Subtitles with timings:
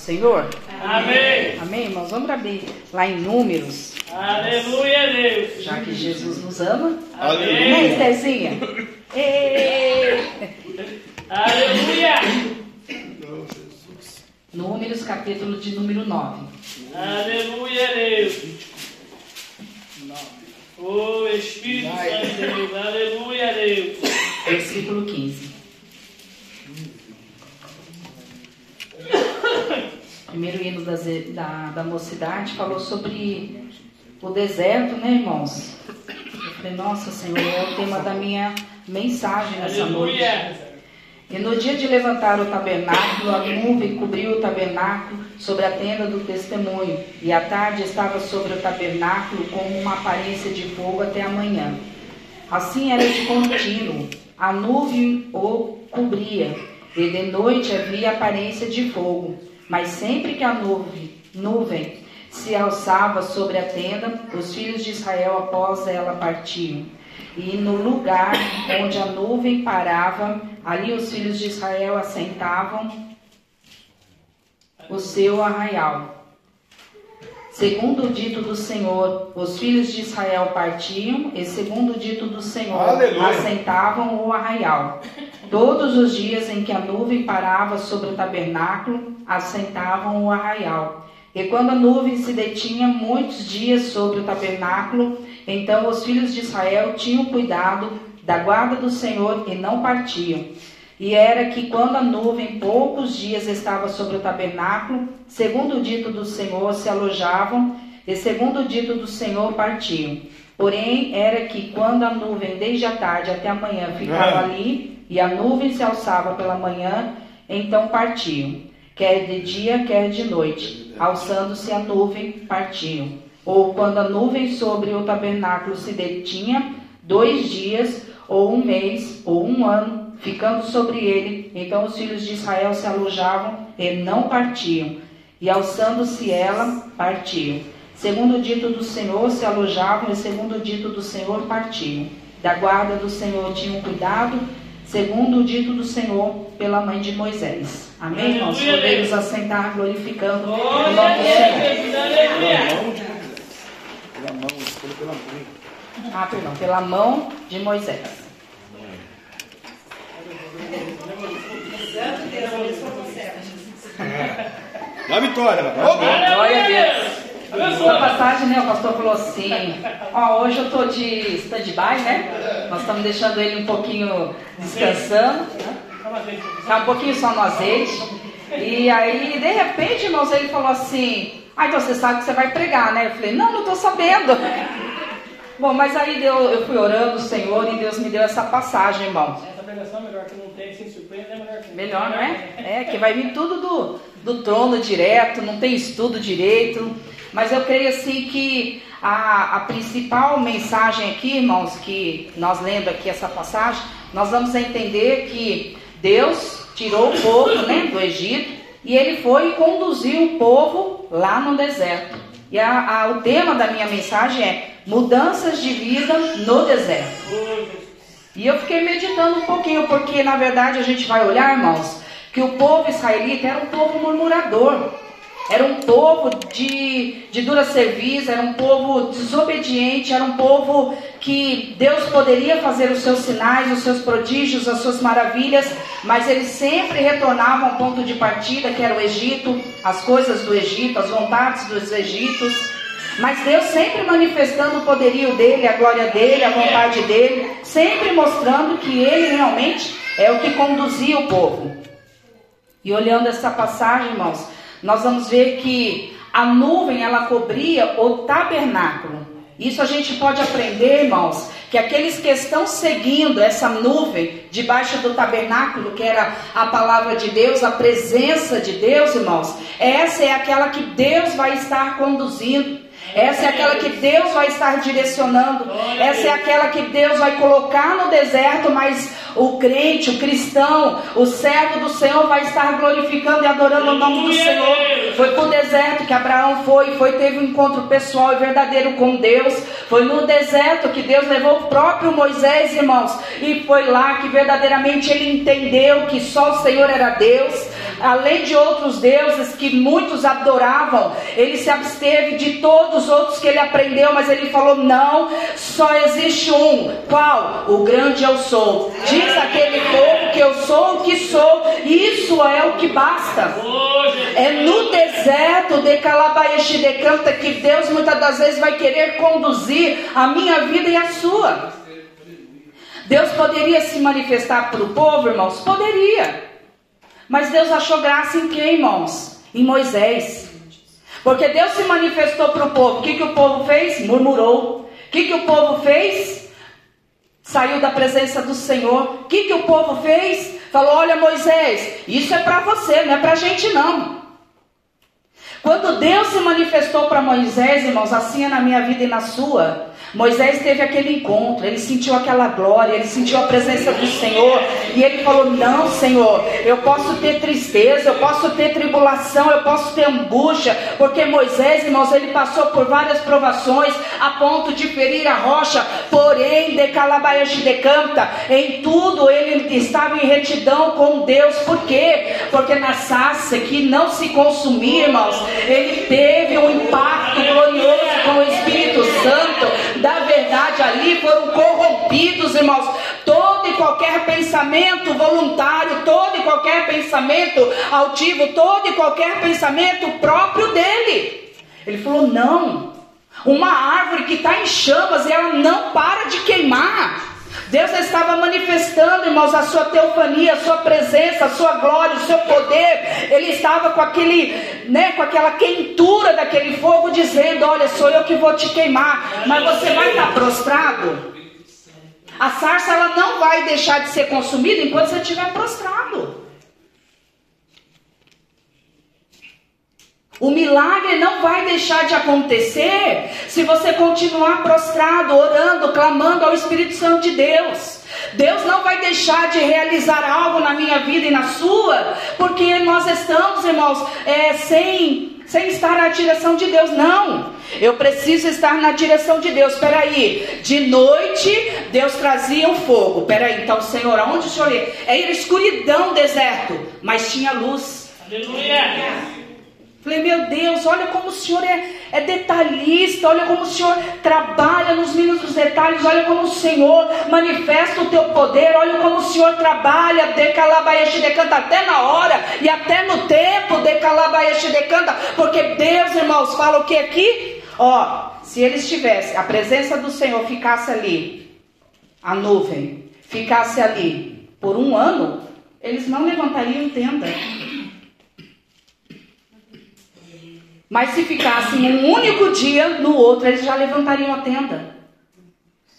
[0.00, 0.48] Senhor?
[0.82, 1.58] Amém.
[1.60, 2.10] Amém, irmãos?
[2.10, 5.64] Vamos abrir lá em Números, Aleluia, Deus.
[5.64, 6.96] já que Jesus nos ama.
[7.18, 7.90] Amém.
[7.92, 8.52] Estherzinha?
[9.16, 10.20] Ê!
[11.28, 12.14] Aleluia.
[14.54, 16.44] Números, capítulo de número 9.
[16.94, 18.34] Aleluia, Deus.
[20.78, 22.74] Oh, Espírito Santo de Deus.
[22.76, 23.98] Aleluia, Deus.
[24.48, 25.49] versículo 15.
[30.30, 31.04] Primeiro hino das-
[31.34, 33.68] da, da mocidade falou sobre
[34.22, 35.74] o deserto, né, irmãos?
[35.88, 38.54] Eu falei, nossa Senhor, é o tema da minha
[38.86, 40.18] mensagem nessa noite.
[41.30, 46.06] E no dia de levantar o tabernáculo, a nuvem cobriu o tabernáculo sobre a tenda
[46.06, 51.22] do testemunho, e a tarde estava sobre o tabernáculo como uma aparência de fogo até
[51.22, 51.74] a manhã.
[52.50, 56.56] Assim era de contínuo, a nuvem o cobria,
[56.96, 59.38] e de noite havia aparência de fogo.
[59.70, 65.38] Mas sempre que a nuvem, nuvem se alçava sobre a tenda, os filhos de Israel
[65.38, 66.86] após ela partiam.
[67.36, 68.32] E no lugar
[68.82, 72.90] onde a nuvem parava, ali os filhos de Israel assentavam
[74.88, 76.16] o seu arraial.
[77.52, 82.42] Segundo o dito do Senhor, os filhos de Israel partiam, e segundo o dito do
[82.42, 83.28] Senhor, Aleluia.
[83.28, 85.00] assentavam o arraial.
[85.50, 91.10] Todos os dias em que a nuvem parava sobre o tabernáculo, assentavam o arraial.
[91.34, 96.40] E quando a nuvem se detinha muitos dias sobre o tabernáculo, então os filhos de
[96.40, 97.90] Israel tinham cuidado
[98.22, 100.44] da guarda do Senhor e não partiam.
[101.00, 106.12] E era que quando a nuvem poucos dias estava sobre o tabernáculo, segundo o dito
[106.12, 107.74] do Senhor, se alojavam,
[108.06, 110.18] e segundo o dito do Senhor, partiam.
[110.60, 114.44] Porém, era que quando a nuvem desde a tarde até a manhã ficava Ah.
[114.44, 117.14] ali, e a nuvem se alçava pela manhã,
[117.48, 118.56] então partiam.
[118.94, 120.94] Quer de dia, quer de noite.
[120.98, 123.08] Alçando-se a nuvem, partiam.
[123.42, 129.48] Ou quando a nuvem sobre o tabernáculo se detinha, dois dias, ou um mês, ou
[129.48, 134.96] um ano, ficando sobre ele, então os filhos de Israel se alojavam e não partiam.
[135.40, 137.60] E alçando-se ela, partiam.
[138.00, 142.08] Segundo o dito do Senhor, se alojavam, e segundo o dito do Senhor, partiam.
[142.42, 144.40] Da guarda do Senhor tinham cuidado,
[144.86, 147.90] segundo o dito do Senhor, pela mãe de Moisés.
[148.00, 148.58] Amém, irmãos?
[148.58, 152.00] Podemos assentar glorificando o nome do Senhor.
[154.14, 154.48] Pela mão,
[154.80, 155.46] pela, pela mãe.
[156.14, 158.00] Ah, perdão, pela mão de Moisés.
[165.06, 165.98] Dá vitória, rapaz.
[165.98, 167.19] Glória a Deus.
[167.52, 169.50] Essa passagem, né, o pastor falou assim,
[170.12, 172.68] ó, hoje eu tô de stand-by, né?
[172.70, 175.76] Nós estamos deixando ele um pouquinho descansando, né?
[176.66, 178.00] Tá um pouquinho só no azeite.
[178.56, 182.52] E aí, de repente, irmãos, ele falou assim, ah, então você sabe que você vai
[182.52, 183.06] pregar, né?
[183.06, 184.36] Eu falei, não, não tô sabendo.
[185.58, 189.36] Bom, mas aí eu fui orando o Senhor e Deus me deu essa passagem, irmão.
[189.52, 192.80] Essa pregação é melhor que não tem, sem surpresa, é melhor que Melhor, não é?
[192.80, 196.90] É, que vai vir tudo do, do trono direto, não tem estudo direito.
[197.32, 203.08] Mas eu creio assim que a, a principal mensagem aqui, irmãos, que nós lendo aqui
[203.08, 203.82] essa passagem,
[204.12, 208.50] nós vamos entender que Deus tirou o povo né, do Egito
[208.84, 212.16] e ele foi conduziu o povo lá no deserto.
[212.50, 217.30] E a- a- o tema da minha mensagem é mudanças de vida no deserto.
[218.34, 222.00] E eu fiquei meditando um pouquinho, porque na verdade a gente vai olhar, irmãos,
[222.32, 224.90] que o povo israelita era um povo murmurador.
[225.50, 231.74] Era um povo de, de dura serviço, era um povo desobediente, era um povo que
[231.76, 235.66] Deus poderia fazer os seus sinais, os seus prodígios, as suas maravilhas,
[236.04, 240.54] mas eles sempre retornavam ao ponto de partida, que era o Egito, as coisas do
[240.54, 242.54] Egito, as vontades dos Egitos.
[243.18, 248.78] Mas Deus sempre manifestando o poderio dele, a glória dele, a vontade dele, sempre mostrando
[248.78, 251.76] que ele realmente é o que conduzia o povo.
[252.84, 254.46] E olhando essa passagem, irmãos,
[254.82, 259.26] nós vamos ver que a nuvem ela cobria o tabernáculo.
[259.58, 265.14] Isso a gente pode aprender, irmãos, que aqueles que estão seguindo essa nuvem debaixo do
[265.14, 270.70] tabernáculo, que era a palavra de Deus, a presença de Deus, irmãos, essa é aquela
[270.70, 272.89] que Deus vai estar conduzindo.
[273.14, 275.66] Essa é aquela que Deus vai estar direcionando.
[275.98, 281.26] Essa é aquela que Deus vai colocar no deserto, mas o crente, o cristão, o
[281.26, 284.76] servo do Senhor vai estar glorificando e adorando o nome do Senhor.
[285.16, 289.54] Foi pro deserto que Abraão foi, foi teve um encontro pessoal e verdadeiro com Deus.
[289.88, 295.10] Foi no deserto que Deus levou o próprio Moisés, irmãos, e foi lá que verdadeiramente
[295.10, 297.70] ele entendeu que só o Senhor era Deus.
[298.00, 303.48] além de outros deuses que muitos adoravam, ele se absteve de todos os outros que
[303.48, 306.94] ele aprendeu, mas ele falou: não, só existe um.
[307.08, 307.64] Qual?
[307.68, 308.92] O grande eu sou.
[309.08, 313.54] Diz aquele povo que eu sou o que sou, isso é o que basta.
[314.36, 320.10] É no deserto de Calabaeshi de Canta que Deus muitas das vezes vai querer conduzir
[320.14, 321.72] a minha vida e a sua.
[323.06, 325.60] Deus poderia se manifestar para o povo, irmãos?
[325.60, 326.48] Poderia.
[327.28, 329.40] Mas Deus achou graça em quem, irmãos?
[329.54, 330.49] Em Moisés.
[331.22, 332.98] Porque Deus se manifestou para o povo.
[332.98, 334.06] O que, que o povo fez?
[334.06, 334.80] Murmurou.
[334.80, 336.48] O que, que o povo fez?
[337.42, 339.22] Saiu da presença do Senhor.
[339.22, 340.58] O que, que o povo fez?
[340.72, 344.20] Falou: Olha, Moisés, isso é para você, não é para a gente não.
[345.62, 349.89] Quando Deus se manifestou para Moisés, irmãos, assim é na minha vida e na sua.
[350.14, 354.60] Moisés teve aquele encontro, ele sentiu aquela glória, ele sentiu a presença do Senhor,
[354.94, 359.94] e ele falou: Não, Senhor, eu posso ter tristeza, eu posso ter tribulação, eu posso
[359.94, 365.34] ter angústia, porque Moisés, irmãos, ele passou por várias provações a ponto de ferir a
[365.34, 371.78] rocha, porém, de Calabaias de Decanta, em tudo ele estava em retidão com Deus, por
[371.86, 372.34] quê?
[372.50, 378.42] Porque na saça que não se consumia, irmãos, ele teve um impacto glorioso com o
[378.42, 382.88] Espírito Santo da verdade ali foram corrompidos, irmãos.
[383.24, 387.60] Todo e qualquer pensamento voluntário, todo e qualquer pensamento
[387.90, 391.54] altivo, todo e qualquer pensamento próprio dele.
[391.86, 392.90] Ele falou: não.
[393.46, 397.29] Uma árvore que está em chamas e ela não para de queimar.
[397.68, 402.38] Deus estava manifestando, irmãos, a sua teofania, a sua presença, a sua glória, o seu
[402.38, 403.28] poder.
[403.30, 404.52] Ele estava com aquele,
[404.88, 409.64] né, com aquela quentura daquele fogo, dizendo: Olha, sou eu que vou te queimar, mas
[409.64, 411.30] você vai estar prostrado.
[412.38, 416.39] A sarça ela não vai deixar de ser consumida enquanto você estiver prostrado.
[420.40, 426.94] O milagre não vai deixar de acontecer se você continuar prostrado, orando, clamando ao Espírito
[426.94, 428.00] Santo de Deus.
[428.32, 433.06] Deus não vai deixar de realizar algo na minha vida e na sua, porque nós
[433.06, 436.90] estamos, irmãos, é, sem, sem estar na direção de Deus.
[436.90, 439.74] Não, eu preciso estar na direção de Deus.
[439.74, 441.50] Peraí, de noite
[441.92, 443.26] Deus trazia o fogo.
[443.26, 444.90] Peraí, então, Senhor, aonde o Senhor é?
[445.06, 448.10] Era escuridão, deserto, mas tinha luz.
[448.26, 449.39] Aleluia.
[450.02, 454.94] Falei, meu Deus, olha como o Senhor é, é, detalhista, olha como o Senhor trabalha
[454.94, 459.56] nos mínimos detalhes, olha como o Senhor manifesta o teu poder, olha como o Senhor
[459.56, 465.74] trabalha, de calabaeste decanta até na hora e até no tempo, de calabaeste decanta, porque
[465.74, 467.62] Deus, irmãos, fala o que aqui?
[467.78, 471.60] Ó, se eles tivessem, a presença do Senhor ficasse ali,
[472.22, 475.42] a nuvem ficasse ali por um ano,
[475.82, 477.26] eles não levantariam tenda.
[480.90, 484.96] Mas se ficassem um único dia, no outro eles já levantariam a tenda.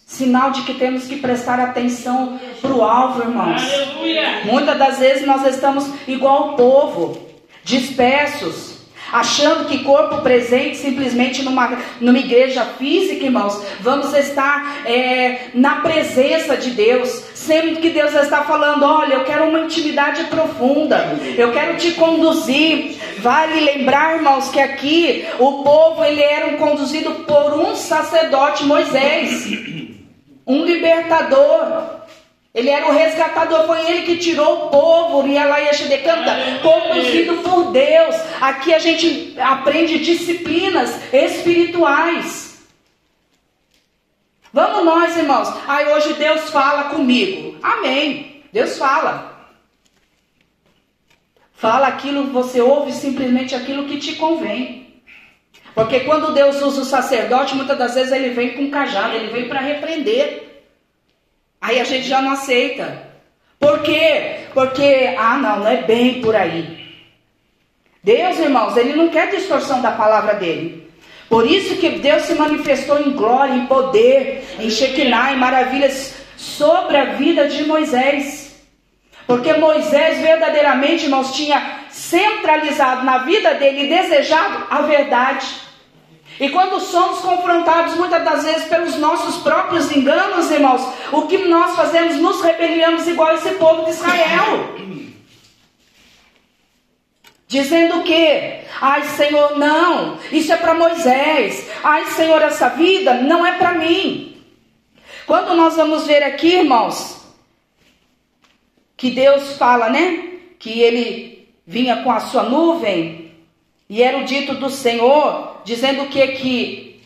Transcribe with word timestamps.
Sinal 0.06 0.52
de 0.52 0.64
que 0.64 0.74
temos 0.74 1.06
que 1.06 1.16
prestar 1.16 1.62
atenção 1.62 2.38
para 2.60 2.74
o 2.74 2.84
alvo, 2.84 3.22
irmãos. 3.22 3.62
Aleluia. 3.64 4.42
Muitas 4.44 4.78
das 4.78 5.00
vezes 5.00 5.26
nós 5.26 5.48
estamos 5.48 5.90
igual 6.06 6.50
o 6.50 6.56
povo, 6.58 7.18
dispersos, 7.64 8.70
achando 9.12 9.66
que 9.66 9.84
corpo 9.84 10.22
presente 10.22 10.78
simplesmente 10.78 11.44
numa, 11.44 11.78
numa 12.00 12.18
igreja 12.18 12.63
física, 12.63 13.25
irmãos, 13.25 13.62
vamos 13.80 14.13
estar 14.13 14.84
é, 14.86 15.50
na 15.54 15.78
presença 15.78 16.56
de 16.56 16.72
Deus, 16.72 17.10
sempre 17.34 17.78
que 17.78 17.90
Deus 17.90 18.13
está 18.13 18.44
falando, 18.44 18.84
olha, 18.84 19.16
eu 19.16 19.24
quero 19.24 19.46
uma 19.46 19.62
intimidade 19.62 20.25
profunda, 20.25 21.19
eu 21.38 21.52
quero 21.52 21.78
te 21.78 21.92
conduzir. 21.92 23.00
Vale 23.19 23.60
lembrar, 23.60 24.16
irmãos, 24.16 24.50
que 24.50 24.60
aqui 24.60 25.28
o 25.40 25.64
povo 25.64 26.04
ele 26.04 26.21
era 26.21 26.57
conduzido 26.57 27.12
por 27.26 27.54
um 27.59 27.76
sacerdote 27.76 28.64
Moisés, 28.64 29.47
um 30.45 30.66
libertador. 30.66 32.01
Ele 32.54 32.70
era 32.70 32.88
o 32.88 32.92
resgatador, 32.92 33.66
foi 33.66 33.90
ele 33.90 34.02
que 34.02 34.18
tirou 34.18 34.66
o 34.66 34.70
povo, 34.70 35.24
canta, 36.04 36.36
conduzido 36.62 37.38
por 37.38 37.72
Deus. 37.72 38.16
Aqui 38.42 38.74
a 38.74 38.80
gente 38.80 39.40
aprende 39.40 40.00
disciplinas 40.00 40.94
espirituais. 41.14 42.62
Vamos 44.52 44.84
nós, 44.84 45.16
irmãos. 45.16 45.48
Ai, 45.66 45.94
hoje 45.94 46.14
Deus 46.16 46.50
fala 46.50 46.86
comigo. 46.86 47.58
Amém. 47.64 48.44
Deus 48.52 48.78
fala. 48.78 49.31
Fala 51.54 51.88
aquilo, 51.88 52.31
você 52.34 52.60
ouve 52.60 52.92
simplesmente 52.92 53.56
aquilo 53.56 53.86
que 53.86 53.98
te 53.98 54.16
convém. 54.16 55.02
Porque 55.74 56.02
quando 56.02 56.34
Deus 56.34 56.62
usa 56.62 56.81
o 56.81 56.86
sacerdote, 56.86 57.56
muitas 57.56 57.78
das 57.78 57.96
vezes 57.96 58.12
ele 58.12 58.31
vem 58.31 58.56
com 58.56 58.70
cajado, 58.70 59.16
ele 59.16 59.31
vem 59.31 59.48
para 59.48 59.62
repreender. 59.62 60.51
Aí 61.61 61.80
a 61.80 61.83
gente 61.83 62.07
já 62.07 62.21
não 62.21 62.31
aceita. 62.31 63.11
Por 63.59 63.83
quê? 63.83 64.47
Porque, 64.53 65.15
ah, 65.18 65.37
não, 65.37 65.59
não 65.59 65.68
é 65.68 65.83
bem 65.83 66.19
por 66.19 66.35
aí. 66.35 66.81
Deus, 68.03 68.39
irmãos, 68.39 68.75
ele 68.75 68.95
não 68.95 69.09
quer 69.09 69.30
distorção 69.30 69.80
da 69.80 69.91
palavra 69.91 70.33
dele. 70.33 70.91
Por 71.30 71.45
isso 71.45 71.77
que 71.77 71.91
Deus 71.91 72.23
se 72.23 72.33
manifestou 72.33 72.99
em 72.99 73.11
glória, 73.11 73.53
em 73.53 73.68
poder, 73.68 74.44
em 74.59 74.69
Shekinah, 74.69 75.33
em 75.33 75.37
maravilhas 75.37 76.15
sobre 76.35 76.97
a 76.97 77.13
vida 77.13 77.47
de 77.47 77.63
Moisés. 77.63 78.59
Porque 79.27 79.53
Moisés 79.53 80.19
verdadeiramente, 80.19 81.06
irmãos, 81.06 81.33
tinha 81.33 81.85
centralizado 81.89 83.06
na 83.06 83.19
vida 83.19 83.53
dele 83.53 83.83
e 83.83 83.87
desejado 83.87 84.65
a 84.69 84.81
verdade. 84.81 85.45
E 86.40 86.50
quando 86.50 86.80
somos 86.80 87.19
confrontados 87.19 87.95
muitas 87.95 88.23
das 88.23 88.44
vezes 88.44 88.64
pelos 88.68 88.95
nossos 88.95 89.44
próprios 89.44 89.92
enganos, 89.92 90.50
irmãos, 90.50 90.81
o 91.11 91.23
que 91.23 91.38
nós 91.40 91.76
fazemos? 91.76 92.18
Nos 92.18 92.42
rebeliamos 92.42 93.07
igual 93.07 93.35
esse 93.35 93.52
povo 93.52 93.83
de 93.85 93.92
Israel. 93.92 94.76
Dizendo 97.47 98.00
o 98.00 98.04
quê? 98.04 98.61
Ai, 98.80 99.04
Senhor, 99.04 99.57
não, 99.57 100.18
isso 100.31 100.54
é 100.54 100.57
para 100.57 100.73
Moisés. 100.73 101.69
Ai, 101.83 102.06
Senhor, 102.06 102.42
essa 102.42 102.69
vida 102.69 103.16
não 103.16 103.45
é 103.45 103.57
para 103.57 103.73
mim. 103.73 104.42
Quando 105.28 105.54
nós 105.54 105.76
vamos 105.76 106.07
ver 106.07 106.23
aqui, 106.23 106.56
irmãos, 106.56 107.21
que 108.97 109.11
Deus 109.11 109.57
fala, 109.57 109.90
né? 109.90 110.40
Que 110.57 110.81
ele 110.81 111.50
vinha 111.68 112.04
com 112.04 112.11
a 112.11 112.19
sua 112.19 112.44
nuvem, 112.44 113.33
e 113.90 114.02
era 114.02 114.18
o 114.18 114.23
dito 114.23 114.56
do 114.56 114.69
Senhor, 114.69 115.51
dizendo 115.63 116.06
que, 116.06 116.25
que 116.27 117.01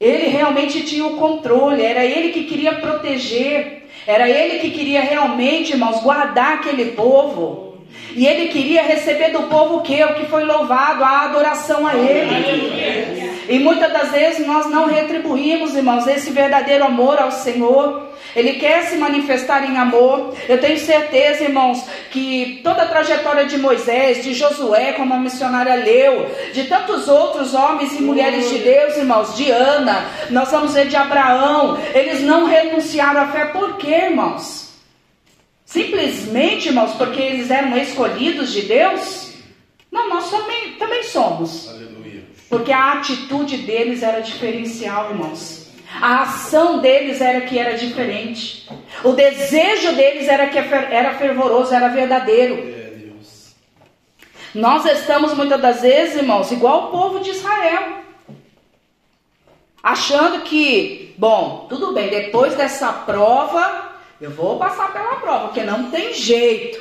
ele 0.00 0.28
realmente 0.28 0.82
tinha 0.82 1.06
o 1.06 1.16
controle, 1.16 1.82
era 1.82 2.04
ele 2.04 2.30
que 2.30 2.44
queria 2.44 2.74
proteger, 2.74 3.88
era 4.06 4.28
ele 4.28 4.58
que 4.58 4.70
queria 4.70 5.00
realmente, 5.00 5.72
irmãos, 5.72 6.00
guardar 6.00 6.54
aquele 6.54 6.92
povo. 6.92 7.78
E 8.14 8.26
ele 8.26 8.48
queria 8.48 8.82
receber 8.82 9.30
do 9.30 9.44
povo 9.44 9.76
o 9.76 9.82
que? 9.82 10.02
O 10.02 10.14
que 10.14 10.26
foi 10.26 10.44
louvado, 10.44 11.04
a 11.04 11.22
adoração 11.22 11.86
a 11.86 11.94
ele. 11.94 13.17
E 13.48 13.58
muitas 13.58 13.90
das 13.92 14.10
vezes 14.10 14.46
nós 14.46 14.66
não 14.66 14.86
retribuímos, 14.86 15.74
irmãos, 15.74 16.06
esse 16.06 16.30
verdadeiro 16.30 16.84
amor 16.84 17.18
ao 17.18 17.32
Senhor. 17.32 18.08
Ele 18.36 18.54
quer 18.54 18.84
se 18.84 18.96
manifestar 18.96 19.64
em 19.64 19.78
amor. 19.78 20.34
Eu 20.46 20.60
tenho 20.60 20.78
certeza, 20.78 21.44
irmãos, 21.44 21.82
que 22.10 22.60
toda 22.62 22.82
a 22.82 22.88
trajetória 22.88 23.46
de 23.46 23.56
Moisés, 23.56 24.22
de 24.22 24.34
Josué, 24.34 24.92
como 24.92 25.14
a 25.14 25.18
missionária 25.18 25.74
leu, 25.76 26.30
de 26.52 26.64
tantos 26.64 27.08
outros 27.08 27.54
homens 27.54 27.98
e 27.98 28.02
mulheres 28.02 28.50
de 28.50 28.58
Deus, 28.58 28.96
irmãos, 28.98 29.34
de 29.34 29.50
Ana, 29.50 30.04
nós 30.28 30.50
vamos 30.50 30.74
ver 30.74 30.86
de 30.88 30.96
Abraão, 30.96 31.78
eles 31.94 32.20
não 32.20 32.44
renunciaram 32.44 33.22
à 33.22 33.28
fé. 33.28 33.46
Por 33.46 33.78
quê, 33.78 34.08
irmãos? 34.10 34.68
Simplesmente, 35.64 36.68
irmãos, 36.68 36.92
porque 36.94 37.20
eles 37.20 37.50
eram 37.50 37.76
escolhidos 37.78 38.52
de 38.52 38.62
Deus? 38.62 39.32
Não, 39.90 40.08
nós 40.08 40.30
também, 40.30 40.72
também 40.78 41.02
somos. 41.02 41.68
Aleluia. 41.68 42.07
Porque 42.48 42.72
a 42.72 42.92
atitude 42.94 43.58
deles 43.58 44.02
era 44.02 44.20
diferencial, 44.20 45.10
irmãos. 45.10 45.68
A 46.00 46.22
ação 46.22 46.78
deles 46.78 47.20
era 47.20 47.42
que 47.42 47.58
era 47.58 47.76
diferente. 47.76 48.68
O 49.02 49.12
desejo 49.12 49.94
deles 49.94 50.28
era 50.28 50.48
que 50.48 50.58
era 50.58 51.14
fervoroso, 51.14 51.74
era 51.74 51.88
verdadeiro. 51.88 52.78
Nós 54.54 54.84
estamos 54.86 55.34
muitas 55.34 55.60
das 55.60 55.82
vezes, 55.82 56.16
irmãos, 56.16 56.50
igual 56.50 56.88
o 56.88 56.90
povo 56.90 57.20
de 57.20 57.30
Israel. 57.30 57.98
Achando 59.82 60.42
que, 60.42 61.14
bom, 61.18 61.66
tudo 61.68 61.92
bem, 61.92 62.10
depois 62.10 62.54
dessa 62.54 62.92
prova, 62.92 63.92
eu 64.20 64.30
vou 64.30 64.58
passar 64.58 64.92
pela 64.92 65.16
prova, 65.16 65.46
porque 65.46 65.62
não 65.62 65.90
tem 65.90 66.12
jeito. 66.12 66.80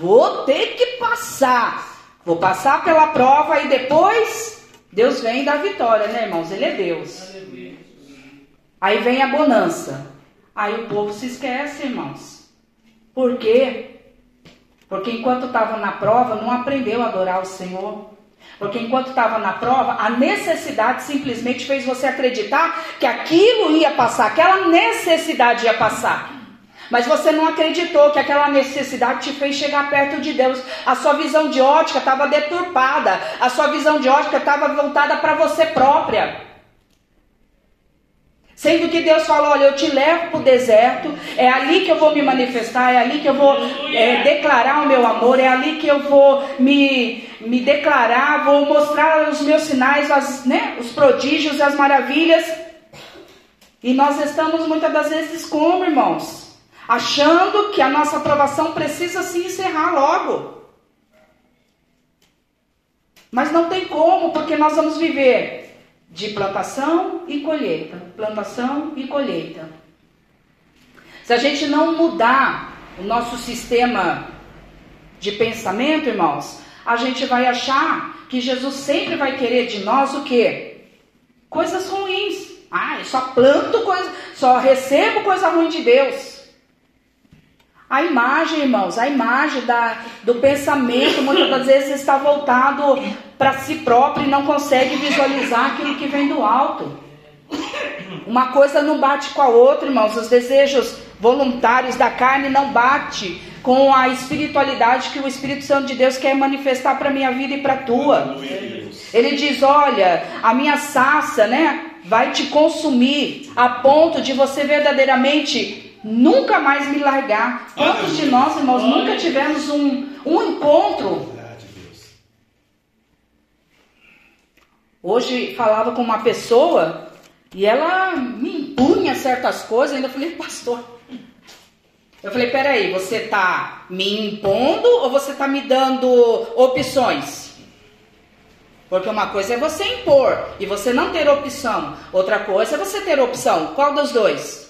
vou 0.00 0.44
ter 0.44 0.74
que 0.74 0.86
passar. 0.98 1.97
Vou 2.28 2.36
passar 2.36 2.84
pela 2.84 3.06
prova 3.06 3.58
e 3.62 3.68
depois 3.68 4.62
Deus 4.92 5.22
vem 5.22 5.46
da 5.46 5.56
vitória, 5.56 6.08
né, 6.08 6.24
irmãos? 6.24 6.52
Ele 6.52 6.66
é 6.66 6.72
Deus. 6.72 7.32
Aí 8.78 8.98
vem 8.98 9.22
a 9.22 9.28
bonança. 9.28 10.12
Aí 10.54 10.74
o 10.74 10.88
povo 10.88 11.10
se 11.10 11.24
esquece, 11.24 11.86
irmãos. 11.86 12.50
Por 13.14 13.38
quê? 13.38 14.02
Porque 14.90 15.10
enquanto 15.10 15.46
estava 15.46 15.78
na 15.78 15.92
prova, 15.92 16.34
não 16.34 16.50
aprendeu 16.50 17.02
a 17.02 17.06
adorar 17.06 17.40
o 17.40 17.46
Senhor. 17.46 18.10
Porque 18.58 18.78
enquanto 18.78 19.08
estava 19.08 19.38
na 19.38 19.54
prova, 19.54 19.96
a 19.98 20.10
necessidade 20.10 21.04
simplesmente 21.04 21.64
fez 21.64 21.86
você 21.86 22.08
acreditar 22.08 22.98
que 23.00 23.06
aquilo 23.06 23.74
ia 23.74 23.92
passar, 23.92 24.26
aquela 24.26 24.68
necessidade 24.68 25.64
ia 25.64 25.78
passar. 25.78 26.37
Mas 26.90 27.06
você 27.06 27.32
não 27.32 27.46
acreditou 27.46 28.10
que 28.10 28.18
aquela 28.18 28.48
necessidade 28.48 29.24
te 29.24 29.38
fez 29.38 29.56
chegar 29.56 29.90
perto 29.90 30.20
de 30.20 30.32
Deus. 30.32 30.60
A 30.86 30.94
sua 30.94 31.14
visão 31.14 31.50
de 31.50 31.60
ótica 31.60 31.98
estava 31.98 32.26
deturpada. 32.26 33.20
A 33.40 33.48
sua 33.50 33.68
visão 33.68 34.00
de 34.00 34.08
ótica 34.08 34.38
estava 34.38 34.68
voltada 34.68 35.16
para 35.16 35.34
você 35.34 35.66
própria. 35.66 36.48
Sendo 38.58 38.88
que 38.88 39.02
Deus 39.02 39.24
falou: 39.24 39.52
Olha, 39.52 39.66
eu 39.66 39.76
te 39.76 39.86
levo 39.86 40.32
para 40.32 40.40
o 40.40 40.42
deserto, 40.42 41.16
é 41.36 41.48
ali 41.48 41.84
que 41.84 41.90
eu 41.92 41.96
vou 41.96 42.12
me 42.12 42.22
manifestar, 42.22 42.92
é 42.92 42.98
ali 42.98 43.20
que 43.20 43.28
eu 43.28 43.34
vou 43.34 43.56
é, 43.94 44.22
declarar 44.24 44.82
o 44.82 44.88
meu 44.88 45.06
amor, 45.06 45.38
é 45.38 45.46
ali 45.46 45.76
que 45.76 45.86
eu 45.86 46.00
vou 46.00 46.42
me, 46.58 47.28
me 47.40 47.60
declarar, 47.60 48.44
vou 48.44 48.66
mostrar 48.66 49.28
os 49.28 49.42
meus 49.42 49.62
sinais, 49.62 50.10
as, 50.10 50.44
né, 50.44 50.76
os 50.80 50.90
prodígios 50.90 51.58
e 51.58 51.62
as 51.62 51.76
maravilhas. 51.76 52.52
E 53.80 53.94
nós 53.94 54.20
estamos 54.24 54.66
muitas 54.66 54.92
das 54.92 55.08
vezes 55.08 55.46
como, 55.46 55.84
irmãos? 55.84 56.47
Achando 56.88 57.70
que 57.70 57.82
a 57.82 57.90
nossa 57.90 58.16
aprovação 58.16 58.72
precisa 58.72 59.22
se 59.22 59.38
encerrar 59.40 59.92
logo. 59.92 60.62
Mas 63.30 63.52
não 63.52 63.68
tem 63.68 63.84
como, 63.86 64.32
porque 64.32 64.56
nós 64.56 64.74
vamos 64.74 64.96
viver 64.96 65.76
de 66.08 66.28
plantação 66.28 67.24
e 67.28 67.40
colheita, 67.40 67.96
plantação 68.16 68.94
e 68.96 69.06
colheita. 69.06 69.68
Se 71.24 71.34
a 71.34 71.36
gente 71.36 71.66
não 71.66 71.94
mudar 71.94 72.72
o 72.98 73.02
nosso 73.02 73.36
sistema 73.36 74.26
de 75.20 75.32
pensamento, 75.32 76.08
irmãos, 76.08 76.60
a 76.86 76.96
gente 76.96 77.26
vai 77.26 77.46
achar 77.46 78.26
que 78.30 78.40
Jesus 78.40 78.74
sempre 78.76 79.16
vai 79.16 79.36
querer 79.36 79.66
de 79.66 79.80
nós 79.80 80.14
o 80.14 80.22
quê? 80.22 80.86
Coisas 81.50 81.88
ruins. 81.90 82.48
Ah, 82.70 82.98
eu 82.98 83.04
só 83.04 83.20
planto 83.32 83.80
coisa, 83.82 84.10
só 84.34 84.58
recebo 84.58 85.22
coisa 85.22 85.48
ruim 85.48 85.68
de 85.68 85.82
Deus. 85.82 86.27
A 87.90 88.02
imagem, 88.02 88.60
irmãos, 88.60 88.98
a 88.98 89.08
imagem 89.08 89.62
da, 89.62 89.96
do 90.22 90.34
pensamento 90.34 91.22
muitas 91.22 91.48
das 91.48 91.66
vezes 91.66 92.00
está 92.00 92.18
voltado 92.18 93.02
para 93.38 93.54
si 93.60 93.76
próprio 93.76 94.26
e 94.26 94.30
não 94.30 94.44
consegue 94.44 94.96
visualizar 94.96 95.72
aquilo 95.72 95.94
que 95.94 96.06
vem 96.06 96.28
do 96.28 96.42
alto. 96.42 96.98
Uma 98.26 98.48
coisa 98.48 98.82
não 98.82 98.98
bate 98.98 99.30
com 99.30 99.40
a 99.40 99.48
outra, 99.48 99.86
irmãos. 99.86 100.14
Os 100.16 100.28
desejos 100.28 100.98
voluntários 101.18 101.96
da 101.96 102.10
carne 102.10 102.50
não 102.50 102.72
bate 102.72 103.40
com 103.62 103.94
a 103.94 104.08
espiritualidade 104.08 105.08
que 105.08 105.18
o 105.18 105.26
Espírito 105.26 105.64
Santo 105.64 105.86
de 105.86 105.94
Deus 105.94 106.18
quer 106.18 106.34
manifestar 106.34 106.98
para 106.98 107.10
minha 107.10 107.30
vida 107.30 107.54
e 107.54 107.62
para 107.62 107.72
a 107.72 107.78
tua. 107.78 108.36
Ele 109.14 109.34
diz: 109.34 109.62
"Olha, 109.62 110.24
a 110.42 110.52
minha 110.52 110.76
saça, 110.76 111.46
né, 111.46 111.86
vai 112.04 112.32
te 112.32 112.44
consumir 112.48 113.50
a 113.56 113.68
ponto 113.68 114.20
de 114.20 114.34
você 114.34 114.64
verdadeiramente 114.64 115.87
nunca 116.02 116.58
mais 116.58 116.88
me 116.88 116.98
largar. 116.98 117.72
Quantos 117.74 118.16
de 118.16 118.26
nós, 118.26 118.56
irmãos, 118.56 118.82
nunca 118.82 119.16
tivemos 119.16 119.68
um, 119.68 120.08
um 120.24 120.42
encontro? 120.42 121.38
Hoje 125.02 125.54
falava 125.54 125.92
com 125.92 126.02
uma 126.02 126.18
pessoa 126.18 127.08
e 127.54 127.64
ela 127.64 128.16
me 128.16 128.60
impunha 128.60 129.14
certas 129.14 129.62
coisas. 129.62 129.96
Ainda 129.96 130.08
falei, 130.08 130.30
pastor. 130.30 130.80
Eu 132.22 132.32
falei, 132.32 132.50
peraí, 132.50 132.92
você 132.92 133.16
está 133.16 133.86
me 133.88 134.28
impondo 134.28 134.88
ou 134.88 135.10
você 135.10 135.32
está 135.32 135.46
me 135.46 135.62
dando 135.62 136.08
opções? 136.56 137.52
Porque 138.88 139.08
uma 139.08 139.28
coisa 139.28 139.54
é 139.54 139.56
você 139.56 139.84
impor 139.84 140.48
e 140.58 140.66
você 140.66 140.92
não 140.92 141.10
ter 141.12 141.28
opção. 141.28 141.96
Outra 142.12 142.40
coisa 142.40 142.74
é 142.74 142.78
você 142.78 143.00
ter 143.02 143.20
opção. 143.20 143.74
Qual 143.74 143.94
dos 143.94 144.12
dois? 144.12 144.67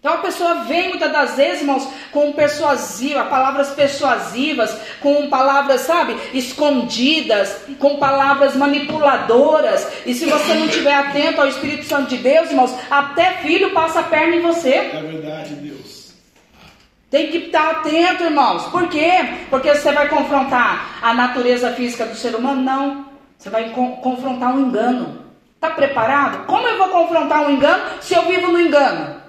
Então 0.00 0.14
a 0.14 0.18
pessoa 0.18 0.64
vem 0.64 0.88
muitas 0.88 1.12
das 1.12 1.36
vezes, 1.36 1.60
irmãos, 1.60 1.86
com 2.10 2.32
persuasiva, 2.32 3.26
palavras 3.26 3.68
persuasivas, 3.68 4.74
com 4.98 5.28
palavras, 5.28 5.82
sabe, 5.82 6.16
escondidas, 6.32 7.66
com 7.78 7.98
palavras 7.98 8.56
manipuladoras. 8.56 9.86
E 10.06 10.14
se 10.14 10.24
você 10.24 10.54
não 10.54 10.64
estiver 10.64 10.94
atento 10.94 11.42
ao 11.42 11.48
Espírito 11.48 11.84
Santo 11.84 12.08
de 12.08 12.16
Deus, 12.16 12.48
irmãos, 12.48 12.74
até 12.90 13.32
filho 13.42 13.72
passa 13.72 14.00
a 14.00 14.04
perna 14.04 14.36
em 14.36 14.40
você. 14.40 14.72
É 14.72 15.02
verdade, 15.02 15.54
Deus. 15.56 16.14
Tem 17.10 17.30
que 17.30 17.36
estar 17.36 17.70
atento, 17.70 18.24
irmãos. 18.24 18.64
Por 18.68 18.88
quê? 18.88 19.10
Porque 19.50 19.74
você 19.74 19.92
vai 19.92 20.08
confrontar 20.08 20.98
a 21.02 21.12
natureza 21.12 21.72
física 21.72 22.06
do 22.06 22.16
ser 22.16 22.34
humano? 22.34 22.62
Não. 22.62 23.04
Você 23.36 23.50
vai 23.50 23.68
co 23.68 23.98
confrontar 23.98 24.54
um 24.54 24.60
engano. 24.60 25.26
Está 25.56 25.68
preparado? 25.68 26.46
Como 26.46 26.66
eu 26.66 26.78
vou 26.78 26.88
confrontar 26.88 27.42
um 27.42 27.50
engano 27.50 27.82
se 28.00 28.14
eu 28.14 28.22
vivo 28.22 28.50
no 28.50 28.58
engano? 28.58 29.19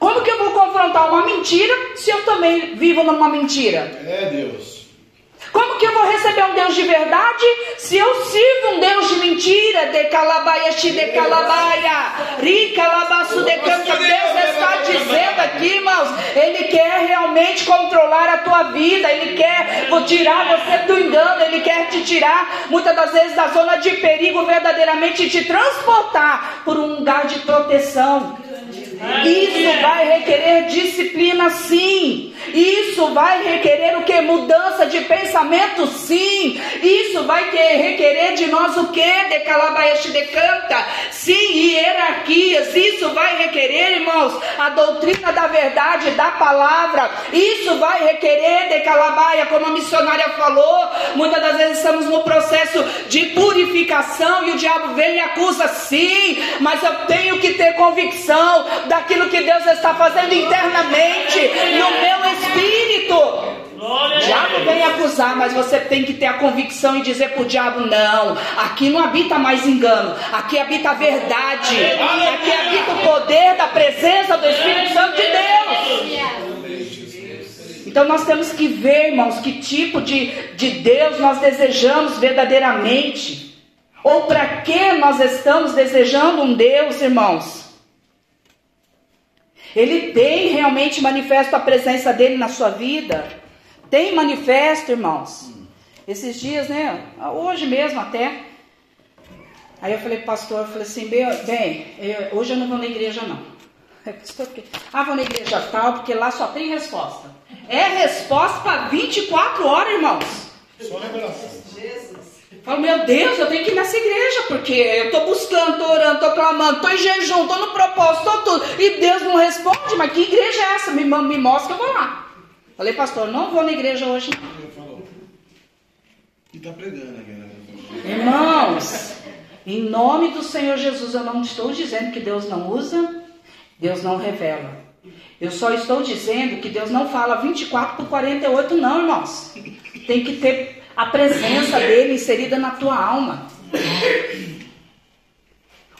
Como 0.00 0.22
que 0.22 0.30
eu 0.30 0.38
vou 0.38 0.50
confrontar 0.52 1.10
uma 1.10 1.26
mentira 1.26 1.74
se 1.94 2.10
eu 2.10 2.24
também 2.24 2.74
vivo 2.74 3.02
numa 3.02 3.28
mentira? 3.28 3.80
É 4.08 4.30
Deus. 4.30 4.80
Como 5.52 5.78
que 5.78 5.86
eu 5.86 5.92
vou 5.92 6.06
receber 6.06 6.44
um 6.44 6.54
Deus 6.54 6.74
de 6.74 6.82
verdade 6.82 7.44
se 7.76 7.96
eu 7.98 8.24
sirvo 8.24 8.76
um 8.76 8.80
Deus 8.80 9.08
de 9.08 9.14
mentira? 9.16 9.86
De 9.86 10.04
calabaia, 10.04 10.72
de 10.72 11.06
calabaia, 11.08 12.12
rica 12.40 12.86
labaço 12.86 13.42
de 13.42 13.56
canta. 13.56 13.96
Deus 13.96 14.44
está 14.52 14.76
dizendo 14.86 15.40
aqui, 15.40 15.66
irmãos, 15.66 16.08
Ele 16.34 16.64
quer 16.64 17.06
realmente 17.06 17.64
controlar 17.64 18.28
a 18.28 18.38
tua 18.38 18.62
vida, 18.64 19.10
Ele 19.10 19.36
quer 19.36 19.88
tirar 20.06 20.46
você 20.48 20.78
do 20.86 20.98
engano, 20.98 21.42
Ele 21.42 21.60
quer 21.60 21.88
te 21.88 22.04
tirar, 22.04 22.66
muitas 22.70 22.96
das 22.96 23.12
vezes, 23.12 23.36
da 23.36 23.48
zona 23.48 23.76
de 23.76 23.90
perigo, 23.92 24.46
verdadeiramente 24.46 25.28
te 25.28 25.44
transportar 25.44 26.62
por 26.64 26.78
um 26.78 26.94
lugar 26.96 27.26
de 27.26 27.40
proteção. 27.40 28.38
Isso 29.24 29.80
vai 29.80 30.18
requerer 30.18 30.66
disciplina, 30.66 31.48
sim. 31.48 32.34
Isso 32.52 33.14
vai 33.14 33.42
requerer 33.42 33.96
o 33.96 34.02
que? 34.02 34.20
Mudança 34.20 34.86
de 34.86 35.00
pensamento, 35.00 35.86
sim. 35.86 36.60
Isso 36.82 37.24
vai 37.24 37.50
requerer 37.50 38.34
de 38.34 38.46
nós 38.48 38.76
o 38.76 38.88
que? 38.88 39.00
De 39.00 39.40
calabaeste 39.40 40.10
de 40.10 40.22
canta? 40.26 40.84
Sim, 41.10 41.32
hierarquias. 41.32 42.74
Isso 42.76 43.08
vai 43.10 43.38
requerer, 43.38 44.00
irmãos, 44.00 44.38
a 44.58 44.68
doutrina 44.70 45.32
da 45.32 45.46
verdade, 45.46 46.10
da 46.10 46.32
palavra. 46.32 47.10
Isso 47.32 47.78
vai 47.78 48.04
requerer 48.04 48.68
de 48.68 48.80
calabaia, 48.80 49.46
como 49.46 49.64
a 49.64 49.70
missionária 49.70 50.28
falou. 50.30 50.90
Muitas 51.14 51.40
das 51.40 51.56
vezes 51.56 51.78
estamos 51.78 52.04
no 52.04 52.22
processo 52.22 52.82
de 53.08 53.26
purificação 53.30 54.46
e 54.46 54.50
o 54.50 54.56
diabo 54.56 54.94
vem 54.94 55.16
e 55.16 55.20
acusa, 55.20 55.68
sim, 55.68 56.38
mas 56.60 56.82
eu 56.82 56.94
tenho 57.06 57.38
que 57.38 57.54
ter 57.54 57.74
convicção 57.74 58.66
daquilo 58.90 59.30
que 59.30 59.40
Deus 59.40 59.64
está 59.66 59.94
fazendo 59.94 60.34
internamente 60.34 61.40
no 61.78 61.90
meu 61.92 62.18
espírito. 62.32 63.14
O 63.82 64.18
diabo 64.18 64.64
vem 64.64 64.82
acusar, 64.82 65.36
mas 65.36 65.54
você 65.54 65.78
tem 65.78 66.02
que 66.04 66.12
ter 66.12 66.26
a 66.26 66.34
convicção 66.34 66.96
e 66.96 67.02
dizer 67.02 67.30
para 67.30 67.42
o 67.42 67.46
diabo: 67.46 67.80
não, 67.86 68.36
aqui 68.58 68.90
não 68.90 69.02
habita 69.02 69.38
mais 69.38 69.64
engano, 69.66 70.14
aqui 70.32 70.58
habita 70.58 70.90
a 70.90 70.94
verdade, 70.94 71.76
aqui 72.34 72.52
habita 72.52 72.90
o 72.90 72.98
poder 72.98 73.54
da 73.56 73.68
presença 73.68 74.36
do 74.36 74.46
Espírito 74.48 74.92
Santo 74.92 75.16
de 75.16 75.22
Deus. 75.22 76.50
Então 77.86 78.04
nós 78.06 78.26
temos 78.26 78.52
que 78.52 78.68
ver, 78.68 79.12
irmãos, 79.12 79.38
que 79.40 79.60
tipo 79.60 80.02
de, 80.02 80.26
de 80.56 80.70
Deus 80.70 81.18
nós 81.18 81.38
desejamos 81.38 82.18
verdadeiramente. 82.18 83.48
Ou 84.02 84.22
para 84.22 84.62
que 84.62 84.92
nós 84.92 85.20
estamos 85.20 85.74
desejando 85.74 86.42
um 86.42 86.54
Deus, 86.54 87.00
irmãos? 87.02 87.59
Ele 89.74 90.12
tem 90.12 90.48
realmente 90.52 91.00
manifesto 91.00 91.54
a 91.54 91.60
presença 91.60 92.12
dele 92.12 92.36
na 92.36 92.48
sua 92.48 92.70
vida? 92.70 93.26
Tem 93.88 94.14
manifesto, 94.14 94.90
irmãos? 94.92 95.50
Esses 96.06 96.40
dias, 96.40 96.68
né? 96.68 97.06
Hoje 97.34 97.66
mesmo 97.66 98.00
até. 98.00 98.40
Aí 99.82 99.92
eu 99.92 99.98
falei, 100.00 100.18
pastor, 100.18 100.60
eu 100.60 100.66
falei 100.66 100.82
assim, 100.82 101.08
bem, 101.08 101.26
bem 101.44 101.94
eu, 101.98 102.38
hoje 102.38 102.52
eu 102.52 102.56
não 102.56 102.68
vou 102.68 102.78
na 102.78 102.86
igreja 102.86 103.22
não. 103.22 103.38
Ah, 104.92 105.04
vou 105.04 105.14
na 105.14 105.22
igreja 105.22 105.60
tal, 105.70 105.94
porque 105.94 106.14
lá 106.14 106.30
só 106.30 106.48
tem 106.48 106.70
resposta. 106.70 107.30
É 107.68 108.02
resposta 108.02 108.60
para 108.60 108.88
24 108.88 109.66
horas, 109.66 109.92
irmãos. 109.92 110.24
Só 110.80 110.98
revelação. 110.98 111.48
Falo, 112.62 112.80
meu 112.80 113.06
Deus, 113.06 113.38
eu 113.38 113.46
tenho 113.46 113.64
que 113.64 113.70
ir 113.70 113.74
nessa 113.74 113.96
igreja, 113.96 114.42
porque 114.48 114.72
eu 114.72 115.04
estou 115.06 115.26
buscando, 115.26 115.72
estou 115.72 115.90
orando, 115.90 116.14
estou 116.14 116.32
clamando, 116.32 116.76
estou 116.76 116.90
em 116.90 116.98
jejum, 116.98 117.42
estou 117.42 117.58
no 117.58 117.72
propósito, 117.72 118.28
estou 118.28 118.42
tudo. 118.42 118.80
E 118.80 119.00
Deus 119.00 119.22
não 119.22 119.36
responde, 119.36 119.96
mas 119.96 120.12
que 120.12 120.20
igreja 120.20 120.60
é 120.60 120.74
essa? 120.74 120.90
Me, 120.90 121.04
me 121.04 121.38
mostra 121.38 121.74
que 121.74 121.82
eu 121.82 121.86
vou 121.86 121.94
lá. 121.94 122.26
Falei, 122.76 122.92
pastor, 122.92 123.28
não 123.28 123.50
vou 123.50 123.62
na 123.62 123.72
igreja 123.72 124.06
hoje. 124.06 124.30
E 126.52 126.56
está 126.56 126.72
pregando 126.72 127.20
aqui, 127.20 127.30
né? 127.30 127.48
Irmãos, 128.04 129.14
em 129.66 129.82
nome 129.82 130.32
do 130.32 130.42
Senhor 130.42 130.76
Jesus, 130.76 131.14
eu 131.14 131.24
não 131.24 131.42
estou 131.42 131.72
dizendo 131.72 132.12
que 132.12 132.20
Deus 132.20 132.48
não 132.48 132.70
usa, 132.70 133.22
Deus 133.78 134.02
não 134.02 134.16
revela. 134.16 134.78
Eu 135.40 135.50
só 135.50 135.72
estou 135.72 136.02
dizendo 136.02 136.60
que 136.60 136.68
Deus 136.68 136.90
não 136.90 137.08
fala 137.08 137.36
24 137.36 137.96
por 137.96 138.06
48, 138.08 138.76
não, 138.76 139.00
irmãos. 139.00 139.54
Tem 140.06 140.22
que 140.22 140.36
ter 140.36 140.79
a 141.00 141.06
presença 141.06 141.80
dele 141.80 142.12
inserida 142.12 142.58
na 142.58 142.72
tua 142.72 142.94
alma. 142.94 143.46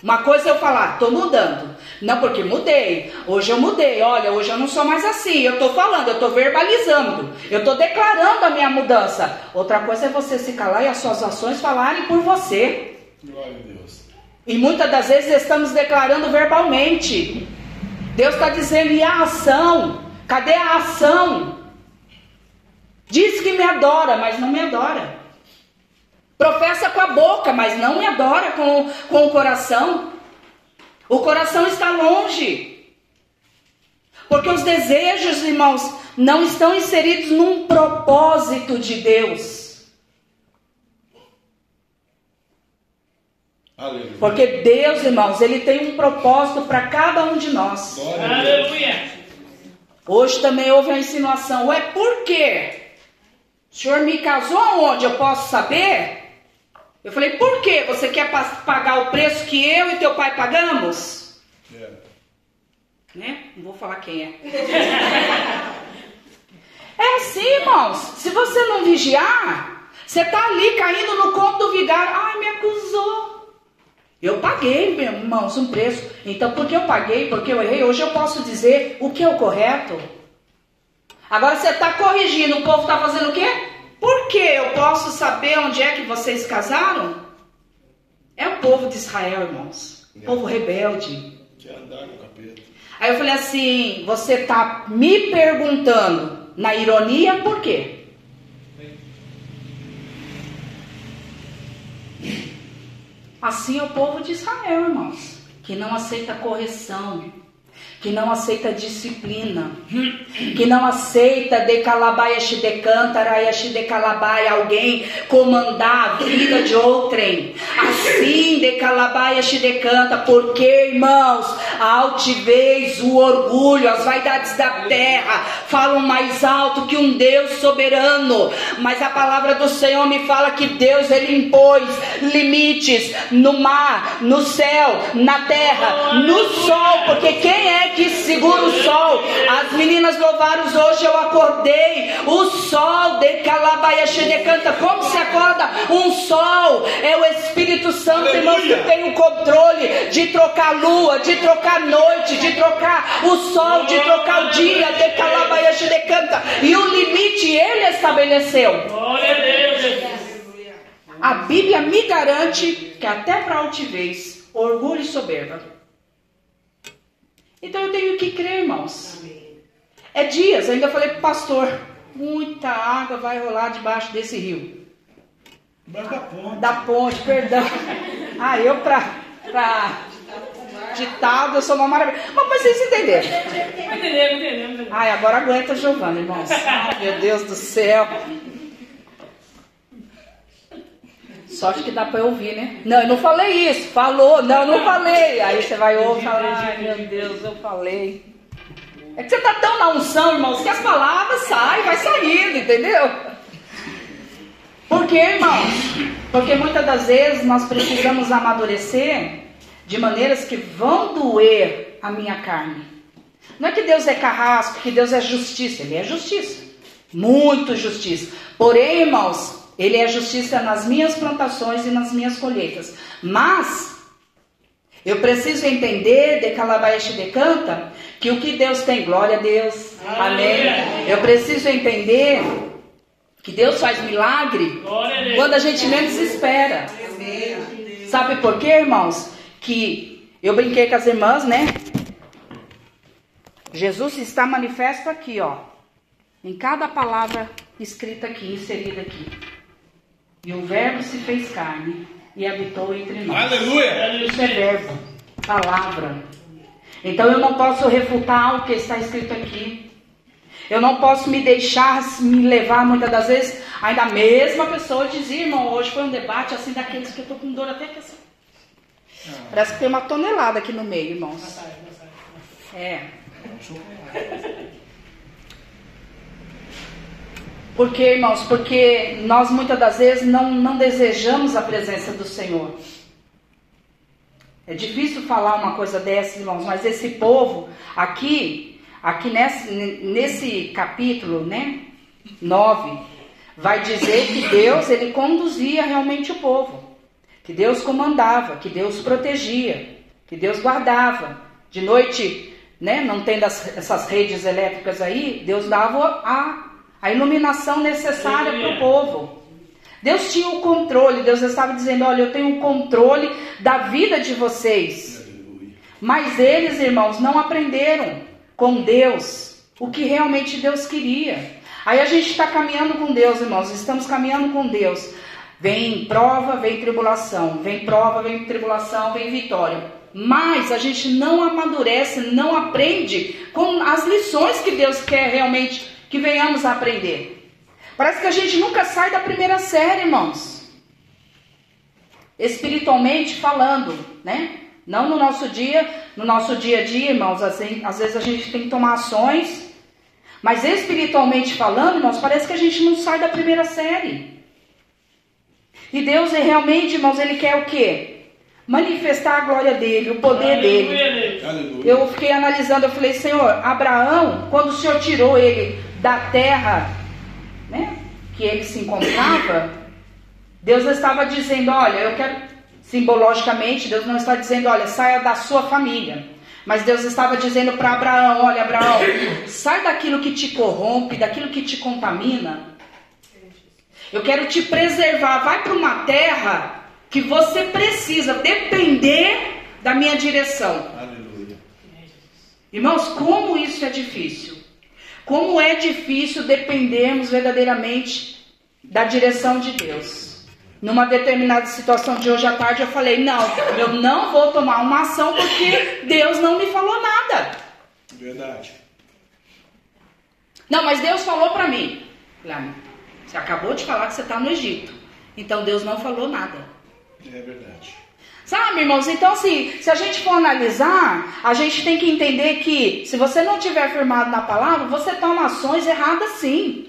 Uma 0.02 0.18
coisa 0.18 0.50
é 0.50 0.52
eu 0.52 0.58
falar, 0.58 0.92
estou 0.92 1.10
mudando. 1.10 1.74
Não, 2.02 2.20
porque 2.20 2.44
mudei. 2.44 3.10
Hoje 3.26 3.50
eu 3.50 3.58
mudei. 3.58 4.02
Olha, 4.02 4.30
hoje 4.30 4.50
eu 4.50 4.58
não 4.58 4.68
sou 4.68 4.84
mais 4.84 5.02
assim. 5.02 5.40
Eu 5.40 5.54
estou 5.54 5.72
falando, 5.72 6.08
eu 6.08 6.14
estou 6.14 6.32
verbalizando. 6.32 7.30
Eu 7.50 7.60
estou 7.60 7.76
declarando 7.76 8.44
a 8.44 8.50
minha 8.50 8.68
mudança. 8.68 9.40
Outra 9.54 9.80
coisa 9.80 10.04
é 10.04 10.08
você 10.10 10.38
se 10.38 10.52
calar 10.52 10.82
e 10.82 10.88
as 10.88 10.98
suas 10.98 11.22
ações 11.22 11.62
falarem 11.62 12.02
por 12.02 12.20
você. 12.20 12.98
Glória 13.24 13.56
a 13.56 13.72
Deus. 13.72 14.02
E 14.46 14.58
muitas 14.58 14.90
das 14.90 15.08
vezes 15.08 15.42
estamos 15.42 15.70
declarando 15.70 16.28
verbalmente. 16.28 17.48
Deus 18.16 18.34
está 18.34 18.50
dizendo, 18.50 18.92
e 18.92 19.02
a 19.02 19.22
ação? 19.22 20.02
Cadê 20.28 20.52
a 20.52 20.76
ação? 20.76 21.59
Diz 23.10 23.40
que 23.40 23.52
me 23.52 23.62
adora, 23.62 24.16
mas 24.16 24.38
não 24.38 24.48
me 24.48 24.60
adora. 24.60 25.18
Professa 26.38 26.88
com 26.90 27.00
a 27.00 27.08
boca, 27.08 27.52
mas 27.52 27.78
não 27.78 27.98
me 27.98 28.06
adora 28.06 28.52
com, 28.52 28.90
com 29.08 29.26
o 29.26 29.30
coração. 29.30 30.12
O 31.08 31.18
coração 31.18 31.66
está 31.66 31.90
longe. 31.90 32.94
Porque 34.28 34.48
os 34.48 34.62
desejos, 34.62 35.42
irmãos, 35.42 35.82
não 36.16 36.44
estão 36.44 36.74
inseridos 36.74 37.32
num 37.32 37.66
propósito 37.66 38.78
de 38.78 39.00
Deus. 39.00 39.90
Aleluia. 43.76 44.12
Porque 44.20 44.46
Deus, 44.46 45.02
irmãos, 45.02 45.40
Ele 45.40 45.60
tem 45.60 45.92
um 45.92 45.96
propósito 45.96 46.62
para 46.62 46.86
cada 46.88 47.24
um 47.24 47.38
de 47.38 47.50
nós. 47.50 47.98
Aleluia. 47.98 49.10
Hoje 50.06 50.40
também 50.40 50.70
houve 50.70 50.90
a 50.90 50.98
insinuação, 50.98 51.68
ué, 51.68 51.80
por 51.92 52.24
quê? 52.24 52.79
O 53.70 53.76
senhor 53.76 54.00
me 54.00 54.18
casou 54.18 54.58
aonde? 54.58 55.04
Eu 55.04 55.16
posso 55.16 55.50
saber? 55.50 56.18
Eu 57.04 57.12
falei, 57.12 57.38
por 57.38 57.62
quê? 57.62 57.84
Você 57.86 58.08
quer 58.08 58.30
pagar 58.30 59.02
o 59.02 59.10
preço 59.10 59.46
que 59.46 59.64
eu 59.64 59.90
e 59.90 59.96
teu 59.96 60.14
pai 60.14 60.34
pagamos? 60.34 61.40
É. 61.74 61.88
Né? 63.14 63.44
Não 63.56 63.64
vou 63.64 63.74
falar 63.74 63.96
quem 63.96 64.22
é. 64.22 64.34
é 66.98 67.16
assim, 67.16 67.46
irmãos. 67.46 67.96
Se 68.18 68.30
você 68.30 68.66
não 68.66 68.84
vigiar, 68.84 69.90
você 70.06 70.24
tá 70.24 70.46
ali 70.46 70.72
caindo 70.72 71.14
no 71.14 71.32
conto 71.32 71.58
do 71.58 71.72
vigário. 71.72 72.14
Ai, 72.14 72.38
me 72.38 72.48
acusou. 72.48 73.54
Eu 74.20 74.38
paguei, 74.38 75.00
irmãos, 75.00 75.56
um 75.56 75.68
preço. 75.68 76.10
Então, 76.26 76.52
porque 76.52 76.76
eu 76.76 76.82
paguei, 76.82 77.28
porque 77.28 77.52
eu 77.52 77.62
errei, 77.62 77.82
hoje 77.82 78.02
eu 78.02 78.10
posso 78.10 78.42
dizer 78.42 78.98
o 79.00 79.10
que 79.10 79.22
é 79.22 79.28
o 79.28 79.38
correto. 79.38 79.98
Agora 81.30 81.54
você 81.54 81.68
está 81.68 81.92
corrigindo, 81.92 82.58
o 82.58 82.62
povo 82.62 82.82
está 82.82 82.98
fazendo 82.98 83.30
o 83.30 83.32
quê? 83.32 83.46
Por 84.00 84.26
que 84.26 84.38
eu 84.38 84.70
posso 84.70 85.12
saber 85.12 85.60
onde 85.60 85.80
é 85.80 85.92
que 85.92 86.02
vocês 86.02 86.44
casaram? 86.44 87.20
É 88.36 88.48
o 88.48 88.56
povo 88.56 88.88
de 88.88 88.96
Israel, 88.96 89.42
irmãos. 89.42 90.10
O 90.16 90.20
povo 90.22 90.44
rebelde. 90.44 91.38
Aí 92.98 93.10
eu 93.10 93.16
falei 93.16 93.32
assim: 93.32 94.02
você 94.04 94.34
está 94.40 94.86
me 94.88 95.30
perguntando 95.30 96.52
na 96.56 96.74
ironia 96.74 97.42
por 97.42 97.60
quê? 97.60 98.06
Assim 103.40 103.78
é 103.78 103.82
o 103.84 103.90
povo 103.90 104.22
de 104.22 104.32
Israel, 104.32 104.86
irmãos, 104.86 105.38
que 105.62 105.76
não 105.76 105.94
aceita 105.94 106.34
correção, 106.34 107.32
que 108.00 108.10
não 108.10 108.30
aceita 108.30 108.72
disciplina, 108.72 109.72
que 110.56 110.64
não 110.64 110.86
aceita 110.86 111.60
de 111.60 111.78
calabaia 111.78 112.38
de 112.38 112.70
cântara 112.78 113.50
de 113.50 113.82
calabaia 113.82 114.52
alguém 114.52 115.04
comandar 115.28 116.18
a 116.18 116.24
vida 116.24 116.62
de 116.62 116.74
outrem. 116.74 117.54
Assim 117.78 118.58
de 118.58 118.72
calabaia 118.72 119.42
de 119.42 119.72
canta, 119.74 120.16
porque 120.18 120.92
irmãos, 120.92 121.46
a 121.78 121.98
altivez, 121.98 123.00
o 123.02 123.16
orgulho, 123.16 123.90
as 123.90 124.02
vaidades 124.02 124.56
da 124.56 124.70
terra 124.88 125.44
falam 125.66 126.00
mais 126.00 126.42
alto 126.42 126.86
que 126.86 126.96
um 126.96 127.18
Deus 127.18 127.60
soberano. 127.60 128.50
Mas 128.78 129.02
a 129.02 129.10
palavra 129.10 129.56
do 129.56 129.68
Senhor 129.68 130.06
me 130.06 130.20
fala 130.26 130.52
que 130.52 130.68
Deus 130.68 131.10
ele 131.10 131.36
impôs 131.36 131.84
limites 132.22 133.14
no 133.30 133.60
mar, 133.60 134.18
no 134.22 134.40
céu, 134.40 135.00
na 135.14 135.40
terra, 135.42 136.14
no 136.14 136.48
sol, 136.48 137.04
porque 137.06 137.34
quem 137.34 137.68
é 137.68 137.89
que 137.94 138.10
segura 138.10 138.62
o 138.62 138.72
sol. 138.82 139.22
As 139.48 139.72
meninas 139.72 140.18
louvaram 140.18 140.64
hoje, 140.64 141.04
eu 141.04 141.16
acordei. 141.16 142.10
O 142.26 142.44
sol 142.44 143.18
de 143.18 143.28
Calabaiaxê 143.42 144.24
de 144.24 144.38
canta. 144.44 144.72
Como 144.74 145.02
se 145.02 145.16
acorda? 145.16 145.70
Um 145.90 146.12
sol. 146.12 146.86
É 147.02 147.16
o 147.16 147.24
Espírito 147.26 147.92
Santo, 147.92 148.28
irmãos, 148.28 148.62
que 148.62 148.76
tem 148.76 149.10
o 149.10 149.14
controle 149.14 149.88
de 150.10 150.28
trocar 150.28 150.74
lua, 150.80 151.18
de 151.20 151.36
trocar 151.36 151.80
noite, 151.80 152.36
de 152.36 152.52
trocar 152.52 153.24
o 153.24 153.36
sol, 153.52 153.84
de 153.86 154.00
trocar 154.00 154.46
o 154.46 154.50
dia 154.50 154.92
de 154.92 155.10
Calabaiaxê 155.16 155.88
de 155.88 156.00
canta. 156.00 156.42
E 156.62 156.74
o 156.76 156.86
limite 156.86 157.52
ele 157.52 157.84
estabeleceu. 157.88 158.88
Glória 158.88 159.30
a 159.30 159.40
Deus. 159.40 160.20
A 161.20 161.34
Bíblia 161.34 161.80
me 161.80 162.02
garante 162.02 162.96
que 162.98 163.06
até 163.06 163.42
para 163.42 163.58
altivez, 163.58 164.48
orgulho 164.54 165.02
e 165.02 165.04
soberba 165.04 165.79
então 167.62 167.82
eu 167.82 167.92
tenho 167.92 168.16
que 168.16 168.32
crer, 168.32 168.60
irmãos. 168.60 169.18
Amém. 169.20 169.58
É 170.12 170.24
dias, 170.24 170.66
eu 170.66 170.74
ainda 170.74 170.88
falei 170.88 171.10
para 171.10 171.18
o 171.18 171.22
pastor, 171.22 171.80
muita 172.14 172.68
água 172.68 173.16
vai 173.18 173.38
rolar 173.38 173.68
debaixo 173.68 174.12
desse 174.12 174.36
rio. 174.36 174.86
Da 175.86 176.02
ponte. 176.02 176.60
Da 176.60 176.72
ponte, 176.82 177.22
perdão. 177.22 177.64
Ah, 178.42 178.58
eu 178.58 178.78
para 178.78 179.04
pra 179.50 179.98
ditado, 180.96 181.56
eu 181.56 181.62
sou 181.62 181.76
uma 181.76 181.86
maravilha. 181.86 182.18
Mas 182.34 182.62
vocês 182.62 182.80
entenderam. 182.86 183.28
Entendemos, 183.96 184.42
entendemos. 184.42 184.86
Ai, 184.90 185.10
agora 185.10 185.36
aguenta 185.38 185.74
Giovana, 185.74 186.20
irmãos. 186.20 186.48
Meu 187.00 187.20
Deus 187.20 187.44
do 187.44 187.54
céu. 187.54 188.08
Sorte 191.50 191.82
que 191.82 191.90
dá 191.90 192.04
para 192.04 192.22
ouvir, 192.24 192.54
né? 192.54 192.80
Não, 192.84 193.02
eu 193.02 193.08
não 193.08 193.18
falei 193.18 193.68
isso. 193.68 193.88
Falou. 193.88 194.40
Não, 194.42 194.66
não 194.66 194.84
falei. 194.84 195.40
Aí 195.40 195.60
você 195.60 195.74
vai 195.74 195.96
ouvir 195.98 196.24
e 196.24 196.28
ai 196.28 196.78
meu 196.78 197.08
Deus, 197.08 197.42
eu 197.42 197.56
falei. 197.56 198.24
É 199.16 199.24
que 199.24 199.30
você 199.30 199.40
tá 199.40 199.54
tão 199.54 199.78
na 199.78 199.88
unção, 199.90 200.34
irmãos, 200.34 200.62
que 200.62 200.68
as 200.68 200.78
palavras 200.78 201.40
saem, 201.42 201.82
vai 201.84 201.96
saindo, 201.96 202.58
entendeu? 202.58 203.10
Por 204.88 205.06
quê, 205.06 205.18
irmãos? 205.18 205.74
Porque 206.30 206.54
muitas 206.54 206.86
das 206.86 207.06
vezes 207.06 207.44
nós 207.44 207.64
precisamos 207.66 208.30
amadurecer 208.30 209.40
de 209.86 209.98
maneiras 209.98 210.44
que 210.44 210.56
vão 210.56 211.14
doer 211.14 211.98
a 212.00 212.10
minha 212.10 212.36
carne. 212.42 212.84
Não 213.58 213.68
é 213.68 213.72
que 213.72 213.82
Deus 213.82 214.06
é 214.06 214.14
carrasco, 214.14 214.80
que 214.80 214.90
Deus 214.90 215.12
é 215.12 215.20
justiça. 215.20 215.82
Ele 215.82 215.96
é 215.96 216.04
justiça. 216.04 216.62
Muito 217.12 217.74
justiça. 217.74 218.32
Porém, 218.56 219.02
irmãos, 219.02 219.59
Ele 219.80 219.96
é 219.96 220.06
justiça 220.06 220.60
nas 220.60 220.84
minhas 220.84 221.14
plantações 221.14 221.86
e 221.86 221.90
nas 221.90 222.12
minhas 222.12 222.36
colheitas. 222.36 222.94
Mas, 223.22 223.96
eu 225.06 225.20
preciso 225.20 225.64
entender, 225.64 226.40
de 226.40 226.50
Calabaeste 226.50 227.14
decanta, 227.14 227.90
que 228.20 228.30
o 228.30 228.38
que 228.38 228.58
Deus 228.58 228.82
tem, 228.82 229.06
glória 229.06 229.38
a 229.38 229.40
Deus. 229.40 229.94
Amém. 230.06 231.08
Eu 231.08 231.16
preciso 231.22 231.66
entender 231.66 232.42
que 233.42 233.52
Deus 233.52 233.80
faz 233.80 234.02
milagre 234.02 234.82
quando 235.34 235.54
a 235.54 235.58
gente 235.58 235.86
menos 235.86 236.14
espera. 236.14 236.84
Sabe 238.10 238.36
por 238.42 238.58
quê, 238.58 238.80
irmãos? 238.80 239.30
Que 239.62 240.28
eu 240.42 240.54
brinquei 240.54 240.88
com 240.88 240.96
as 240.96 241.06
irmãs, 241.06 241.44
né? 241.46 241.68
Jesus 243.72 244.18
está 244.18 244.44
manifesto 244.44 245.08
aqui, 245.08 245.40
ó. 245.40 245.56
Em 246.44 246.54
cada 246.58 246.86
palavra 246.86 247.48
escrita 247.78 248.26
aqui, 248.26 248.52
inserida 248.52 249.00
aqui. 249.00 249.24
E 250.44 250.52
o 250.52 250.64
verbo 250.64 251.02
se 251.02 251.18
fez 251.18 251.50
carne 251.50 252.06
e 252.34 252.46
habitou 252.46 252.94
entre 252.94 253.24
nós. 253.24 253.52
Aleluia! 253.52 254.24
Isso 254.24 254.40
é 254.40 254.46
verbo, 254.46 254.98
palavra. 255.46 256.24
Então 257.04 257.30
eu 257.30 257.38
não 257.38 257.54
posso 257.54 257.88
refutar 257.88 258.56
o 258.56 258.64
que 258.64 258.72
está 258.72 258.98
escrito 258.98 259.32
aqui. 259.32 259.90
Eu 260.70 260.80
não 260.80 260.96
posso 260.96 261.28
me 261.28 261.42
deixar 261.42 262.02
me 262.20 262.46
levar 262.46 262.86
muitas 262.86 263.10
das 263.10 263.26
vezes. 263.26 263.62
Ainda 263.82 264.02
a 264.02 264.10
mesma 264.10 264.66
pessoa 264.66 265.08
dizia, 265.08 265.46
irmão, 265.46 265.72
hoje 265.72 265.90
foi 265.90 266.04
um 266.04 266.10
debate 266.10 266.54
assim 266.54 266.72
daqueles 266.72 267.12
que 267.12 267.20
eu 267.20 267.26
tô 267.26 267.34
com 267.34 267.52
dor 267.52 267.68
até 267.68 267.88
que. 267.88 268.00
Parece 269.50 269.72
que 269.74 269.78
tem 269.80 269.88
uma 269.88 270.02
tonelada 270.02 270.58
aqui 270.58 270.72
no 270.72 270.84
meio, 270.84 271.10
irmãos. 271.10 271.58
É. 272.74 273.08
Por 277.76 277.92
quê, 277.92 278.14
irmãos? 278.14 278.42
Porque 278.44 279.18
nós 279.22 279.50
muitas 279.50 279.78
das 279.78 279.98
vezes 279.98 280.26
não, 280.26 280.50
não 280.52 280.76
desejamos 280.76 281.56
a 281.56 281.62
presença 281.62 282.12
do 282.12 282.24
Senhor. 282.24 282.74
É 284.66 284.74
difícil 284.74 285.22
falar 285.22 285.56
uma 285.56 285.74
coisa 285.74 285.98
dessa, 285.98 286.38
irmãos, 286.38 286.64
mas 286.64 286.84
esse 286.84 287.08
povo 287.10 287.68
aqui, 287.96 288.80
aqui 289.02 289.28
nesse, 289.30 289.72
nesse 289.72 290.68
capítulo, 290.74 291.44
né, 291.44 291.80
9, 292.40 293.00
vai 293.56 293.82
dizer 293.82 294.28
que 294.28 294.48
Deus, 294.48 294.88
ele 294.88 295.12
conduzia 295.12 295.84
realmente 295.84 296.30
o 296.32 296.36
povo. 296.36 296.90
Que 297.42 297.52
Deus 297.52 297.82
comandava, 297.82 298.56
que 298.56 298.68
Deus 298.68 299.00
protegia, 299.00 299.98
que 300.26 300.36
Deus 300.36 300.60
guardava. 300.60 301.40
De 301.70 301.80
noite, 301.80 302.54
né, 302.80 303.00
não 303.00 303.22
tendo 303.22 303.44
as, 303.44 303.76
essas 303.76 304.08
redes 304.08 304.44
elétricas 304.44 305.02
aí, 305.02 305.42
Deus 305.44 305.68
dava 305.68 306.22
a, 306.24 306.69
a 307.00 307.10
iluminação 307.10 307.80
necessária 307.80 308.58
para 308.58 308.74
o 308.74 308.78
povo. 308.78 309.40
Deus 310.02 310.32
tinha 310.32 310.48
o 310.48 310.60
controle, 310.60 311.22
Deus 311.22 311.42
estava 311.42 311.74
dizendo: 311.74 312.04
Olha, 312.04 312.22
eu 312.22 312.32
tenho 312.32 312.56
o 312.56 312.60
controle 312.60 313.30
da 313.60 313.78
vida 313.88 314.20
de 314.20 314.34
vocês. 314.34 315.20
Mas 316.00 316.38
eles, 316.38 316.80
irmãos, 316.80 317.20
não 317.20 317.38
aprenderam 317.38 318.20
com 318.56 318.82
Deus 318.82 319.62
o 319.78 319.90
que 319.90 320.04
realmente 320.04 320.56
Deus 320.58 320.86
queria. 320.86 321.60
Aí 321.84 322.00
a 322.00 322.06
gente 322.06 322.30
está 322.30 322.46
caminhando 322.46 322.94
com 322.94 323.12
Deus, 323.12 323.40
irmãos, 323.40 323.70
estamos 323.70 324.06
caminhando 324.06 324.52
com 324.52 324.66
Deus. 324.68 325.14
Vem 325.58 326.06
prova, 326.06 326.56
vem 326.56 326.80
tribulação, 326.80 327.58
vem 327.62 327.80
prova, 327.80 328.22
vem 328.22 328.44
tribulação, 328.44 329.12
vem 329.12 329.30
vitória. 329.30 329.92
Mas 330.12 330.72
a 330.72 330.78
gente 330.78 331.08
não 331.10 331.42
amadurece, 331.42 332.32
não 332.32 332.56
aprende 332.56 333.46
com 333.52 333.82
as 333.82 334.06
lições 334.06 334.60
que 334.60 334.72
Deus 334.72 335.02
quer 335.02 335.28
realmente 335.30 335.89
que 336.10 336.18
venhamos 336.18 336.66
a 336.66 336.72
aprender. 336.72 337.50
Parece 337.96 338.20
que 338.20 338.26
a 338.26 338.32
gente 338.32 338.56
nunca 338.56 338.84
sai 338.84 339.10
da 339.10 339.20
primeira 339.20 339.58
série, 339.58 340.02
irmãos. 340.02 340.68
Espiritualmente 342.38 343.36
falando, 343.36 343.96
né? 344.24 344.56
Não 344.86 345.08
no 345.08 345.16
nosso 345.16 345.48
dia, 345.48 345.88
no 346.16 346.24
nosso 346.24 346.56
dia 346.56 346.80
a 346.80 346.84
dia, 346.84 347.12
irmãos, 347.12 347.42
assim, 347.42 347.82
às 347.84 347.98
vezes 347.98 348.16
a 348.16 348.20
gente 348.20 348.50
tem 348.50 348.62
que 348.62 348.70
tomar 348.70 348.94
ações, 348.94 349.70
mas 350.42 350.64
espiritualmente 350.64 351.54
falando, 351.54 351.98
irmãos, 351.98 352.18
parece 352.18 352.46
que 352.46 352.54
a 352.54 352.58
gente 352.58 352.82
não 352.82 352.96
sai 352.96 353.20
da 353.20 353.28
primeira 353.28 353.64
série. 353.64 354.40
E 355.92 356.02
Deus 356.02 356.32
é 356.34 356.40
realmente, 356.40 356.94
irmãos, 356.94 357.18
ele 357.18 357.36
quer 357.36 357.56
o 357.56 357.66
quê? 357.66 358.16
manifestar 358.66 359.38
a 359.38 359.40
glória 359.46 359.74
dele, 359.74 360.10
o 360.10 360.20
poder 360.20 360.58
Aleluia. 360.58 361.12
dele. 361.12 361.44
Aleluia. 361.44 361.90
Eu 361.90 362.06
fiquei 362.06 362.30
analisando, 362.30 362.86
eu 362.86 362.90
falei, 362.90 363.12
Senhor, 363.14 363.50
Abraão, 363.64 364.46
quando 364.48 364.68
o 364.68 364.72
Senhor 364.72 365.00
tirou 365.00 365.36
ele 365.36 365.89
da 366.00 366.30
terra, 366.30 366.90
né, 367.68 367.96
que 368.36 368.44
ele 368.44 368.64
se 368.64 368.80
encontrava, 368.80 369.70
Deus 370.62 370.84
estava 370.84 371.26
dizendo, 371.26 371.70
olha, 371.70 371.98
eu 371.98 372.16
quero, 372.16 372.36
simbologicamente, 372.82 373.88
Deus 373.88 374.06
não 374.06 374.16
está 374.16 374.34
dizendo, 374.34 374.68
olha, 374.68 374.86
saia 374.86 375.20
da 375.20 375.34
sua 375.34 375.64
família. 375.64 376.26
Mas 376.66 376.82
Deus 376.82 377.04
estava 377.04 377.36
dizendo 377.36 377.72
para 377.78 377.92
Abraão, 377.92 378.44
olha, 378.44 378.62
Abraão, 378.62 379.00
sai 379.46 379.82
daquilo 379.82 380.20
que 380.20 380.32
te 380.32 380.48
corrompe, 380.48 381.16
daquilo 381.16 381.48
que 381.48 381.62
te 381.62 381.78
contamina. 381.78 382.70
Eu 384.12 384.22
quero 384.22 384.46
te 384.46 384.62
preservar, 384.62 385.38
vai 385.38 385.62
para 385.62 385.72
uma 385.72 386.04
terra 386.04 386.84
que 387.08 387.20
você 387.22 387.64
precisa 387.64 388.34
depender 388.34 389.62
da 389.82 389.94
minha 389.94 390.16
direção. 390.16 390.86
Aleluia. 390.98 391.56
Irmãos, 392.72 393.08
como 393.08 393.56
isso 393.56 393.84
é 393.84 393.90
difícil. 393.90 394.59
Como 395.30 395.60
é 395.60 395.76
difícil 395.76 396.42
dependermos 396.42 397.30
verdadeiramente 397.30 398.44
da 398.82 399.04
direção 399.04 399.60
de 399.60 399.70
Deus. 399.70 400.44
Numa 400.82 401.04
determinada 401.04 401.66
situação 401.66 402.16
de 402.16 402.28
hoje 402.28 402.44
à 402.44 402.56
tarde, 402.56 402.82
eu 402.82 402.88
falei: 402.88 403.22
não, 403.22 403.40
eu 403.78 403.92
não 403.92 404.32
vou 404.32 404.50
tomar 404.50 404.82
uma 404.82 405.02
ação 405.02 405.32
porque 405.32 406.02
Deus 406.08 406.40
não 406.40 406.58
me 406.58 406.66
falou 406.72 407.00
nada. 407.00 407.52
Verdade. 408.14 408.72
Não, 410.68 410.84
mas 410.84 410.98
Deus 410.98 411.22
falou 411.22 411.50
para 411.50 411.68
mim. 411.68 412.04
Você 413.24 413.36
acabou 413.36 413.72
de 413.72 413.84
falar 413.84 414.08
que 414.08 414.14
você 414.14 414.22
está 414.22 414.40
no 414.40 414.50
Egito. 414.50 414.92
Então 415.36 415.62
Deus 415.62 415.84
não 415.84 416.00
falou 416.00 416.28
nada. 416.28 416.58
É 417.24 417.40
verdade. 417.40 417.99
Sabe, 418.50 418.80
irmãos? 418.80 419.06
Então, 419.06 419.34
assim, 419.34 419.72
se 419.80 419.88
a 419.88 419.94
gente 419.94 420.22
for 420.22 420.32
analisar, 420.32 421.38
a 421.44 421.54
gente 421.54 421.84
tem 421.84 421.98
que 421.98 422.10
entender 422.10 422.54
que 422.54 423.04
se 423.06 423.16
você 423.16 423.42
não 423.42 423.60
tiver 423.60 423.92
firmado 423.92 424.28
na 424.28 424.40
palavra, 424.40 424.88
você 424.88 425.12
toma 425.12 425.46
ações 425.46 425.86
erradas 425.86 426.30
sim. 426.40 426.84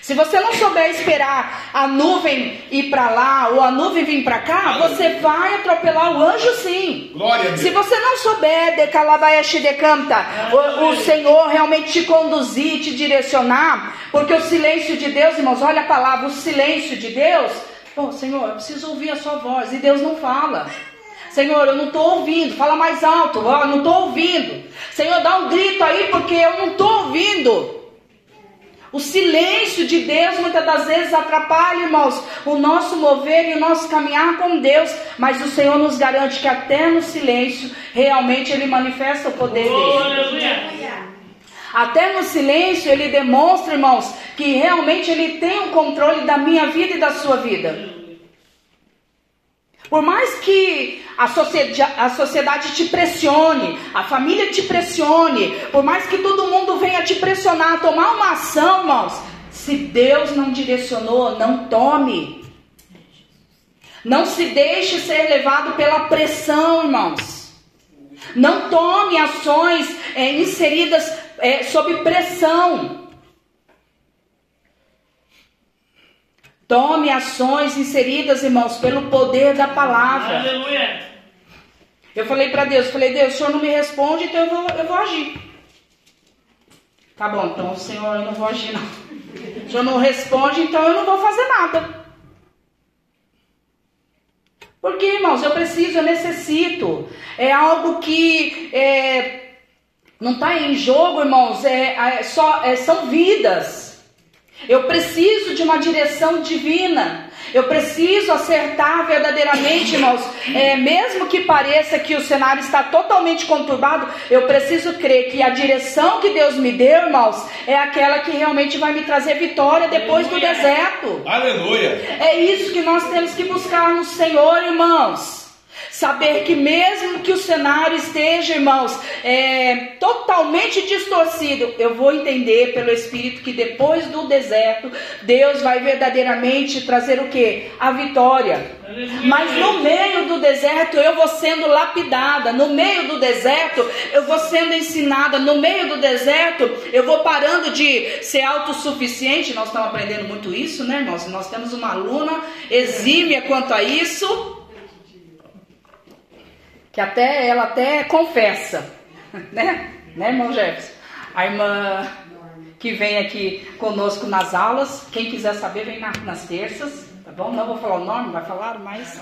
Se 0.00 0.14
você 0.14 0.40
não 0.40 0.54
souber 0.54 0.88
esperar 0.88 1.68
a 1.74 1.86
nuvem 1.86 2.58
ir 2.70 2.84
para 2.84 3.10
lá 3.10 3.48
ou 3.48 3.60
a 3.60 3.70
nuvem 3.70 4.02
vir 4.06 4.24
para 4.24 4.38
cá, 4.38 4.78
você 4.78 5.16
vai 5.20 5.56
atropelar 5.56 6.16
o 6.16 6.22
anjo 6.22 6.54
sim. 6.62 7.10
Glória 7.12 7.44
a 7.44 7.48
Deus. 7.48 7.60
Se 7.60 7.68
você 7.68 8.00
não 8.00 8.16
souber 8.16 8.76
de 8.76 8.86
calabaeste 8.86 9.60
de 9.60 9.74
canta, 9.74 10.24
o, 10.52 10.86
o 10.86 10.96
Senhor 10.96 11.48
realmente 11.48 11.92
te 11.92 12.04
conduzir, 12.04 12.80
te 12.80 12.96
direcionar, 12.96 13.94
porque 14.10 14.32
o 14.32 14.40
silêncio 14.40 14.96
de 14.96 15.10
Deus, 15.10 15.36
irmãos, 15.36 15.60
olha 15.60 15.82
a 15.82 15.86
palavra, 15.86 16.28
o 16.28 16.32
silêncio 16.32 16.96
de 16.96 17.08
Deus 17.08 17.52
Pô, 17.96 18.12
Senhor, 18.12 18.46
eu 18.46 18.54
preciso 18.56 18.90
ouvir 18.90 19.10
a 19.10 19.16
sua 19.16 19.36
voz. 19.36 19.72
E 19.72 19.78
Deus 19.78 20.02
não 20.02 20.16
fala. 20.16 20.70
Senhor, 21.30 21.66
eu 21.66 21.76
não 21.76 21.86
estou 21.86 22.18
ouvindo. 22.18 22.54
Fala 22.54 22.76
mais 22.76 23.02
alto. 23.02 23.40
Ó, 23.42 23.64
não 23.64 23.78
estou 23.78 24.08
ouvindo. 24.08 24.64
Senhor, 24.92 25.22
dá 25.22 25.38
um 25.38 25.48
grito 25.48 25.82
aí 25.82 26.08
porque 26.10 26.34
eu 26.34 26.58
não 26.58 26.72
estou 26.72 27.04
ouvindo. 27.04 27.74
O 28.92 29.00
silêncio 29.00 29.86
de 29.86 30.00
Deus 30.00 30.38
muitas 30.38 30.64
das 30.64 30.86
vezes 30.86 31.14
atrapalha, 31.14 31.84
irmãos, 31.84 32.22
o 32.44 32.56
nosso 32.56 32.96
mover 32.96 33.48
e 33.48 33.54
o 33.54 33.60
nosso 33.60 33.88
caminhar 33.88 34.36
com 34.36 34.60
Deus. 34.60 34.94
Mas 35.16 35.42
o 35.42 35.48
Senhor 35.48 35.78
nos 35.78 35.96
garante 35.96 36.38
que 36.38 36.48
até 36.48 36.90
no 36.90 37.00
silêncio, 37.00 37.70
realmente 37.94 38.52
Ele 38.52 38.66
manifesta 38.66 39.30
o 39.30 39.32
poder 39.32 39.70
oh, 39.70 40.04
dele. 40.04 40.85
Até 41.76 42.14
no 42.14 42.22
silêncio 42.22 42.90
ele 42.90 43.08
demonstra, 43.08 43.74
irmãos, 43.74 44.10
que 44.34 44.54
realmente 44.54 45.10
ele 45.10 45.36
tem 45.36 45.68
o 45.68 45.72
controle 45.72 46.22
da 46.22 46.38
minha 46.38 46.68
vida 46.68 46.94
e 46.94 46.98
da 46.98 47.12
sua 47.12 47.36
vida. 47.36 47.94
Por 49.90 50.00
mais 50.00 50.36
que 50.36 51.04
a 51.18 51.28
sociedade, 51.28 51.82
a 51.82 52.08
sociedade 52.08 52.74
te 52.74 52.86
pressione, 52.86 53.78
a 53.92 54.04
família 54.04 54.50
te 54.50 54.62
pressione, 54.62 55.54
por 55.70 55.84
mais 55.84 56.06
que 56.06 56.16
todo 56.16 56.50
mundo 56.50 56.78
venha 56.78 57.02
te 57.02 57.16
pressionar 57.16 57.74
a 57.74 57.76
tomar 57.76 58.12
uma 58.12 58.30
ação, 58.32 58.80
irmãos, 58.80 59.12
se 59.50 59.76
Deus 59.76 60.34
não 60.34 60.52
direcionou, 60.52 61.38
não 61.38 61.68
tome. 61.68 62.42
Não 64.02 64.24
se 64.24 64.46
deixe 64.46 64.98
ser 65.00 65.28
levado 65.28 65.76
pela 65.76 66.08
pressão, 66.08 66.84
irmãos. 66.84 67.36
Não 68.34 68.70
tome 68.70 69.18
ações 69.18 69.94
é, 70.14 70.32
inseridas 70.32 71.25
é, 71.38 71.62
sob 71.64 72.02
pressão. 72.02 73.06
Tome 76.68 77.10
ações 77.10 77.76
inseridas, 77.76 78.42
irmãos, 78.42 78.78
pelo 78.78 79.08
poder 79.08 79.54
da 79.54 79.68
palavra. 79.68 80.40
Aleluia. 80.40 81.06
Eu 82.14 82.26
falei 82.26 82.50
para 82.50 82.64
Deus, 82.64 82.90
falei, 82.90 83.12
Deus, 83.12 83.34
o 83.34 83.36
Senhor 83.36 83.50
não 83.52 83.60
me 83.60 83.68
responde, 83.68 84.24
então 84.24 84.40
eu 84.44 84.50
vou, 84.50 84.68
eu 84.70 84.86
vou 84.86 84.96
agir. 84.96 85.38
Tá 87.16 87.28
bom, 87.28 87.46
então, 87.46 87.76
Senhor, 87.76 88.16
eu 88.16 88.22
não 88.22 88.32
vou 88.32 88.48
agir 88.48 88.72
não. 88.72 88.82
O 89.66 89.70
Senhor 89.70 89.82
não 89.82 89.98
responde, 89.98 90.62
então 90.62 90.82
eu 90.82 90.94
não 90.94 91.04
vou 91.04 91.18
fazer 91.18 91.46
nada. 91.48 92.06
Porque, 94.80 95.04
irmãos, 95.04 95.42
eu 95.42 95.50
preciso, 95.50 95.98
eu 95.98 96.02
necessito. 96.02 97.08
É 97.36 97.52
algo 97.52 98.00
que 98.00 98.70
é, 98.72 99.45
não 100.20 100.32
está 100.32 100.58
em 100.58 100.74
jogo, 100.74 101.20
irmãos, 101.20 101.64
é, 101.64 101.94
é 102.18 102.22
só, 102.22 102.62
é, 102.64 102.76
são 102.76 103.06
vidas. 103.06 103.98
Eu 104.68 104.84
preciso 104.84 105.54
de 105.54 105.62
uma 105.62 105.76
direção 105.76 106.40
divina. 106.40 107.30
Eu 107.54 107.64
preciso 107.64 108.32
acertar 108.32 109.06
verdadeiramente, 109.06 109.94
irmãos. 109.94 110.20
É, 110.54 110.76
mesmo 110.76 111.26
que 111.26 111.42
pareça 111.42 111.98
que 111.98 112.14
o 112.14 112.20
cenário 112.20 112.60
está 112.60 112.82
totalmente 112.84 113.46
conturbado, 113.46 114.08
eu 114.30 114.42
preciso 114.42 114.94
crer 114.94 115.30
que 115.30 115.42
a 115.42 115.50
direção 115.50 116.20
que 116.20 116.30
Deus 116.30 116.56
me 116.56 116.72
deu, 116.72 117.04
irmãos, 117.04 117.46
é 117.66 117.76
aquela 117.76 118.20
que 118.20 118.30
realmente 118.30 118.78
vai 118.78 118.92
me 118.92 119.02
trazer 119.02 119.34
vitória 119.34 119.88
depois 119.88 120.26
Aleluia. 120.26 120.48
do 120.48 120.54
deserto. 120.54 121.22
Aleluia! 121.24 122.18
É 122.20 122.40
isso 122.40 122.72
que 122.72 122.82
nós 122.82 123.08
temos 123.10 123.34
que 123.34 123.44
buscar 123.44 123.90
no 123.90 124.04
Senhor, 124.04 124.62
irmãos. 124.64 125.35
Saber 125.96 126.44
que 126.44 126.54
mesmo 126.54 127.20
que 127.20 127.32
o 127.32 127.38
cenário 127.38 127.96
esteja, 127.96 128.56
irmãos, 128.56 128.94
é, 129.24 129.94
totalmente 129.98 130.82
distorcido, 130.82 131.74
eu 131.78 131.94
vou 131.94 132.12
entender 132.12 132.74
pelo 132.74 132.90
Espírito 132.90 133.42
que 133.42 133.50
depois 133.50 134.04
do 134.08 134.28
deserto, 134.28 134.92
Deus 135.22 135.62
vai 135.62 135.80
verdadeiramente 135.80 136.84
trazer 136.84 137.18
o 137.20 137.28
que? 137.28 137.68
A 137.80 137.92
vitória. 137.92 138.72
Mas 139.24 139.50
no 139.52 139.80
meio 139.80 140.26
do 140.28 140.38
deserto 140.38 140.98
eu 140.98 141.14
vou 141.14 141.28
sendo 141.28 141.66
lapidada, 141.66 142.52
no 142.52 142.74
meio 142.74 143.08
do 143.08 143.18
deserto 143.18 143.80
eu 144.12 144.26
vou 144.26 144.38
sendo 144.38 144.74
ensinada, 144.74 145.38
no 145.38 145.62
meio 145.62 145.88
do 145.88 145.96
deserto 145.96 146.70
eu 146.92 147.06
vou 147.06 147.20
parando 147.20 147.70
de 147.70 148.22
ser 148.22 148.42
autossuficiente. 148.42 149.54
Nós 149.54 149.68
estamos 149.68 149.88
aprendendo 149.88 150.28
muito 150.28 150.54
isso, 150.54 150.84
né, 150.84 150.98
irmãos? 150.98 151.26
Nós 151.28 151.48
temos 151.48 151.72
uma 151.72 151.92
aluna 151.92 152.42
exímia 152.70 153.40
quanto 153.40 153.72
a 153.72 153.82
isso 153.82 154.55
que 156.96 157.00
até 157.02 157.46
ela 157.46 157.64
até 157.64 158.04
confessa, 158.04 158.90
né? 159.52 159.92
Né, 160.16 160.30
irmão 160.30 160.50
Jefferson? 160.50 160.94
A 161.34 161.44
irmã 161.44 162.10
que 162.78 162.92
vem 162.92 163.18
aqui 163.18 163.70
conosco 163.78 164.26
nas 164.26 164.54
aulas, 164.54 165.06
quem 165.12 165.30
quiser 165.30 165.52
saber, 165.56 165.84
vem 165.84 166.00
na, 166.00 166.10
nas 166.24 166.48
terças, 166.48 167.06
tá 167.22 167.30
bom? 167.32 167.52
Não 167.52 167.66
vou 167.66 167.76
falar 167.76 167.96
o 167.96 168.04
nome, 168.06 168.32
vai 168.32 168.42
falar, 168.46 168.78
mas 168.78 169.20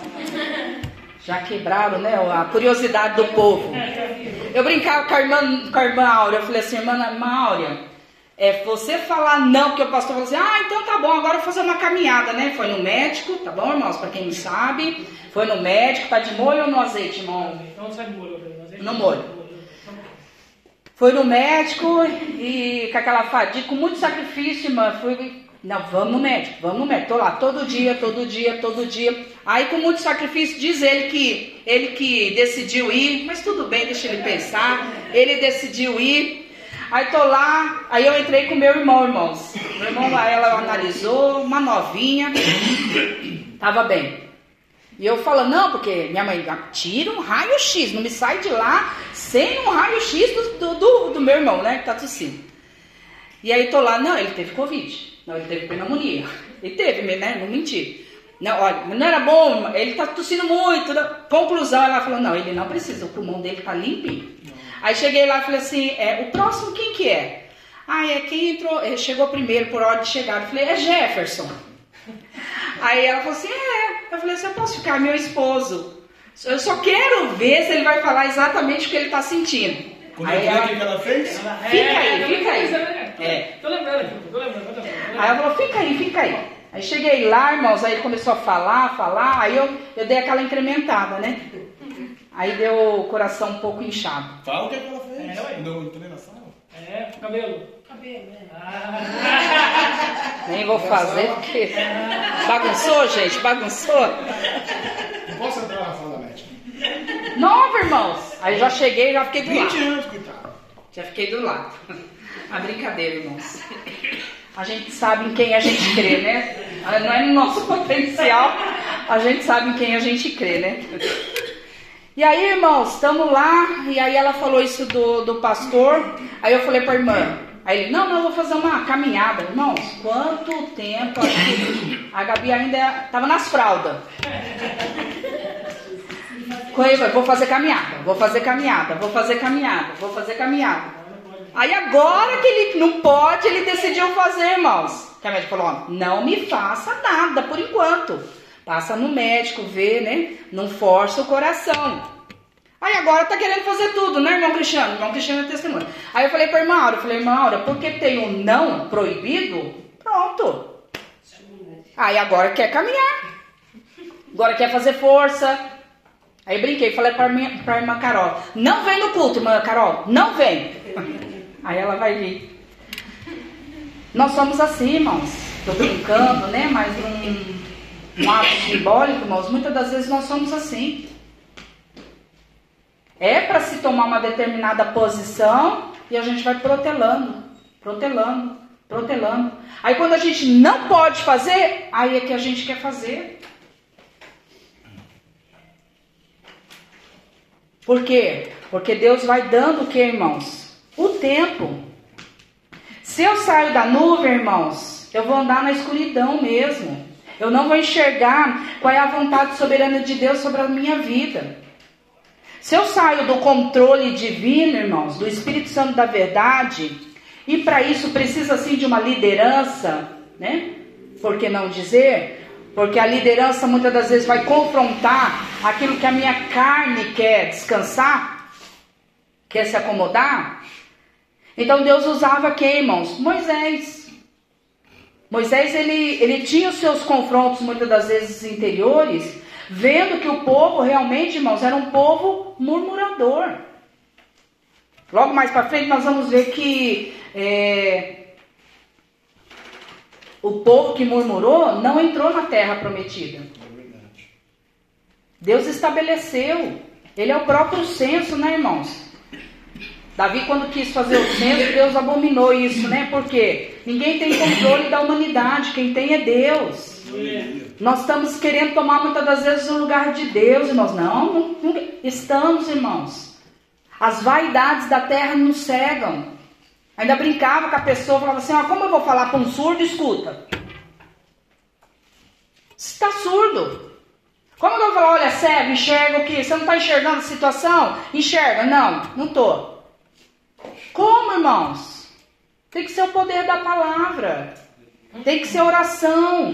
já 1.25 1.43
quebraram, 1.43 1.99
né? 1.99 2.15
A 2.15 2.45
curiosidade 2.45 3.17
do 3.17 3.25
povo. 3.35 3.73
Eu 4.55 4.63
brincava 4.63 5.09
com 5.09 5.15
a 5.17 5.21
irmã, 5.21 5.71
com 5.73 5.79
a 5.81 5.85
irmã 5.85 6.07
Áurea, 6.07 6.39
eu 6.39 6.47
falei 6.47 6.61
assim, 6.61 6.77
irmã 6.77 7.27
Áurea, 7.27 7.77
é 8.37 8.65
você 8.65 8.99
falar 8.99 9.41
não, 9.41 9.71
porque 9.71 9.83
o 9.83 9.91
pastor 9.91 10.15
falou 10.15 10.25
assim, 10.25 10.37
ah, 10.37 10.63
então 10.67 10.83
tá 10.85 10.99
bom, 10.99 11.13
agora 11.13 11.35
eu 11.35 11.43
vou 11.43 11.53
fazer 11.53 11.61
uma 11.61 11.77
caminhada, 11.77 12.33
né? 12.33 12.53
Foi 12.57 12.67
no 12.67 12.83
médico, 12.83 13.35
tá 13.39 13.53
bom, 13.53 13.73
irmãos? 13.73 13.97
Para 13.97 14.11
quem 14.11 14.25
não 14.25 14.33
sabe, 14.33 15.07
foi 15.33 15.47
no 15.47 15.63
médico, 15.63 16.09
tá 16.09 16.19
de 16.19 16.35
molho 16.35 16.63
ou 16.63 16.71
no 16.71 16.81
azeite, 16.81 17.21
irmão? 17.21 17.61
Não 17.77 17.93
sai 17.93 18.07
de 18.07 18.13
molho. 18.13 18.41
No 18.81 18.95
molho. 18.95 19.25
Foi 20.97 21.13
no 21.13 21.25
médico 21.25 22.05
e 22.39 22.89
com 22.93 22.99
aquela 22.99 23.25
fadiga, 23.25 23.67
com 23.67 23.75
muito 23.75 23.99
sacrifício, 23.99 24.71
irmã. 24.71 24.97
Fui, 25.01 25.45
não, 25.63 25.81
vamos 25.91 26.13
no 26.13 26.19
médico, 26.21 26.59
vamos 26.61 26.79
no 26.79 26.87
médico. 26.87 27.09
Tô 27.09 27.17
lá 27.17 27.33
todo 27.33 27.67
dia, 27.67 27.97
todo 27.97 28.27
dia, 28.27 28.59
todo 28.59 28.87
dia. 28.87 29.27
Aí 29.45 29.67
com 29.67 29.79
muito 29.79 30.01
sacrifício 30.01 30.59
diz 30.59 30.83
ele 30.83 31.09
que 31.09 31.63
ele 31.67 31.89
que 31.89 32.31
decidiu 32.35 32.93
ir, 32.93 33.25
mas 33.25 33.43
tudo 33.43 33.67
bem, 33.67 33.87
deixa 33.87 34.07
ele 34.07 34.23
pensar. 34.23 34.93
Ele 35.13 35.37
decidiu 35.37 36.01
ir. 36.01 36.44
Aí 36.95 37.07
tô 37.07 37.25
lá, 37.25 37.87
aí 37.91 38.07
eu 38.07 38.21
entrei 38.21 38.47
com 38.47 38.55
meu 38.55 38.73
irmão, 38.73 39.03
irmãos. 39.03 39.53
Meu 39.79 39.89
irmão, 39.89 40.17
ela 40.17 40.61
analisou, 40.61 41.43
uma 41.43 41.59
novinha, 41.59 42.33
tava 43.59 43.83
bem. 43.83 44.21
E 44.97 45.05
eu 45.05 45.21
falo, 45.25 45.49
não, 45.49 45.73
porque 45.73 46.07
minha 46.13 46.23
mãe 46.23 46.47
tira 46.71 47.11
um 47.11 47.19
raio-x, 47.19 47.93
não 47.93 48.01
me 48.01 48.09
sai 48.09 48.39
de 48.39 48.49
lá 48.49 48.97
sem 49.13 49.59
um 49.67 49.71
raio-x 49.71 50.57
do, 50.61 50.75
do, 50.77 51.11
do, 51.15 51.21
meu 51.21 51.35
irmão, 51.35 51.65
né, 51.65 51.79
que 51.79 51.85
tá 51.85 51.95
tossindo. 51.95 52.39
E 53.43 53.53
aí 53.53 53.67
tô 53.71 53.81
lá, 53.81 53.99
não, 53.99 54.17
ele 54.17 54.31
teve 54.31 54.55
Covid, 54.55 55.19
não, 55.27 55.37
ele 55.37 55.47
teve 55.47 55.67
pneumonia. 55.67 56.25
Ele 56.63 56.77
teve, 56.77 57.03
né, 57.17 57.39
não 57.41 57.49
mentir. 57.49 58.07
Não, 58.41 58.61
olha, 58.61 58.85
não 58.95 59.05
era 59.05 59.19
bom, 59.19 59.69
ele 59.75 59.95
tá 59.95 60.07
tossindo 60.07 60.45
muito. 60.45 60.95
Né? 60.95 61.03
Conclusão, 61.29 61.83
ela 61.83 62.03
falou, 62.03 62.21
não, 62.21 62.37
ele 62.37 62.53
não 62.53 62.69
precisa, 62.69 63.05
o 63.05 63.09
pulmão 63.09 63.41
dele 63.41 63.63
tá 63.63 63.75
limpinho. 63.75 64.34
Aí 64.85 64.95
cheguei 64.95 65.25
lá 65.25 65.39
e 65.39 65.45
falei 65.45 65.61
assim, 65.61 65.97
é, 65.97 66.27
o 66.29 66.31
próximo 66.31 66.73
quem 66.73 66.93
que 66.93 67.09
é? 67.09 67.47
Ah, 67.89 68.07
é 68.07 68.21
quem 68.21 68.51
entrou, 68.51 68.81
chegou 68.99 69.29
primeiro 69.29 69.71
por 69.71 69.81
hora 69.81 70.03
de 70.03 70.09
chegada. 70.09 70.43
Eu 70.43 70.49
falei, 70.49 70.65
é 70.65 70.77
Jefferson. 70.77 71.51
Aí 72.83 73.07
ela 73.07 73.21
falou 73.21 73.33
assim: 73.33 73.49
É. 73.49 74.15
Eu 74.15 74.19
falei 74.19 74.35
assim: 74.35 74.47
Eu 74.47 74.53
posso 74.53 74.79
ficar 74.79 75.01
meu 75.01 75.15
esposo. 75.15 76.05
Eu 76.45 76.59
só 76.59 76.77
quero 76.81 77.29
ver 77.31 77.65
se 77.65 77.73
ele 77.73 77.85
vai 77.85 78.03
falar 78.03 78.27
exatamente 78.27 78.87
o 78.87 78.91
que 78.91 78.97
ele 78.97 79.07
está 79.07 79.23
sentindo. 79.23 79.95
Quando 80.17 80.31
aí 80.31 80.47
ela... 80.47 80.67
o 80.67 80.69
que 80.69 80.83
ela 80.83 81.01
fez? 81.01 81.39
Fica 81.71 81.99
aí, 81.99 82.25
fica 82.25 82.51
aí. 82.51 82.75
É. 83.21 83.59
Tô 83.63 83.69
lembrando, 83.69 84.31
tô 84.31 84.39
lembrando. 84.39 84.81
Aí 85.19 85.29
ela 85.29 85.37
falou: 85.39 85.57
Fica 85.57 85.79
aí, 85.79 85.97
fica 85.97 86.21
aí. 86.21 86.55
Aí 86.73 86.83
cheguei 86.83 87.29
lá, 87.29 87.55
irmãos, 87.55 87.85
aí 87.85 87.99
começou 87.99 88.33
a 88.33 88.37
falar, 88.37 88.97
falar, 88.97 89.41
aí 89.41 89.57
eu, 89.57 89.79
eu 89.97 90.07
dei 90.07 90.19
aquela 90.19 90.43
incrementada, 90.43 91.19
né? 91.19 91.41
Aí 92.37 92.57
deu 92.57 93.01
o 93.01 93.05
coração 93.05 93.51
um 93.51 93.59
pouco 93.59 93.83
inchado. 93.83 94.29
Fala 94.45 94.67
o 94.67 94.69
que, 94.69 94.75
é 94.75 94.79
que 94.81 94.87
ela 94.89 95.01
fez. 95.01 95.39
É, 95.39 95.61
não 95.61 95.85
entrei 95.85 96.09
na 96.09 96.17
sala. 96.17 96.39
É, 96.77 97.11
cabelo. 97.21 97.63
Cabelo, 97.89 98.31
né? 98.31 98.39
Ah. 98.53 100.45
Nem 100.49 100.67
vou 100.67 100.81
fazer 100.81 101.29
porque. 101.29 101.73
Bagunçou, 102.49 103.09
gente? 103.09 103.39
Bagunçou? 103.39 104.09
Não 105.29 105.37
posso 105.39 105.61
entrar 105.61 105.81
na 105.81 105.95
sala 105.95 106.19
médica. 106.19 106.51
Nova, 107.37 107.79
irmãos. 107.79 108.37
Aí 108.43 108.59
já 108.59 108.69
cheguei 108.69 109.13
já 109.13 109.25
fiquei 109.27 109.43
do 109.43 109.51
20 109.51 109.61
lado. 109.61 109.71
20 109.71 109.87
anos, 109.87 110.07
coitado. 110.07 110.55
Já 110.93 111.03
fiquei 111.05 111.31
do 111.31 111.43
lado. 111.43 111.73
A 112.51 112.59
brincadeira, 112.59 113.17
irmãos. 113.17 113.63
A 114.57 114.65
gente 114.65 114.91
sabe 114.91 115.27
em 115.27 115.35
quem 115.35 115.55
a 115.55 115.61
gente 115.61 115.95
crê, 115.95 116.19
né? 116.19 116.57
Não 116.85 117.13
é 117.13 117.27
no 117.27 117.33
nosso 117.33 117.65
potencial, 117.67 118.53
a 119.09 119.19
gente 119.19 119.43
sabe 119.43 119.71
em 119.71 119.73
quem 119.75 119.97
a 119.97 120.01
gente 120.01 120.31
crê, 120.31 120.59
né? 120.59 120.85
E 122.17 122.23
aí, 122.23 122.51
irmãos, 122.51 122.95
estamos 122.95 123.33
lá, 123.33 123.87
e 123.89 123.99
aí 123.99 124.15
ela 124.15 124.33
falou 124.35 124.63
isso 124.63 124.87
do, 124.87 125.25
do 125.25 125.35
pastor. 125.41 126.15
Aí 126.41 126.53
eu 126.53 126.61
falei 126.61 126.83
para 126.83 126.95
irmã, 126.95 127.39
aí 127.65 127.81
ele, 127.81 127.91
não, 127.91 128.09
não, 128.09 128.19
eu 128.19 128.23
vou 128.23 128.33
fazer 128.33 128.55
uma 128.55 128.85
caminhada. 128.85 129.43
Irmãos, 129.43 129.81
quanto 130.01 130.69
tempo 130.77 131.19
aqui? 131.19 132.09
A 132.15 132.23
Gabi 132.23 132.53
ainda 132.53 132.79
estava 133.07 133.27
nas 133.27 133.49
fraldas. 133.49 133.97
Vou 137.09 137.25
fazer 137.25 137.47
caminhada, 137.47 137.97
vou 138.05 138.15
fazer 138.15 138.41
caminhada, 138.43 138.95
vou 138.95 139.11
fazer 139.11 139.35
caminhada, 139.41 139.95
vou 139.99 140.15
fazer 140.15 140.35
caminhada. 140.35 140.95
Aí 141.53 141.75
agora 141.75 142.37
que 142.37 142.47
ele 142.47 142.79
não 142.79 143.01
pode, 143.01 143.49
ele 143.49 143.65
decidiu 143.65 144.07
fazer, 144.11 144.53
irmãos. 144.53 145.11
Que 145.21 145.27
a 145.27 145.33
médica 145.33 145.57
falou, 145.57 145.87
não 145.89 146.25
me 146.25 146.47
faça 146.47 146.95
nada 147.03 147.43
por 147.43 147.59
enquanto. 147.59 148.44
Passa 148.65 148.97
no 148.97 149.09
médico, 149.09 149.63
vê, 149.63 150.01
né? 150.01 150.39
Não 150.51 150.69
força 150.69 151.21
o 151.21 151.27
coração. 151.27 152.15
Aí 152.81 152.97
agora 152.97 153.25
tá 153.25 153.37
querendo 153.37 153.65
fazer 153.65 153.95
tudo, 153.95 154.21
né, 154.21 154.33
irmão 154.33 154.53
Cristiano? 154.53 154.95
Irmão 154.95 155.11
Cristiano 155.11 155.47
é 155.47 155.51
testemunho. 155.51 155.87
Aí 156.13 156.27
eu 156.27 156.31
falei 156.31 156.49
pra 156.49 156.61
irmã 156.61 156.75
Aura, 156.75 156.97
eu 156.97 157.01
falei, 157.03 157.17
irmã 157.19 157.33
Aura, 157.33 157.59
porque 157.61 157.93
tem 157.93 158.19
o 158.19 158.27
um 158.27 158.45
não 158.45 158.89
proibido, 158.89 159.75
pronto. 160.03 160.69
Aí 161.97 162.19
agora 162.19 162.51
quer 162.51 162.71
caminhar. 162.71 163.41
Agora 164.33 164.55
quer 164.55 164.71
fazer 164.71 164.95
força. 164.95 165.59
Aí 166.45 166.61
brinquei, 166.61 166.93
falei 166.93 167.13
pra, 167.13 167.29
minha, 167.29 167.59
pra 167.65 167.79
irmã 167.79 167.99
Carol, 167.99 168.39
não 168.55 168.85
vem 168.85 168.99
no 168.99 169.11
culto, 169.11 169.39
irmã 169.39 169.61
Carol, 169.61 170.05
não 170.07 170.35
vem. 170.35 170.73
Aí 171.65 171.79
ela 171.79 171.97
vai 171.97 172.19
vir. 172.19 172.61
Nós 174.13 174.33
somos 174.33 174.61
assim, 174.61 174.97
irmãos. 174.97 175.31
Tô 175.65 175.73
brincando, 175.73 176.49
né? 176.49 176.69
Mas 176.71 176.93
um 176.99 177.55
um 178.19 178.31
ato 178.31 178.55
simbólico, 178.67 179.21
irmãos, 179.21 179.51
muitas 179.51 179.75
das 179.75 179.91
vezes 179.91 180.09
nós 180.09 180.25
somos 180.25 180.53
assim. 180.53 181.09
É 183.19 183.41
para 183.41 183.61
se 183.61 183.79
tomar 183.79 184.07
uma 184.07 184.21
determinada 184.21 184.85
posição 184.87 185.93
e 186.11 186.17
a 186.17 186.23
gente 186.23 186.43
vai 186.43 186.59
protelando, 186.61 187.43
protelando, 187.81 188.57
protelando. 188.89 189.53
Aí 189.83 189.95
quando 189.97 190.13
a 190.13 190.19
gente 190.19 190.47
não 190.47 190.89
pode 190.89 191.23
fazer, 191.23 191.89
aí 191.93 192.17
é 192.17 192.21
que 192.21 192.33
a 192.33 192.39
gente 192.39 192.65
quer 192.65 192.81
fazer. 192.81 193.41
Por 197.85 198.03
quê? 198.03 198.51
Porque 198.71 198.95
Deus 198.95 199.25
vai 199.25 199.49
dando 199.49 199.83
o 199.83 199.87
que, 199.87 199.99
irmãos? 199.99 200.75
O 200.97 201.11
tempo. 201.11 201.83
Se 203.03 203.23
eu 203.23 203.37
saio 203.39 203.75
da 203.75 203.85
nuvem, 203.87 204.33
irmãos, 204.33 205.11
eu 205.13 205.25
vou 205.25 205.37
andar 205.37 205.63
na 205.63 205.73
escuridão 205.73 206.41
mesmo. 206.41 207.14
Eu 207.39 207.51
não 207.51 207.69
vou 207.69 207.77
enxergar 207.77 208.79
qual 208.81 208.93
é 208.93 208.99
a 208.99 209.07
vontade 209.07 209.57
soberana 209.57 210.01
de 210.01 210.15
Deus 210.15 210.39
sobre 210.39 210.61
a 210.61 210.69
minha 210.69 210.99
vida. 210.99 211.59
Se 212.61 212.75
eu 212.75 212.87
saio 212.87 213.27
do 213.27 213.39
controle 213.39 214.13
divino, 214.13 214.79
irmãos, 214.79 215.19
do 215.19 215.29
Espírito 215.29 215.69
Santo 215.69 215.95
da 215.95 216.07
verdade, 216.07 216.97
e 217.47 217.59
para 217.59 217.83
isso 217.83 218.11
precisa 218.11 218.57
sim 218.57 218.77
de 218.77 218.87
uma 218.87 219.01
liderança, 219.01 220.09
né? 220.39 220.71
Por 221.21 221.39
que 221.39 221.49
não 221.49 221.69
dizer? 221.69 222.43
Porque 222.75 222.99
a 222.99 223.07
liderança 223.07 223.67
muitas 223.67 223.93
das 223.93 224.09
vezes 224.09 224.27
vai 224.27 224.45
confrontar 224.45 225.47
aquilo 225.63 225.97
que 225.97 226.07
a 226.07 226.13
minha 226.13 226.49
carne 226.49 227.13
quer 227.13 227.51
descansar, 227.51 228.51
quer 229.49 229.67
se 229.67 229.77
acomodar. 229.77 230.65
Então 231.57 231.83
Deus 231.83 232.07
usava 232.07 232.51
quem, 232.53 232.79
irmãos? 232.79 233.19
Moisés. 233.19 234.04
Moisés 235.35 235.75
ele, 235.75 236.23
ele 236.23 236.45
tinha 236.45 236.69
os 236.69 236.77
seus 236.77 237.03
confrontos 237.03 237.61
muitas 237.61 237.89
das 237.89 238.07
vezes 238.07 238.45
interiores, 238.45 239.37
vendo 239.69 240.21
que 240.21 240.29
o 240.29 240.45
povo 240.45 240.81
realmente, 240.81 241.39
irmãos, 241.39 241.61
era 241.61 241.75
um 241.75 241.91
povo 241.91 242.55
murmurador. 242.57 243.59
Logo 245.13 245.35
mais 245.35 245.51
para 245.51 245.69
frente 245.69 245.89
nós 245.89 246.05
vamos 246.05 246.29
ver 246.29 246.53
que 246.53 247.17
é, 247.35 248.27
o 250.41 250.61
povo 250.61 250.95
que 250.95 251.05
murmurou 251.05 251.81
não 251.81 252.01
entrou 252.01 252.33
na 252.33 252.43
terra 252.43 252.77
prometida. 252.77 253.45
Deus 255.41 255.67
estabeleceu. 255.67 256.81
Ele 257.17 257.33
é 257.33 257.37
o 257.37 257.45
próprio 257.45 257.85
censo, 257.87 258.37
né, 258.37 258.53
irmãos? 258.53 259.14
Davi, 260.17 260.45
quando 260.47 260.71
quis 260.71 260.93
fazer 260.93 261.17
o 261.17 261.37
censo, 261.37 261.73
Deus 261.73 261.97
abominou 261.97 262.53
isso, 262.53 262.87
né? 262.89 263.09
Porque 263.11 263.75
ninguém 263.85 264.19
tem 264.19 264.39
controle 264.39 264.89
da 264.89 265.01
humanidade, 265.01 265.73
quem 265.73 265.93
tem 265.93 266.15
é 266.15 266.19
Deus. 266.19 267.03
Nós 267.81 268.01
estamos 268.01 268.39
querendo 268.39 268.75
tomar 268.75 269.03
muitas 269.03 269.25
das 269.25 269.43
vezes 269.43 269.69
o 269.69 269.79
lugar 269.79 270.13
de 270.13 270.27
Deus, 270.27 270.69
irmãos. 270.69 270.95
Não, 270.95 271.33
não, 271.33 271.57
não 271.63 271.83
estamos, 272.05 272.69
irmãos. 272.69 273.37
As 273.99 274.23
vaidades 274.23 274.89
da 274.89 275.01
terra 275.01 275.35
nos 275.35 275.59
cegam. 275.59 276.33
Ainda 276.97 277.17
brincava 277.17 277.71
com 277.71 277.77
a 277.77 277.81
pessoa, 277.81 278.21
falava 278.21 278.39
assim: 278.39 278.55
ó, 278.55 278.65
como 278.65 278.85
eu 278.85 278.91
vou 278.91 279.01
falar 279.01 279.31
para 279.31 279.41
um 279.41 279.51
surdo? 279.51 279.83
Escuta. 279.83 280.47
Você 282.77 282.93
está 282.93 283.11
surdo. 283.21 283.93
Como 284.59 284.75
eu 284.75 284.81
vou 284.81 284.95
falar, 284.95 285.13
olha, 285.13 285.31
cego, 285.31 285.73
enxerga 285.73 286.19
o 286.19 286.25
que? 286.25 286.45
Você 286.45 286.51
não 286.51 286.61
está 286.61 286.77
enxergando 286.77 287.17
a 287.17 287.23
situação? 287.23 287.99
Enxerga? 288.15 288.65
Não, 288.65 289.03
não 289.17 289.27
estou. 289.27 289.74
Como, 290.95 291.33
irmãos? 291.33 292.09
Tem 292.71 292.85
que 292.85 292.93
ser 292.93 293.03
o 293.03 293.09
poder 293.09 293.45
da 293.47 293.59
palavra. 293.59 294.55
Tem 295.25 295.41
que 295.41 295.47
ser 295.47 295.61
oração. 295.61 296.53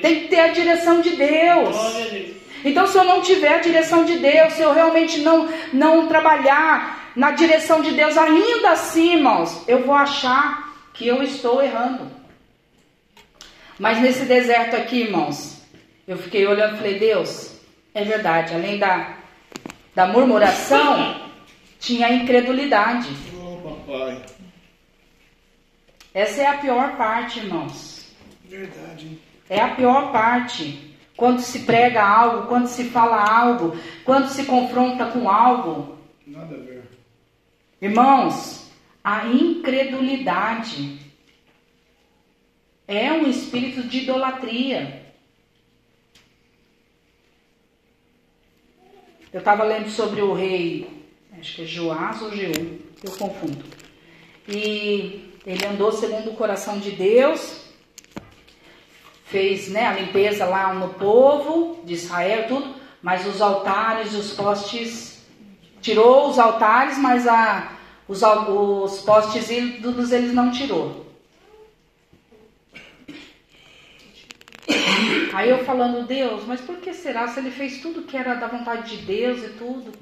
Tem 0.00 0.20
que 0.20 0.28
ter 0.28 0.40
a 0.40 0.48
direção 0.48 1.00
de 1.00 1.16
Deus. 1.16 1.76
Então, 2.64 2.86
se 2.86 2.98
eu 2.98 3.04
não 3.04 3.22
tiver 3.22 3.54
a 3.54 3.60
direção 3.60 4.04
de 4.04 4.18
Deus, 4.18 4.52
se 4.52 4.62
eu 4.62 4.74
realmente 4.74 5.20
não, 5.20 5.48
não 5.72 6.06
trabalhar 6.06 7.12
na 7.16 7.30
direção 7.30 7.80
de 7.80 7.92
Deus, 7.92 8.16
ainda 8.16 8.72
assim, 8.72 9.14
irmãos, 9.14 9.64
eu 9.66 9.84
vou 9.84 9.94
achar 9.94 10.72
que 10.92 11.06
eu 11.06 11.22
estou 11.22 11.62
errando. 11.62 12.10
Mas 13.78 14.00
nesse 14.00 14.24
deserto 14.24 14.76
aqui, 14.76 15.02
irmãos, 15.02 15.62
eu 16.06 16.18
fiquei 16.18 16.46
olhando 16.46 16.74
e 16.74 16.78
falei, 16.78 16.98
Deus, 16.98 17.58
é 17.94 18.04
verdade, 18.04 18.54
além 18.54 18.78
da, 18.78 19.16
da 19.94 20.06
murmuração, 20.06 21.22
tinha 21.78 22.08
a 22.08 22.12
incredulidade. 22.12 23.08
Pai. 23.88 24.22
Essa 26.12 26.42
é 26.42 26.46
a 26.46 26.58
pior 26.58 26.98
parte, 26.98 27.38
irmãos. 27.38 28.14
Verdade. 28.44 29.18
É 29.48 29.62
a 29.62 29.74
pior 29.74 30.12
parte. 30.12 30.94
Quando 31.16 31.40
se 31.40 31.60
prega 31.60 32.06
algo, 32.06 32.48
quando 32.48 32.66
se 32.66 32.90
fala 32.90 33.16
algo, 33.16 33.74
quando 34.04 34.28
se 34.28 34.44
confronta 34.44 35.06
com 35.06 35.28
algo. 35.30 35.98
Nada 36.26 36.54
a 36.54 36.58
ver. 36.58 36.84
Irmãos, 37.80 38.70
a 39.02 39.26
incredulidade 39.26 41.00
é 42.86 43.10
um 43.10 43.26
espírito 43.26 43.84
de 43.84 44.00
idolatria. 44.00 45.14
Eu 49.32 49.38
estava 49.38 49.64
lendo 49.64 49.88
sobre 49.88 50.20
o 50.20 50.34
rei, 50.34 50.97
acho 51.40 51.56
que 51.56 51.62
é 51.62 51.66
Joás 51.66 52.20
ou 52.22 52.34
Jeú, 52.34 52.78
eu 53.02 53.12
confundo. 53.12 53.64
E 54.48 55.32
ele 55.46 55.66
andou 55.66 55.92
segundo 55.92 56.30
o 56.30 56.36
coração 56.36 56.78
de 56.78 56.90
Deus, 56.90 57.64
fez 59.24 59.68
né, 59.68 59.86
a 59.86 59.92
limpeza 59.92 60.46
lá 60.46 60.72
no 60.74 60.90
povo 60.94 61.82
de 61.84 61.94
Israel, 61.94 62.48
tudo, 62.48 62.74
mas 63.02 63.26
os 63.26 63.40
altares, 63.40 64.14
os 64.14 64.32
postes, 64.32 65.22
tirou 65.80 66.28
os 66.28 66.38
altares, 66.38 66.98
mas 66.98 67.26
a, 67.26 67.72
os, 68.08 68.22
os 68.22 69.00
postes 69.00 69.50
ídolos 69.50 70.12
eles 70.12 70.32
não 70.32 70.50
tirou. 70.50 71.06
Aí 75.32 75.50
eu 75.50 75.64
falando, 75.64 76.06
Deus, 76.06 76.44
mas 76.46 76.60
por 76.60 76.78
que 76.78 76.92
será 76.92 77.28
se 77.28 77.38
ele 77.38 77.50
fez 77.50 77.80
tudo 77.80 78.02
que 78.02 78.16
era 78.16 78.34
da 78.34 78.48
vontade 78.48 78.96
de 78.96 79.04
Deus 79.04 79.42
e 79.44 79.50
tudo? 79.50 79.92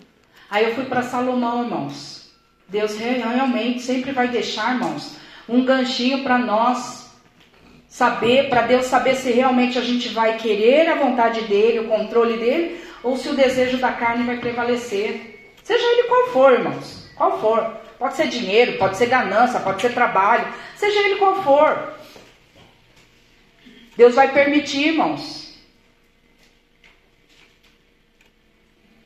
Aí 0.50 0.64
eu 0.64 0.74
fui 0.74 0.84
para 0.84 1.02
Salomão, 1.02 1.64
irmãos. 1.64 2.30
Deus 2.68 2.96
realmente 2.96 3.80
sempre 3.80 4.12
vai 4.12 4.28
deixar, 4.28 4.74
irmãos, 4.74 5.16
um 5.48 5.64
ganchinho 5.64 6.22
para 6.24 6.38
nós 6.38 7.06
saber, 7.88 8.48
para 8.48 8.62
Deus 8.62 8.86
saber 8.86 9.14
se 9.14 9.30
realmente 9.30 9.78
a 9.78 9.82
gente 9.82 10.08
vai 10.08 10.36
querer 10.36 10.88
a 10.88 10.96
vontade 10.96 11.42
dele, 11.42 11.80
o 11.80 11.88
controle 11.88 12.36
dele, 12.36 12.80
ou 13.02 13.16
se 13.16 13.28
o 13.28 13.34
desejo 13.34 13.78
da 13.78 13.92
carne 13.92 14.24
vai 14.24 14.38
prevalecer. 14.38 15.54
Seja 15.62 15.84
ele 15.84 16.08
qual 16.08 16.26
for, 16.28 16.52
irmãos, 16.52 17.10
qual 17.16 17.40
for. 17.40 17.76
Pode 17.98 18.16
ser 18.16 18.28
dinheiro, 18.28 18.76
pode 18.78 18.96
ser 18.96 19.06
ganância, 19.06 19.60
pode 19.60 19.80
ser 19.80 19.94
trabalho, 19.94 20.46
seja 20.74 20.98
ele 21.00 21.16
qual 21.16 21.42
for. 21.42 21.94
Deus 23.96 24.14
vai 24.14 24.32
permitir, 24.32 24.88
irmãos. 24.88 25.45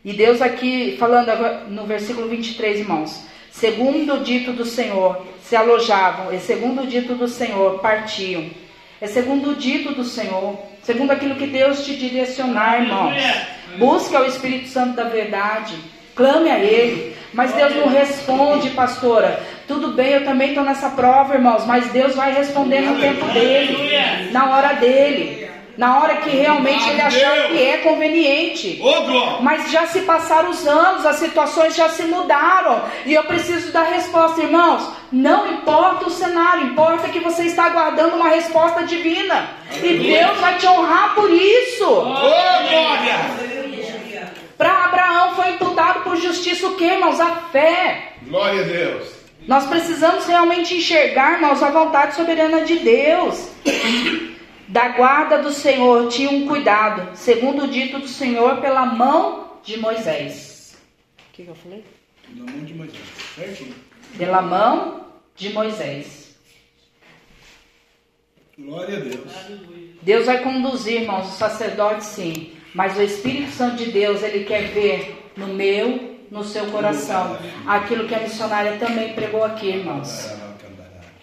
E 0.03 0.15
Deus 0.15 0.41
aqui, 0.41 0.97
falando 0.99 1.31
no 1.69 1.85
versículo 1.85 2.27
23, 2.27 2.81
irmãos, 2.81 3.27
segundo 3.51 4.15
o 4.15 4.25
dito 4.25 4.53
do 4.53 4.65
Senhor, 4.65 5.27
se 5.43 5.55
alojavam, 5.55 6.33
e 6.33 6.41
segundo 6.41 6.83
o 6.83 6.87
dito 6.87 7.15
do 7.15 7.29
Senhor, 7.29 7.81
partiam. 7.81 8.47
É 8.99 9.07
segundo 9.07 9.51
o 9.51 9.55
dito 9.55 9.93
do 9.93 10.05
Senhor, 10.05 10.59
segundo 10.83 11.11
aquilo 11.11 11.35
que 11.35 11.47
Deus 11.47 11.85
te 11.85 11.97
direcionar, 11.97 12.83
irmãos. 12.83 13.15
Busque 13.77 14.17
o 14.17 14.25
Espírito 14.25 14.69
Santo 14.69 14.97
da 14.97 15.05
verdade, 15.05 15.77
clame 16.15 16.51
a 16.51 16.59
Ele. 16.59 17.15
Mas 17.33 17.53
Deus 17.53 17.77
não 17.77 17.89
responde, 17.89 18.71
pastora. 18.71 19.41
Tudo 19.69 19.93
bem, 19.93 20.15
eu 20.15 20.25
também 20.25 20.49
estou 20.49 20.65
nessa 20.65 20.91
prova, 20.91 21.35
irmãos, 21.35 21.65
mas 21.67 21.93
Deus 21.93 22.15
vai 22.15 22.33
responder 22.33 22.81
no 22.81 22.99
tempo 22.99 23.25
dele, 23.27 24.31
na 24.33 24.51
hora 24.51 24.73
dele. 24.75 25.50
Na 25.81 25.99
hora 25.99 26.17
que 26.17 26.29
realmente 26.29 26.91
ele 26.91 27.01
achar 27.01 27.49
que 27.49 27.63
é 27.63 27.79
conveniente. 27.79 28.83
Mas 29.41 29.71
já 29.71 29.87
se 29.87 30.03
passaram 30.03 30.51
os 30.51 30.67
anos, 30.67 31.07
as 31.07 31.17
situações 31.17 31.75
já 31.75 31.89
se 31.89 32.03
mudaram. 32.03 32.83
E 33.07 33.15
eu 33.15 33.25
preciso 33.25 33.73
dar 33.73 33.85
resposta, 33.85 34.43
irmãos. 34.43 34.87
Não 35.11 35.51
importa 35.51 36.05
o 36.05 36.11
cenário, 36.11 36.67
importa 36.67 37.09
que 37.09 37.19
você 37.21 37.45
está 37.45 37.65
aguardando 37.65 38.17
uma 38.17 38.29
resposta 38.29 38.83
divina. 38.83 39.49
E 39.83 39.97
Deus 39.97 40.37
vai 40.39 40.59
te 40.59 40.67
honrar 40.67 41.15
por 41.15 41.31
isso. 41.31 42.05
Para 44.59 44.85
Abraão 44.85 45.35
foi 45.35 45.53
imputado 45.53 46.01
por 46.01 46.15
justiça 46.19 46.67
o 46.67 46.77
que, 46.77 46.85
irmãos? 46.85 47.19
A 47.19 47.37
fé. 47.51 48.17
Glória 48.29 48.61
a 48.61 48.65
Deus. 48.65 49.09
Nós 49.49 49.65
precisamos 49.65 50.27
realmente 50.27 50.75
enxergar, 50.75 51.37
irmãos, 51.37 51.63
a 51.63 51.71
vontade 51.71 52.17
soberana 52.17 52.67
de 52.67 52.77
Deus. 52.81 53.49
Da 54.71 54.91
guarda 54.91 55.43
do 55.43 55.53
Senhor 55.53 56.09
tinha 56.09 56.31
um 56.31 56.47
cuidado, 56.47 57.17
segundo 57.17 57.65
o 57.65 57.69
dito 57.69 57.99
do 57.99 58.07
Senhor, 58.07 58.61
pela 58.61 58.87
mão 58.87 59.59
de 59.65 59.77
Moisés. 59.77 60.79
O 61.19 61.33
que, 61.33 61.43
que 61.43 61.49
eu 61.49 61.57
falei? 61.57 61.85
Na 62.37 62.45
mão 62.53 62.65
de 62.65 62.75
Moisés. 62.75 63.03
Certinho. 63.35 63.75
Pela 64.17 64.41
mão 64.41 65.07
de 65.35 65.53
Moisés. 65.53 66.37
Glória 68.57 68.99
a 68.99 69.01
Deus. 69.01 69.33
Deus 70.03 70.27
vai 70.27 70.41
conduzir, 70.41 71.03
irmãos, 71.03 71.27
o 71.27 71.37
sacerdote 71.37 72.05
sim. 72.05 72.53
Mas 72.73 72.97
o 72.97 73.03
Espírito 73.03 73.51
Santo 73.51 73.75
de 73.75 73.91
Deus, 73.91 74.23
ele 74.23 74.45
quer 74.45 74.69
ver 74.69 75.33
no 75.37 75.49
meu, 75.49 76.17
no 76.31 76.45
seu 76.45 76.67
coração, 76.67 77.37
aquilo 77.67 78.07
que 78.07 78.15
a 78.15 78.21
missionária 78.21 78.79
também 78.79 79.15
pregou 79.15 79.43
aqui, 79.43 79.67
irmãos. 79.67 80.31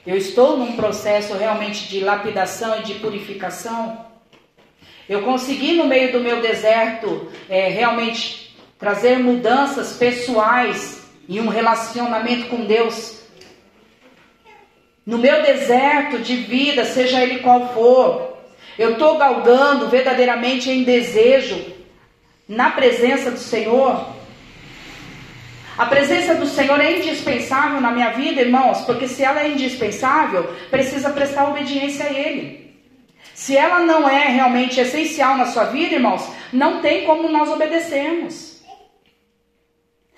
Eu 0.07 0.15
estou 0.15 0.55
num 0.55 0.77
processo 0.77 1.33
realmente 1.33 1.89
de 1.89 1.99
lapidação 1.99 2.79
e 2.79 2.83
de 2.83 2.93
purificação. 2.93 4.05
Eu 5.09 5.23
consegui, 5.23 5.73
no 5.73 5.85
meio 5.85 6.13
do 6.13 6.21
meu 6.21 6.41
deserto, 6.41 7.29
é, 7.49 7.67
realmente 7.67 8.57
trazer 8.79 9.19
mudanças 9.19 9.97
pessoais 9.97 11.05
e 11.27 11.41
um 11.41 11.49
relacionamento 11.49 12.47
com 12.47 12.63
Deus. 12.63 13.21
No 15.05 15.17
meu 15.17 15.43
deserto 15.43 16.19
de 16.19 16.37
vida, 16.37 16.85
seja 16.85 17.21
ele 17.21 17.39
qual 17.39 17.73
for, 17.73 18.37
eu 18.79 18.93
estou 18.93 19.17
galgando 19.17 19.89
verdadeiramente 19.89 20.69
em 20.69 20.83
desejo 20.83 21.61
na 22.47 22.71
presença 22.71 23.29
do 23.29 23.39
Senhor. 23.39 24.07
A 25.77 25.85
presença 25.85 26.33
do 26.33 26.47
Senhor 26.47 26.79
é 26.81 26.97
indispensável 26.97 27.79
na 27.79 27.91
minha 27.91 28.09
vida, 28.09 28.41
irmãos, 28.41 28.81
porque 28.81 29.07
se 29.07 29.23
ela 29.23 29.41
é 29.43 29.49
indispensável, 29.49 30.43
precisa 30.71 31.11
prestar 31.11 31.49
obediência 31.49 32.05
a 32.05 32.11
Ele. 32.11 32.75
Se 33.35 33.55
ela 33.55 33.79
não 33.81 34.09
é 34.09 34.27
realmente 34.29 34.79
essencial 34.79 35.37
na 35.37 35.45
sua 35.45 35.65
vida, 35.65 35.93
irmãos, 35.93 36.27
não 36.51 36.81
tem 36.81 37.05
como 37.05 37.29
nós 37.29 37.47
obedecermos. 37.49 38.59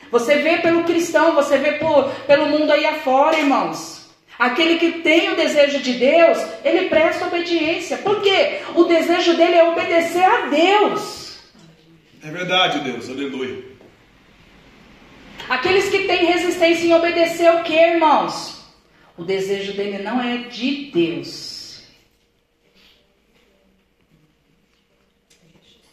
Você 0.10 0.38
vê 0.38 0.60
pelo 0.60 0.86
cristão, 0.86 1.36
você 1.36 1.58
vê 1.58 1.74
por, 1.74 2.10
pelo 2.26 2.48
mundo 2.48 2.72
aí 2.72 2.86
afora, 2.86 3.38
irmãos. 3.38 4.10
Aquele 4.40 4.80
que 4.80 5.02
tem 5.02 5.30
o 5.30 5.36
desejo 5.36 5.80
de 5.80 5.94
Deus, 5.94 6.38
ele 6.64 6.88
presta 6.88 7.28
obediência. 7.28 7.98
Por 7.98 8.22
quê? 8.22 8.62
O 8.74 8.86
desejo 8.86 9.36
dele 9.36 9.56
é 9.56 9.64
obedecer 9.66 10.24
a 10.24 10.46
Deus. 10.46 11.38
É 12.24 12.32
verdade, 12.32 12.80
Deus. 12.80 13.10
Aleluia. 13.10 13.69
Aqueles 15.48 15.90
que 15.90 16.06
têm 16.06 16.26
resistência 16.26 16.86
em 16.86 16.94
obedecer 16.94 17.52
o 17.56 17.64
que, 17.64 17.74
irmãos? 17.74 18.60
O 19.18 19.24
desejo 19.24 19.74
dele 19.74 20.04
não 20.04 20.22
é 20.22 20.38
de 20.38 20.92
Deus. 20.92 21.84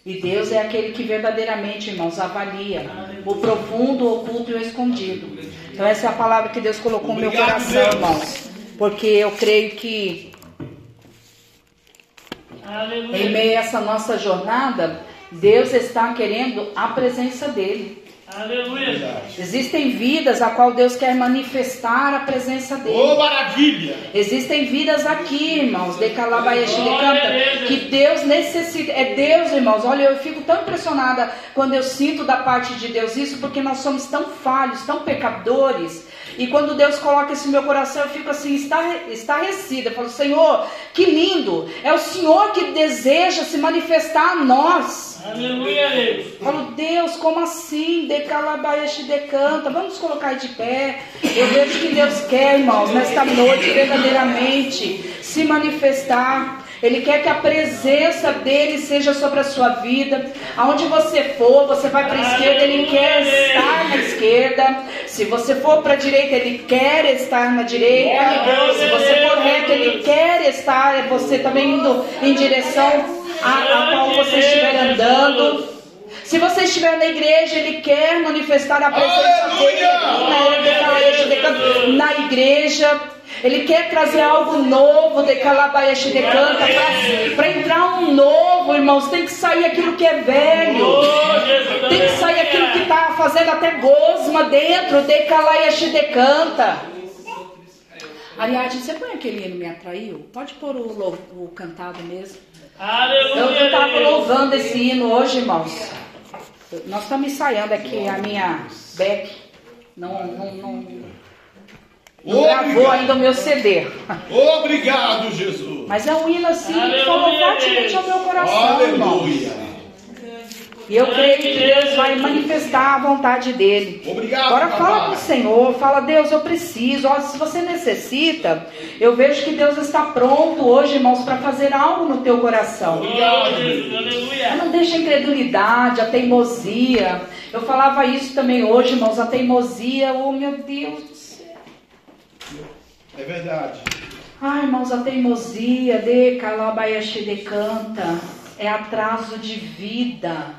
E 0.05 0.21
Deus 0.21 0.53
é 0.53 0.61
aquele 0.61 0.93
que 0.93 1.03
verdadeiramente, 1.03 1.91
irmãos, 1.91 2.21
avalia 2.21 2.89
o 3.25 3.35
profundo, 3.35 4.05
o 4.05 4.21
oculto 4.21 4.53
e 4.53 4.55
o 4.55 4.61
escondido. 4.61 5.37
Então 5.73 5.85
essa 5.85 6.07
é 6.07 6.11
a 6.11 6.13
palavra 6.13 6.51
que 6.51 6.61
Deus 6.61 6.79
colocou 6.79 7.13
no 7.13 7.21
meu 7.21 7.33
coração, 7.33 7.73
Deus. 7.73 7.95
irmãos. 7.95 8.51
Porque 8.79 9.07
eu 9.07 9.33
creio 9.33 9.71
que 9.71 10.33
em 12.65 12.73
Aleluia. 12.73 13.31
meio 13.31 13.59
a 13.59 13.61
essa 13.63 13.81
nossa 13.81 14.17
jornada, 14.17 15.05
Deus 15.33 15.73
está 15.73 16.15
querendo 16.15 16.71
a 16.77 16.89
presença 16.89 17.49
dele. 17.49 18.06
Aleluia. 18.35 19.23
Existem 19.39 19.91
vidas 19.93 20.43
a 20.43 20.51
qual 20.51 20.73
Deus 20.73 20.97
quer 20.97 21.15
manifestar 21.15 22.13
a 22.13 22.21
presença 22.21 22.77
dele. 22.77 22.97
Ô, 22.97 23.17
maravilha! 23.17 23.97
Existem 24.13 24.67
vidas 24.67 25.07
aqui, 25.07 25.61
irmãos, 25.61 25.97
de 25.97 26.11
Calabaiaxi 26.11 26.75
de 26.75 26.89
Canta, 26.89 27.67
que 27.69 27.77
Deus 27.89 28.25
necessita. 28.25 28.91
É 28.91 29.15
Deus, 29.15 29.53
irmãos. 29.53 29.85
Olha, 29.85 30.05
eu 30.05 30.17
fico 30.17 30.43
tão 30.43 30.63
impressionada 30.63 31.31
quando 31.55 31.75
eu 31.75 31.85
sinto 31.85 32.25
da 32.25 32.39
parte 32.39 32.75
de 32.75 32.89
Deus 32.89 33.17
isso, 33.17 33.39
porque 33.39 33.63
nós 33.63 33.79
somos 33.79 34.07
tão 34.07 34.25
falhos, 34.25 34.85
tão 34.85 35.01
pecadores. 35.01 36.09
E 36.39 36.47
quando 36.49 36.75
Deus 36.75 36.99
coloca 36.99 37.33
isso 37.33 37.47
no 37.47 37.53
meu 37.53 37.63
coração, 37.63 38.03
eu 38.03 38.09
fico 38.11 38.29
assim, 38.31 38.55
estarre- 38.55 39.11
estarrecida. 39.11 39.91
Eu 39.91 39.95
falo, 39.95 40.09
Senhor, 40.11 40.67
que 40.93 41.05
lindo! 41.05 41.69
É 41.83 41.93
o 41.93 41.99
Senhor 41.99 42.53
que 42.53 42.73
deseja 42.73 43.45
se 43.45 43.57
manifestar 43.59 44.33
a 44.33 44.37
nós. 44.37 45.21
Aleluia, 45.25 45.91
Deus. 45.91 46.27
Falo, 46.41 46.73
Deus, 46.73 47.17
como 47.17 47.41
assim? 47.41 48.07
De 48.07 48.21
Calabaiaxi 48.21 49.05
de 49.05 49.19
canta. 49.21 49.71
Vamos 49.71 49.99
colocar 49.99 50.35
de 50.35 50.49
pé. 50.51 51.01
Eu 51.35 51.47
vejo 51.49 51.81
que 51.81 51.89
Deus 51.95 52.21
quer, 52.29 52.61
irmãos, 52.61 52.91
nesta 52.91 53.25
noite, 53.25 53.71
verdadeiramente, 53.71 55.15
se 55.23 55.45
manifestar. 55.45 56.65
Ele 56.83 57.01
quer 57.01 57.23
que 57.23 57.29
a 57.29 57.35
presença 57.35 58.33
dele 58.33 58.79
seja 58.79 59.15
sobre 59.15 59.41
a 59.41 59.45
sua 59.45 59.71
vida. 59.81 60.31
Aonde 60.57 60.85
você 60.87 61.23
for, 61.39 61.67
você 61.67 61.89
vai 61.89 62.07
para 62.09 62.19
a 62.19 62.23
esquerda, 62.23 62.65
ele 62.65 62.87
quer 62.87 63.23
estar 63.23 63.89
na 63.89 63.97
esquerda. 63.97 64.79
Se 65.07 65.25
você 65.25 65.55
for 65.55 65.83
para 65.83 65.95
a 65.95 65.97
direita, 65.97 66.35
ele 66.37 66.59
quer 66.59 67.07
estar 67.15 67.53
na 67.53 67.63
direita. 67.63 68.21
Se 68.79 68.87
você 68.89 69.27
for 69.27 69.39
reto, 69.39 69.73
ele 69.73 70.03
quer 70.03 70.49
estar. 70.49 70.99
É 70.99 71.03
você 71.09 71.39
também 71.39 71.75
indo 71.75 72.05
em 72.23 72.35
direção 72.35 73.05
a, 73.43 73.51
a 73.51 73.91
qual 73.93 74.11
você 74.11 74.39
estiver 74.39 74.77
andando. 74.77 75.77
Se 76.25 76.39
você 76.39 76.63
estiver 76.65 76.97
na 76.99 77.07
igreja, 77.07 77.57
ele 77.57 77.81
quer 77.81 78.21
manifestar 78.21 78.83
a 78.83 78.91
presença 78.91 79.49
dele 79.59 79.87
na 81.97 82.13
igreja. 82.27 83.16
Ele 83.43 83.65
quer 83.65 83.91
trazer 83.91 84.21
algo 84.21 84.59
novo 84.59 85.23
de 85.23 85.37
Calabaiaxi 85.37 86.11
de 86.11 86.23
Canta. 86.23 86.65
Para 87.35 87.51
entrar 87.51 87.99
um 87.99 88.13
novo, 88.15 88.75
irmãos, 88.75 89.09
tem 89.09 89.25
que 89.25 89.33
sair 89.33 89.65
aquilo 89.67 89.97
que 89.97 90.07
é 90.07 90.21
velho. 90.21 90.87
Oh. 90.87 91.89
Tem 91.89 92.01
que 92.01 92.17
sair 92.19 92.41
aquilo 92.41 92.73
que 92.73 92.79
está 92.81 93.15
fazendo 93.17 93.51
até 93.51 93.73
gosma 93.73 94.45
dentro 94.45 95.03
de 95.03 95.23
Calaiaxi 95.25 95.91
de 95.91 96.03
Canta. 96.05 96.97
Ariadne, 98.39 98.83
você 98.83 98.95
põe 98.95 99.13
aquele 99.13 99.47
hino 99.47 99.57
me 99.57 99.67
atraiu? 99.67 100.27
Pode 100.33 100.55
pôr 100.55 100.77
o, 100.77 101.19
o 101.33 101.49
cantado 101.55 102.03
mesmo. 102.03 102.39
Aleluia, 102.79 103.61
Eu 103.61 103.67
estava 103.67 103.99
louvando 103.99 104.55
esse 104.55 104.77
hino 104.77 105.11
hoje, 105.11 105.39
irmãos. 105.39 105.91
Nós 106.87 107.05
estamos 107.05 107.33
ensaiando 107.33 107.73
aqui 107.73 108.07
a 108.07 108.19
minha 108.19 108.67
Beck. 108.97 109.33
Não, 109.97 110.27
não, 110.27 110.55
não, 110.55 110.87
não 112.27 112.43
gravou 112.43 112.71
Obrigado. 112.71 112.91
ainda 112.93 113.15
o 113.15 113.19
meu 113.19 113.33
CD. 113.35 113.87
Obrigado, 114.59 115.31
Jesus. 115.33 115.85
Mas 115.87 116.07
é 116.07 116.15
um 116.15 116.29
hino 116.29 116.49
assim 116.49 116.73
que 116.73 116.81
Aleluia, 116.81 117.05
falou 117.05 117.39
fortemente 117.39 117.97
ao 117.97 118.03
meu 118.03 118.19
coração. 118.19 118.69
Aleluia. 118.69 119.67
E 120.89 120.95
eu 120.95 121.07
creio 121.09 121.39
que 121.39 121.59
Deus 121.59 121.97
vai 121.97 122.15
manifestar 122.15 122.95
a 122.95 122.99
vontade 122.99 123.53
dele. 123.55 124.03
Obrigado, 124.07 124.47
Agora 124.47 124.69
fala 124.69 124.89
papai. 125.01 125.07
com 125.09 125.13
o 125.15 125.19
Senhor, 125.19 125.75
fala, 125.75 126.01
Deus, 126.01 126.31
eu 126.31 126.41
preciso. 126.41 127.09
Ó, 127.09 127.19
se 127.19 127.37
você 127.37 127.61
necessita, 127.63 128.69
eu 129.01 129.17
vejo 129.17 129.43
que 129.43 129.51
Deus 129.51 129.77
está 129.79 130.03
pronto 130.03 130.65
hoje, 130.65 130.95
irmãos, 130.95 131.25
para 131.25 131.39
fazer 131.39 131.75
algo 131.75 132.05
no 132.05 132.19
teu 132.19 132.39
coração. 132.39 133.03
Oh, 133.03 133.55
Jesus. 133.57 133.97
Aleluia. 133.97 134.55
Não 134.55 134.71
deixa 134.71 134.95
a 134.95 134.99
incredulidade, 135.01 136.01
a 136.01 136.07
teimosia. 136.07 137.21
Eu 137.53 137.63
falava 137.63 138.05
isso 138.07 138.33
também 138.33 138.63
hoje, 138.63 138.93
irmãos, 138.93 139.19
a 139.19 139.27
teimosia, 139.27 140.13
oh 140.13 140.31
meu 140.31 140.59
Deus. 140.59 141.16
É 143.19 143.23
verdade. 143.23 143.81
Ai, 144.41 144.65
irmãos, 144.65 144.93
a 144.93 144.99
teimosia 144.99 145.99
de 145.99 146.37
Calabaiaxi 146.37 147.25
de 147.25 147.37
canta 147.39 148.19
é 148.59 148.69
atraso 148.69 149.39
de 149.39 149.55
vida. 149.55 150.55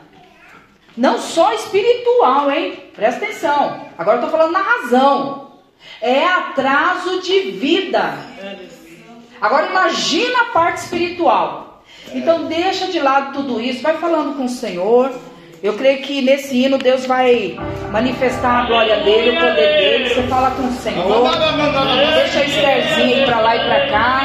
Não 0.96 1.20
só 1.20 1.54
espiritual, 1.54 2.50
hein? 2.50 2.84
Presta 2.96 3.24
atenção. 3.24 3.86
Agora 3.98 4.18
eu 4.18 4.22
tô 4.24 4.30
falando 4.30 4.54
na 4.54 4.62
razão. 4.62 5.52
É 6.02 6.26
atraso 6.26 7.22
de 7.22 7.52
vida. 7.52 8.18
Agora 9.40 9.68
imagina 9.68 10.42
a 10.42 10.46
parte 10.46 10.78
espiritual. 10.78 11.84
Então 12.12 12.46
deixa 12.46 12.88
de 12.88 13.00
lado 13.00 13.34
tudo 13.34 13.62
isso, 13.62 13.84
vai 13.84 13.98
falando 13.98 14.36
com 14.36 14.46
o 14.46 14.50
Senhor. 14.50 15.12
Eu 15.64 15.74
creio 15.74 16.02
que 16.04 16.22
nesse 16.22 16.56
hino 16.64 16.78
Deus 16.78 17.06
vai 17.06 17.58
manifestar 17.92 18.64
a 18.64 18.66
glória 18.68 18.98
dele, 18.98 19.38
o 19.38 19.40
poder 19.42 19.56
dele. 19.56 20.10
Você 20.14 20.22
fala 20.24 20.52
com 20.52 20.64
o 20.68 20.72
Senhor. 20.74 21.04
Deixa 22.16 22.40
a 22.40 22.44
Estherzinha 22.46 23.18
ir 23.18 23.26
pra 23.26 23.40
lá 23.42 23.56
e 23.56 23.60
pra 23.66 23.88
cá. 23.88 24.22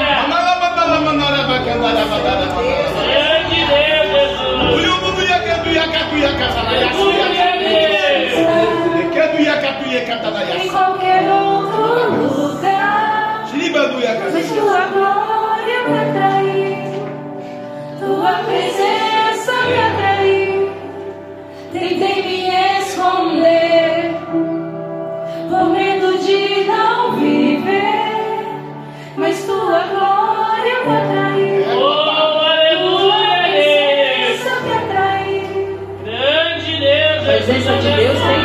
Em 10.64 10.68
qualquer 10.68 11.22
outro 11.33 12.43
lugar, 12.43 13.47
mas 14.33 14.45
tua 14.49 14.80
glória 14.87 15.89
me 15.89 15.99
atraiu, 15.99 17.07
tua 18.01 18.33
presença 18.45 19.53
me 19.66 19.78
atraiu. 19.78 20.01
Tentei 22.03 22.22
me 22.24 22.48
esconder, 22.80 24.16
por 25.48 25.70
medo 25.70 26.18
de 26.18 26.64
não 26.64 27.12
viver, 27.12 28.44
mas 29.16 29.44
tua 29.44 29.84
glória 29.84 30.84
me 30.84 30.96
atraiu. 30.96 31.78
Oh, 31.78 32.00
aleluia, 32.40 33.42
Deus. 33.53 34.40
presença. 34.40 34.50
Grande 36.05 36.72
Deus, 36.80 37.22
presença 37.24 37.72
de 37.76 37.90
Deus 37.92 38.18
tem 38.18 38.41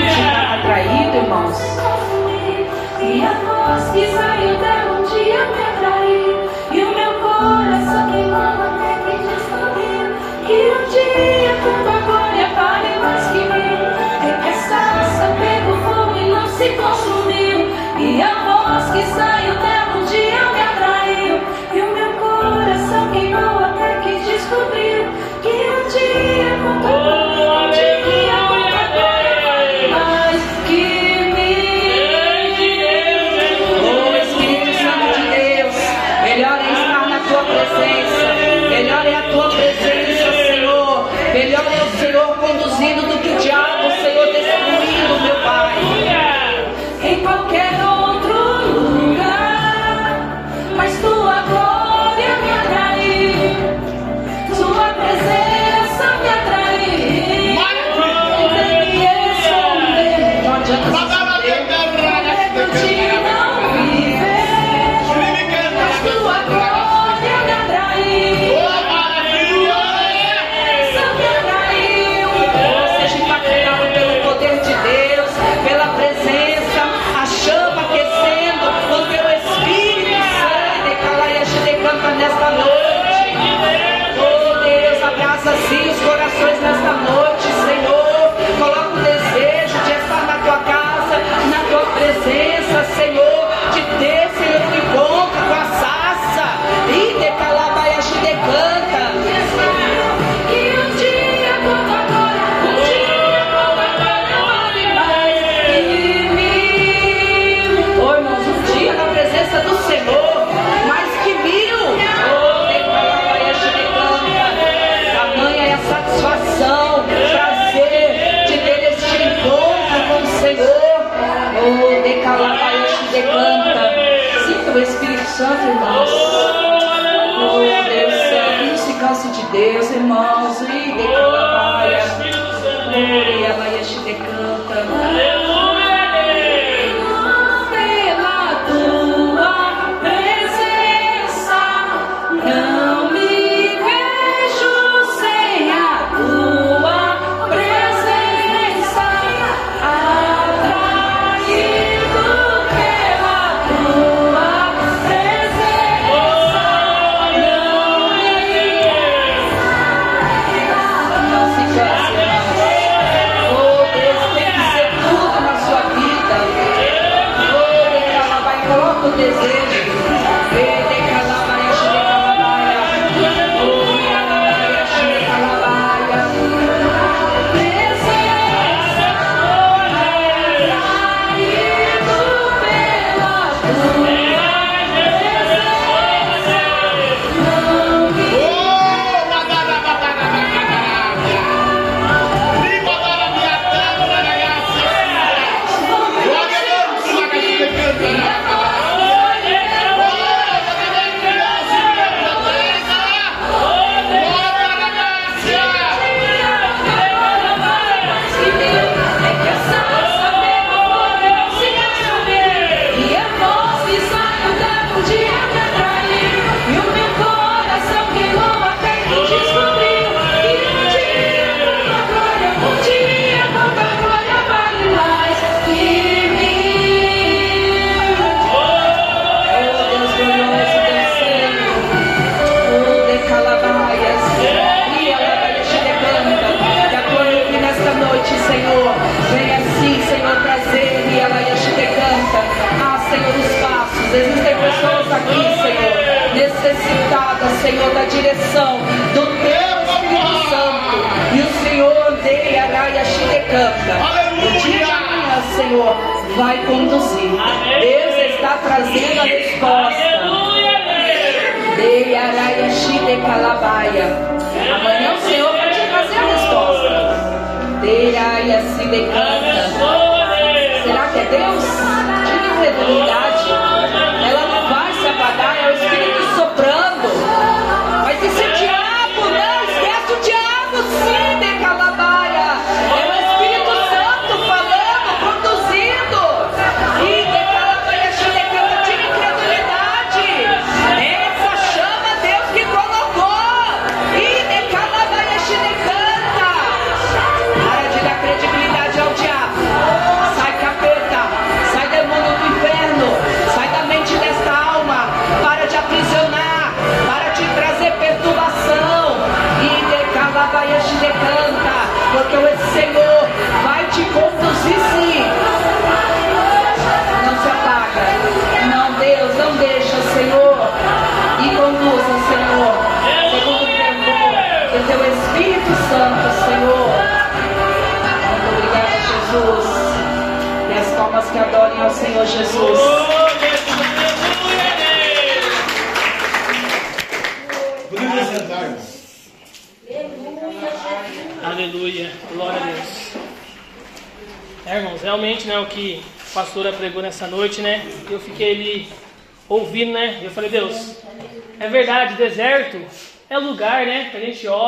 de 129.87 129.93
Deus, 129.93 129.95
irmãos. 129.95 130.61
E 130.61 130.91
de 130.91 131.01
Oh, 131.03 131.13
calabaia. 131.13 131.97
Espírito 131.99 132.37
Santo 132.37 132.89
de 132.91 133.66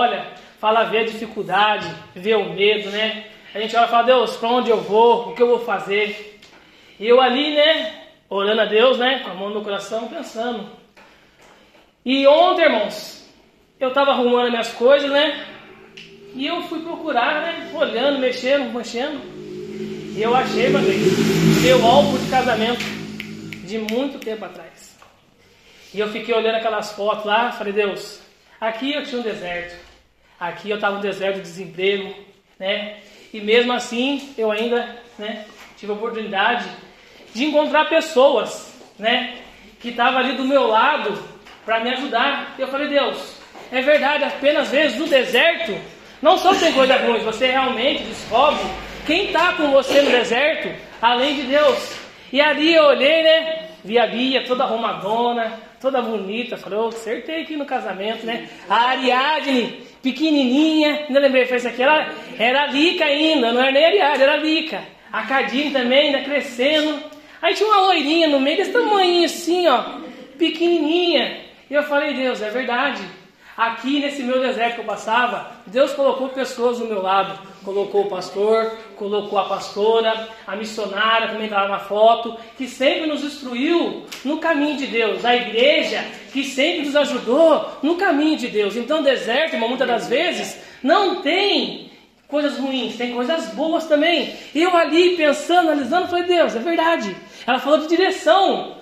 olha, 0.10 0.26
fala, 0.60 0.86
vê 0.86 0.99
a 0.99 1.05
dificuldade, 1.05 1.88
vê 2.16 2.36
o 2.36 2.53
medo, 2.53 2.89
né, 2.89 3.26
a 3.53 3.60
gente 3.60 3.76
olha 3.76 3.86
e 3.86 3.89
fala, 3.89 4.03
Deus, 4.03 4.36
para 4.38 4.49
onde 4.49 4.70
eu 4.70 4.82
vou, 4.82 5.30
o 5.30 5.36
que 5.36 5.41
eu 5.41 5.47
vou 5.47 5.60
fazer? 5.60 6.39
E 6.99 7.07
eu 7.07 7.22
ali, 7.22 7.55
né, 7.55 8.03
orando 8.30 8.62
a 8.62 8.66
Deus, 8.66 8.97
né, 8.97 9.20
com 9.20 9.32
a 9.32 9.34
mão 9.34 9.49
no 9.49 9.64
coração, 9.64 10.07
pensando. 10.07 10.70
E 12.05 12.28
ontem, 12.28 12.64
irmãos, 12.64 13.28
eu 13.80 13.91
tava 13.91 14.12
arrumando 14.12 14.51
minhas 14.51 14.72
coisas, 14.74 15.10
né, 15.10 15.45
e 16.36 16.45
eu 16.45 16.62
fui 16.64 16.82
procurar, 16.82 17.41
né? 17.41 17.72
Olhando, 17.74 18.20
mexendo, 18.20 18.72
mexendo. 18.72 19.20
E 20.16 20.22
eu 20.22 20.36
achei, 20.36 20.70
meu 20.70 20.82
meu 21.62 21.86
álbum 21.86 22.18
de 22.18 22.30
casamento 22.30 22.84
de 23.66 23.80
muito 23.80 24.20
tempo 24.20 24.45
atrás. 24.45 24.97
E 25.93 25.99
eu 25.99 26.07
fiquei 26.10 26.34
olhando 26.34 26.55
aquelas 26.55 26.91
fotos 26.91 27.26
lá, 27.26 27.51
falei, 27.51 27.74
Deus, 27.74 28.22
aqui 28.62 28.93
eu 28.93 29.03
tinha 29.03 29.22
um 29.22 29.24
deserto. 29.24 29.88
Aqui 30.39 30.69
eu 30.69 30.75
estava 30.75 30.95
no 30.95 31.01
deserto 31.01 31.35
de 31.35 31.41
desemprego, 31.41 32.13
né? 32.57 32.97
E 33.33 33.41
mesmo 33.41 33.73
assim, 33.73 34.33
eu 34.37 34.51
ainda, 34.51 34.97
né, 35.17 35.45
tive 35.77 35.91
a 35.91 35.95
oportunidade 35.95 36.65
de 37.33 37.45
encontrar 37.45 37.89
pessoas, 37.89 38.73
né, 38.97 39.37
que 39.79 39.89
estavam 39.89 40.19
ali 40.19 40.33
do 40.33 40.45
meu 40.45 40.67
lado 40.67 41.21
para 41.65 41.79
me 41.81 41.89
ajudar. 41.91 42.55
E 42.57 42.61
eu 42.61 42.67
falei, 42.67 42.87
Deus, 42.87 43.35
é 43.71 43.81
verdade, 43.81 44.23
apenas 44.23 44.69
vezes 44.69 44.97
no 44.97 45.07
deserto 45.07 45.77
não 46.21 46.37
só 46.37 46.53
tem 46.53 46.73
coisa 46.73 46.97
ruim, 46.97 47.19
você 47.19 47.47
realmente 47.47 48.03
descobre 48.03 48.59
quem 49.05 49.27
está 49.27 49.53
com 49.53 49.71
você 49.71 50.01
no 50.01 50.11
deserto, 50.11 50.69
além 51.01 51.35
de 51.35 51.43
Deus. 51.43 51.95
E 52.31 52.41
ali 52.41 52.75
eu 52.75 52.83
olhei, 52.83 53.23
né? 53.23 53.69
Vi 53.83 53.97
a 53.97 54.05
Bia 54.05 54.43
toda 54.45 54.65
arrumadona, 54.65 55.53
toda 55.79 56.01
bonita. 56.01 56.57
Falei, 56.57 56.77
oh, 56.77 56.89
acertei 56.89 57.41
aqui 57.41 57.55
no 57.55 57.65
casamento, 57.65 58.25
né? 58.25 58.49
A 58.69 58.89
Ariadne, 58.89 59.83
pequenininha, 60.02 61.06
ainda 61.08 61.20
lembrei, 61.20 61.45
foi 61.45 61.58
isso 61.58 61.68
aqui, 61.68 61.82
ela 61.82 62.14
era 62.38 62.68
Lica 62.68 63.06
ainda, 63.06 63.52
não 63.52 63.62
era 63.62 63.72
nem 63.72 63.86
Ariadne, 63.86 64.24
era 64.24 64.38
Lica. 64.38 64.82
A 65.12 65.24
Cadine 65.24 65.72
também, 65.72 66.08
ainda 66.08 66.24
crescendo. 66.24 67.02
Aí 67.41 67.54
tinha 67.54 67.68
uma 67.68 67.82
loirinha 67.82 68.28
no 68.28 68.39
meio, 68.39 68.58
desse 68.58 68.72
tamanho 68.72 69.26
assim, 69.26 69.68
ó. 69.68 70.00
pequenininha. 70.38 71.41
E 71.70 71.74
eu 71.74 71.84
falei, 71.84 72.14
Deus, 72.14 72.41
é 72.41 72.50
verdade. 72.50 73.02
Aqui 73.60 73.99
nesse 73.99 74.24
meu 74.24 74.39
deserto 74.39 74.76
que 74.76 74.80
eu 74.80 74.86
passava, 74.86 75.51
Deus 75.68 75.91
colocou 75.91 76.30
pessoas 76.30 76.80
do 76.80 76.86
meu 76.86 77.01
lado. 77.01 77.38
Colocou 77.62 78.05
o 78.05 78.10
pastor, 78.10 78.72
colocou 78.95 79.38
a 79.38 79.49
pastora, 79.49 80.30
a 80.47 80.55
missionária 80.55 81.28
também 81.28 81.47
estava 81.47 81.68
na 81.68 81.80
foto, 81.80 82.38
que 82.57 82.70
sempre 82.70 83.05
nos 83.05 83.22
instruiu 83.22 84.05
no 84.24 84.38
caminho 84.38 84.78
de 84.78 84.88
Deus. 84.88 85.26
A 85.26 85.36
igreja 85.36 86.05
que 86.32 86.41
sempre 86.45 86.86
nos 86.86 86.95
ajudou 86.95 87.70
no 87.84 87.97
caminho 87.97 88.38
de 88.38 88.47
Deus. 88.47 88.78
Então, 88.78 89.03
deserto, 89.03 89.55
irmão, 89.55 89.68
muitas 89.68 89.89
das 89.89 90.07
vezes, 90.07 90.57
não 90.82 91.22
tem 91.22 91.91
coisas 92.30 92.57
ruins, 92.57 92.95
tem 92.95 93.14
coisas 93.14 93.47
boas 93.47 93.86
também. 93.88 94.38
Eu 94.55 94.74
ali 94.78 95.18
pensando, 95.18 95.72
analisando, 95.72 96.07
falei, 96.07 96.24
Deus, 96.24 96.55
é 96.55 96.60
verdade. 96.60 97.14
Ela 97.45 97.60
falou 97.60 97.80
de 97.80 97.89
direção. 97.89 98.78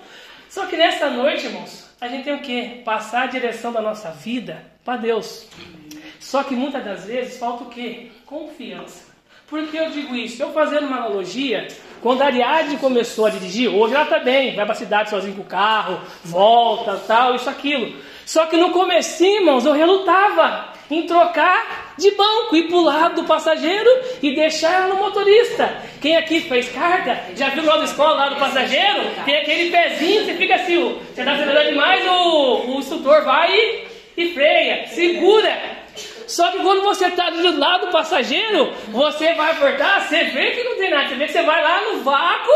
Só 0.48 0.66
que 0.66 0.76
nessa 0.76 1.10
noite, 1.10 1.46
irmãos, 1.46 1.90
a 2.00 2.06
gente 2.06 2.22
tem 2.22 2.34
o 2.34 2.40
quê? 2.40 2.80
Passar 2.84 3.24
a 3.24 3.26
direção 3.26 3.72
da 3.72 3.82
nossa 3.82 4.12
vida 4.12 4.67
para 4.84 4.96
Deus. 4.96 5.46
Só 6.20 6.42
que 6.42 6.54
muitas 6.54 6.84
das 6.84 7.04
vezes 7.04 7.38
falta 7.38 7.64
o 7.64 7.68
quê? 7.68 8.10
Confiança. 8.26 9.08
Por 9.48 9.66
que 9.66 9.76
eu 9.78 9.90
digo 9.90 10.14
isso? 10.14 10.42
Eu 10.42 10.52
fazendo 10.52 10.86
uma 10.86 10.98
analogia, 10.98 11.68
quando 12.02 12.20
a 12.20 12.26
Ariadne 12.26 12.76
começou 12.76 13.26
a 13.26 13.30
dirigir, 13.30 13.68
hoje 13.68 13.94
ela 13.94 14.04
está 14.04 14.18
bem, 14.18 14.54
vai 14.54 14.66
para 14.66 14.74
a 14.74 14.78
cidade 14.78 15.08
sozinho 15.08 15.36
com 15.36 15.42
o 15.42 15.46
carro, 15.46 16.00
volta, 16.22 17.02
tal, 17.06 17.34
isso, 17.34 17.48
aquilo. 17.48 17.96
Só 18.26 18.44
que 18.44 18.58
no 18.58 18.72
começo, 18.72 19.24
irmãos, 19.24 19.64
eu 19.64 19.72
relutava 19.72 20.74
em 20.90 21.06
trocar 21.06 21.94
de 21.96 22.10
banco, 22.12 22.56
ir 22.56 22.68
para 22.68 22.78
lado 22.78 23.22
do 23.22 23.24
passageiro 23.24 23.90
e 24.22 24.34
deixar 24.34 24.72
ela 24.72 24.88
no 24.88 24.96
motorista. 24.96 25.82
Quem 26.00 26.16
aqui 26.16 26.42
fez 26.42 26.68
carga, 26.70 27.18
já 27.34 27.48
viu 27.48 27.64
lá 27.64 27.78
da 27.78 27.84
escola, 27.84 28.14
lá 28.14 28.28
do 28.28 28.36
passageiro, 28.36 29.02
tem 29.24 29.36
aquele 29.36 29.70
pezinho, 29.70 30.24
você 30.26 30.34
fica 30.34 30.54
assim, 30.56 30.76
você 30.76 31.20
está 31.22 31.32
acelerando 31.32 31.70
demais, 31.70 32.06
o, 32.06 32.74
o 32.74 32.78
instrutor 32.78 33.24
vai 33.24 33.50
e, 33.50 33.87
e 34.18 34.34
freia, 34.34 34.86
segura. 34.88 35.78
Só 36.26 36.50
que 36.50 36.58
quando 36.58 36.82
você 36.82 37.06
está 37.06 37.30
do 37.30 37.58
lado 37.58 37.86
do 37.86 37.92
passageiro, 37.92 38.72
você 38.88 39.32
vai 39.34 39.52
apertar, 39.52 40.02
você 40.02 40.24
vê 40.24 40.50
que 40.50 40.64
não 40.64 40.76
tem 40.76 40.90
nada, 40.90 41.08
você 41.08 41.14
vê 41.14 41.26
que 41.26 41.32
você 41.32 41.42
vai 41.42 41.62
lá 41.62 41.80
no 41.82 42.00
vácuo, 42.00 42.52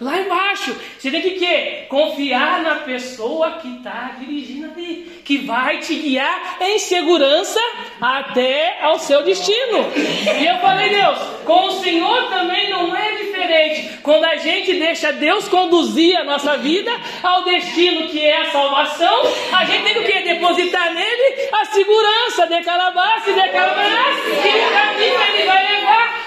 lá 0.00 0.18
embaixo. 0.18 0.76
Você 0.98 1.10
tem 1.10 1.22
que 1.22 1.30
quê? 1.32 1.84
Confiar 1.88 2.62
na 2.62 2.76
pessoa 2.76 3.52
que 3.52 3.68
está 3.68 4.16
dirigindo 4.18 4.66
ali, 4.66 5.22
que 5.24 5.38
vai 5.38 5.78
te 5.78 5.94
guiar 5.94 6.56
em 6.60 6.78
segurança 6.78 7.60
até 8.00 8.78
ao 8.82 8.98
seu 8.98 9.22
destino. 9.22 9.90
E 10.38 10.46
eu 10.46 10.58
falei, 10.58 10.90
Deus, 10.90 11.18
com 11.44 11.66
o 11.66 11.72
Senhor 11.80 12.28
também 12.28 12.70
não 12.70 12.94
é 12.94 13.12
diferente. 13.12 13.98
Quando 14.02 14.24
a 14.24 14.36
gente 14.36 14.74
deixa 14.74 15.12
Deus 15.12 15.48
conduzir 15.48 16.16
a 16.16 16.24
nossa 16.24 16.56
vida 16.58 16.92
ao 17.22 17.44
destino 17.44 18.08
que 18.08 18.24
é 18.24 18.42
a 18.42 18.50
salvação, 18.50 19.22
a 19.52 19.64
gente 19.64 19.84
tem 19.84 19.94
que 19.94 20.00
o 20.00 20.04
quê? 20.04 20.20
Depositar 20.20 20.92
nele 20.94 21.48
a 21.52 21.64
segurança 21.66 22.46
de 22.46 22.62
calabaça 22.62 23.30
e 23.30 23.34
de 23.34 23.48
calabaça, 23.48 24.20
que 24.42 24.48
o 24.48 24.72
caminho 24.72 25.20
ele 25.22 25.46
vai 25.46 25.75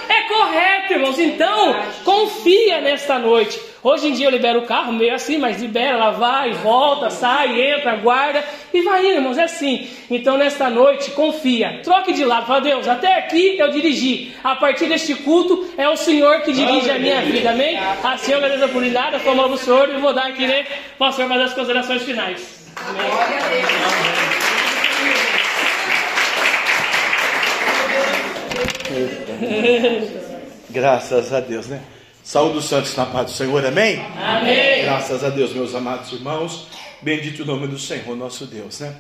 é 0.10 0.22
correto, 0.24 0.94
irmãos. 0.94 1.20
Então, 1.20 1.76
confia 2.04 2.82
nesta 2.82 3.20
noite. 3.20 3.60
Hoje 3.82 4.08
em 4.10 4.14
dia 4.14 4.28
eu 4.28 4.32
libero 4.32 4.60
o 4.60 4.66
carro 4.66 4.92
meio 4.92 5.14
assim, 5.14 5.38
mas 5.38 5.62
libera, 5.62 5.92
ela 5.92 6.12
vai, 6.12 6.52
volta, 6.52 7.10
sai, 7.10 7.62
entra, 7.62 7.96
guarda 7.96 8.44
e 8.74 8.82
vai 8.82 9.06
irmãos. 9.06 9.38
É 9.38 9.44
assim. 9.44 9.88
Então, 10.10 10.38
nesta 10.38 10.70
noite, 10.70 11.12
confia. 11.12 11.80
Troque 11.84 12.12
de 12.12 12.26
lado. 12.26 12.48
Fala, 12.48 12.60
Deus, 12.60 12.88
até 12.88 13.20
aqui 13.20 13.58
eu 13.58 13.70
dirigi. 13.70 14.34
A 14.44 14.56
partir 14.56 14.88
deste 14.88 15.16
culto, 15.16 15.70
é 15.78 15.88
o 15.88 15.96
Senhor 15.96 16.42
que 16.42 16.52
dirige 16.52 16.90
a 16.90 17.00
minha 17.00 17.22
vida. 17.22 17.52
Amém? 17.52 17.78
Assim 18.04 18.32
eu 18.32 18.40
agradeço 18.40 18.64
a 18.64 18.68
oportunidade, 18.68 19.16
a 19.16 19.20
forma 19.20 19.48
do 19.48 19.58
Senhor 19.58 19.90
e 19.90 19.98
vou 19.98 20.14
dar 20.14 20.28
aqui, 20.28 20.46
né, 20.46 20.66
pastor, 20.98 21.28
fazer 21.28 21.44
as 21.44 21.54
considerações 21.54 22.04
finais. 22.04 22.60
Amém. 22.76 23.10
Glória 23.10 23.38
a 23.38 23.50
Deus. 28.90 29.19
Graças 30.70 31.34
a 31.34 31.40
Deus, 31.40 31.68
né? 31.68 31.82
Saúde 32.24 32.56
dos 32.56 32.66
santos 32.66 32.96
na 32.96 33.06
paz 33.06 33.26
do 33.28 33.32
Senhor, 33.32 33.66
amém? 33.66 34.00
Amém. 34.18 34.84
Graças 34.84 35.24
a 35.24 35.30
Deus, 35.30 35.54
meus 35.54 35.74
amados 35.74 36.12
irmãos. 36.12 36.68
Bendito 37.02 37.44
o 37.44 37.46
nome 37.46 37.68
do 37.68 37.80
Senhor, 37.80 38.16
nosso 38.16 38.46
Deus, 38.46 38.80
né? 38.82 38.96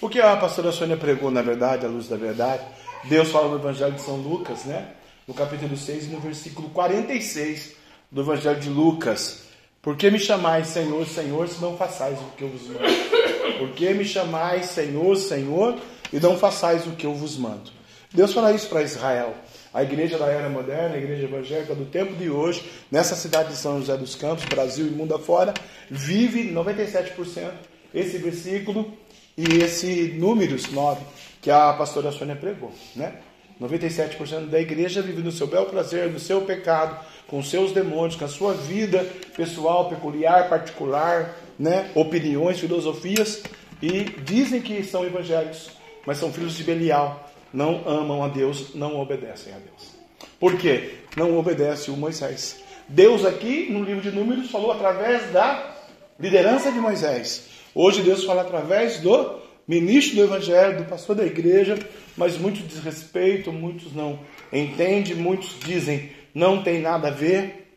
O 0.00 0.08
que 0.08 0.20
a 0.20 0.36
pastora 0.36 0.72
Sônia 0.72 0.96
pregou, 0.96 1.30
na 1.30 1.42
verdade, 1.42 1.86
a 1.86 1.88
luz 1.88 2.08
da 2.08 2.16
verdade, 2.16 2.62
Deus 3.04 3.30
fala 3.30 3.48
no 3.48 3.56
Evangelho 3.56 3.92
de 3.92 4.00
São 4.00 4.16
Lucas, 4.16 4.64
né? 4.64 4.88
No 5.28 5.34
capítulo 5.34 5.76
6, 5.76 6.10
no 6.10 6.18
versículo 6.18 6.70
46 6.70 7.74
do 8.10 8.22
Evangelho 8.22 8.58
de 8.58 8.68
Lucas. 8.68 9.44
Por 9.80 9.96
que 9.96 10.10
me 10.10 10.18
chamais 10.18 10.68
Senhor, 10.68 11.06
Senhor, 11.06 11.48
se 11.48 11.60
não 11.60 11.76
façais 11.76 12.18
o 12.18 12.36
que 12.36 12.42
eu 12.42 12.48
vos 12.48 12.66
mando? 12.68 13.58
Por 13.58 13.70
que 13.70 13.92
me 13.94 14.04
chamais 14.04 14.66
Senhor, 14.66 15.16
Senhor, 15.16 15.76
e 16.12 16.18
não 16.18 16.38
façais 16.38 16.86
o 16.86 16.92
que 16.92 17.06
eu 17.06 17.14
vos 17.14 17.36
mando? 17.36 17.70
Deus 18.12 18.32
fala 18.32 18.52
isso 18.52 18.68
para 18.68 18.82
Israel. 18.82 19.34
A 19.72 19.82
igreja 19.82 20.18
da 20.18 20.26
era 20.26 20.50
moderna, 20.50 20.94
a 20.94 20.98
igreja 20.98 21.24
evangélica 21.24 21.74
do 21.74 21.86
tempo 21.86 22.14
de 22.14 22.28
hoje, 22.28 22.62
nessa 22.90 23.16
cidade 23.16 23.50
de 23.50 23.56
São 23.56 23.78
José 23.78 23.96
dos 23.96 24.14
Campos, 24.14 24.44
Brasil 24.44 24.86
e 24.86 24.90
mundo 24.90 25.14
afora, 25.14 25.54
vive 25.90 26.52
97% 26.52 27.52
esse 27.94 28.18
versículo 28.18 28.92
e 29.36 29.62
esse 29.62 30.14
números 30.18 30.70
9 30.70 31.00
que 31.40 31.50
a 31.50 31.72
pastora 31.72 32.12
Sônia 32.12 32.36
pregou, 32.36 32.72
né? 32.94 33.14
97% 33.60 34.48
da 34.48 34.60
igreja 34.60 35.00
vive 35.00 35.22
no 35.22 35.32
seu 35.32 35.46
bel 35.46 35.66
prazer, 35.66 36.10
no 36.10 36.18
seu 36.18 36.42
pecado, 36.42 36.98
com 37.26 37.42
seus 37.42 37.72
demônios, 37.72 38.16
com 38.16 38.24
a 38.24 38.28
sua 38.28 38.54
vida 38.54 39.06
pessoal, 39.36 39.88
peculiar, 39.88 40.48
particular, 40.48 41.36
né? 41.58 41.90
opiniões, 41.94 42.58
filosofias, 42.58 43.42
e 43.80 44.04
dizem 44.24 44.60
que 44.60 44.82
são 44.82 45.04
evangélicos, 45.04 45.70
mas 46.06 46.18
são 46.18 46.32
filhos 46.32 46.56
de 46.56 46.64
Belial, 46.64 47.31
não 47.52 47.82
amam 47.86 48.22
a 48.24 48.28
Deus, 48.28 48.74
não 48.74 48.98
obedecem 49.00 49.52
a 49.52 49.58
Deus. 49.58 49.90
Por 50.38 50.56
quê? 50.56 50.94
Não 51.16 51.38
obedece 51.38 51.90
o 51.90 51.96
Moisés. 51.96 52.62
Deus 52.88 53.24
aqui, 53.24 53.70
no 53.70 53.84
livro 53.84 54.02
de 54.02 54.10
Números, 54.10 54.50
falou 54.50 54.72
através 54.72 55.30
da 55.32 55.76
liderança 56.18 56.70
de 56.70 56.78
Moisés. 56.78 57.48
Hoje 57.74 58.02
Deus 58.02 58.24
fala 58.24 58.42
através 58.42 59.00
do 59.00 59.40
ministro 59.66 60.16
do 60.16 60.24
Evangelho, 60.24 60.78
do 60.78 60.84
pastor 60.84 61.16
da 61.16 61.24
igreja, 61.24 61.78
mas 62.16 62.36
muitos 62.36 62.62
desrespeitam, 62.62 63.52
muitos 63.52 63.92
não 63.92 64.18
entendem, 64.52 65.14
muitos 65.14 65.56
dizem 65.64 66.10
não 66.34 66.62
tem 66.62 66.80
nada 66.80 67.08
a 67.08 67.10
ver, 67.10 67.74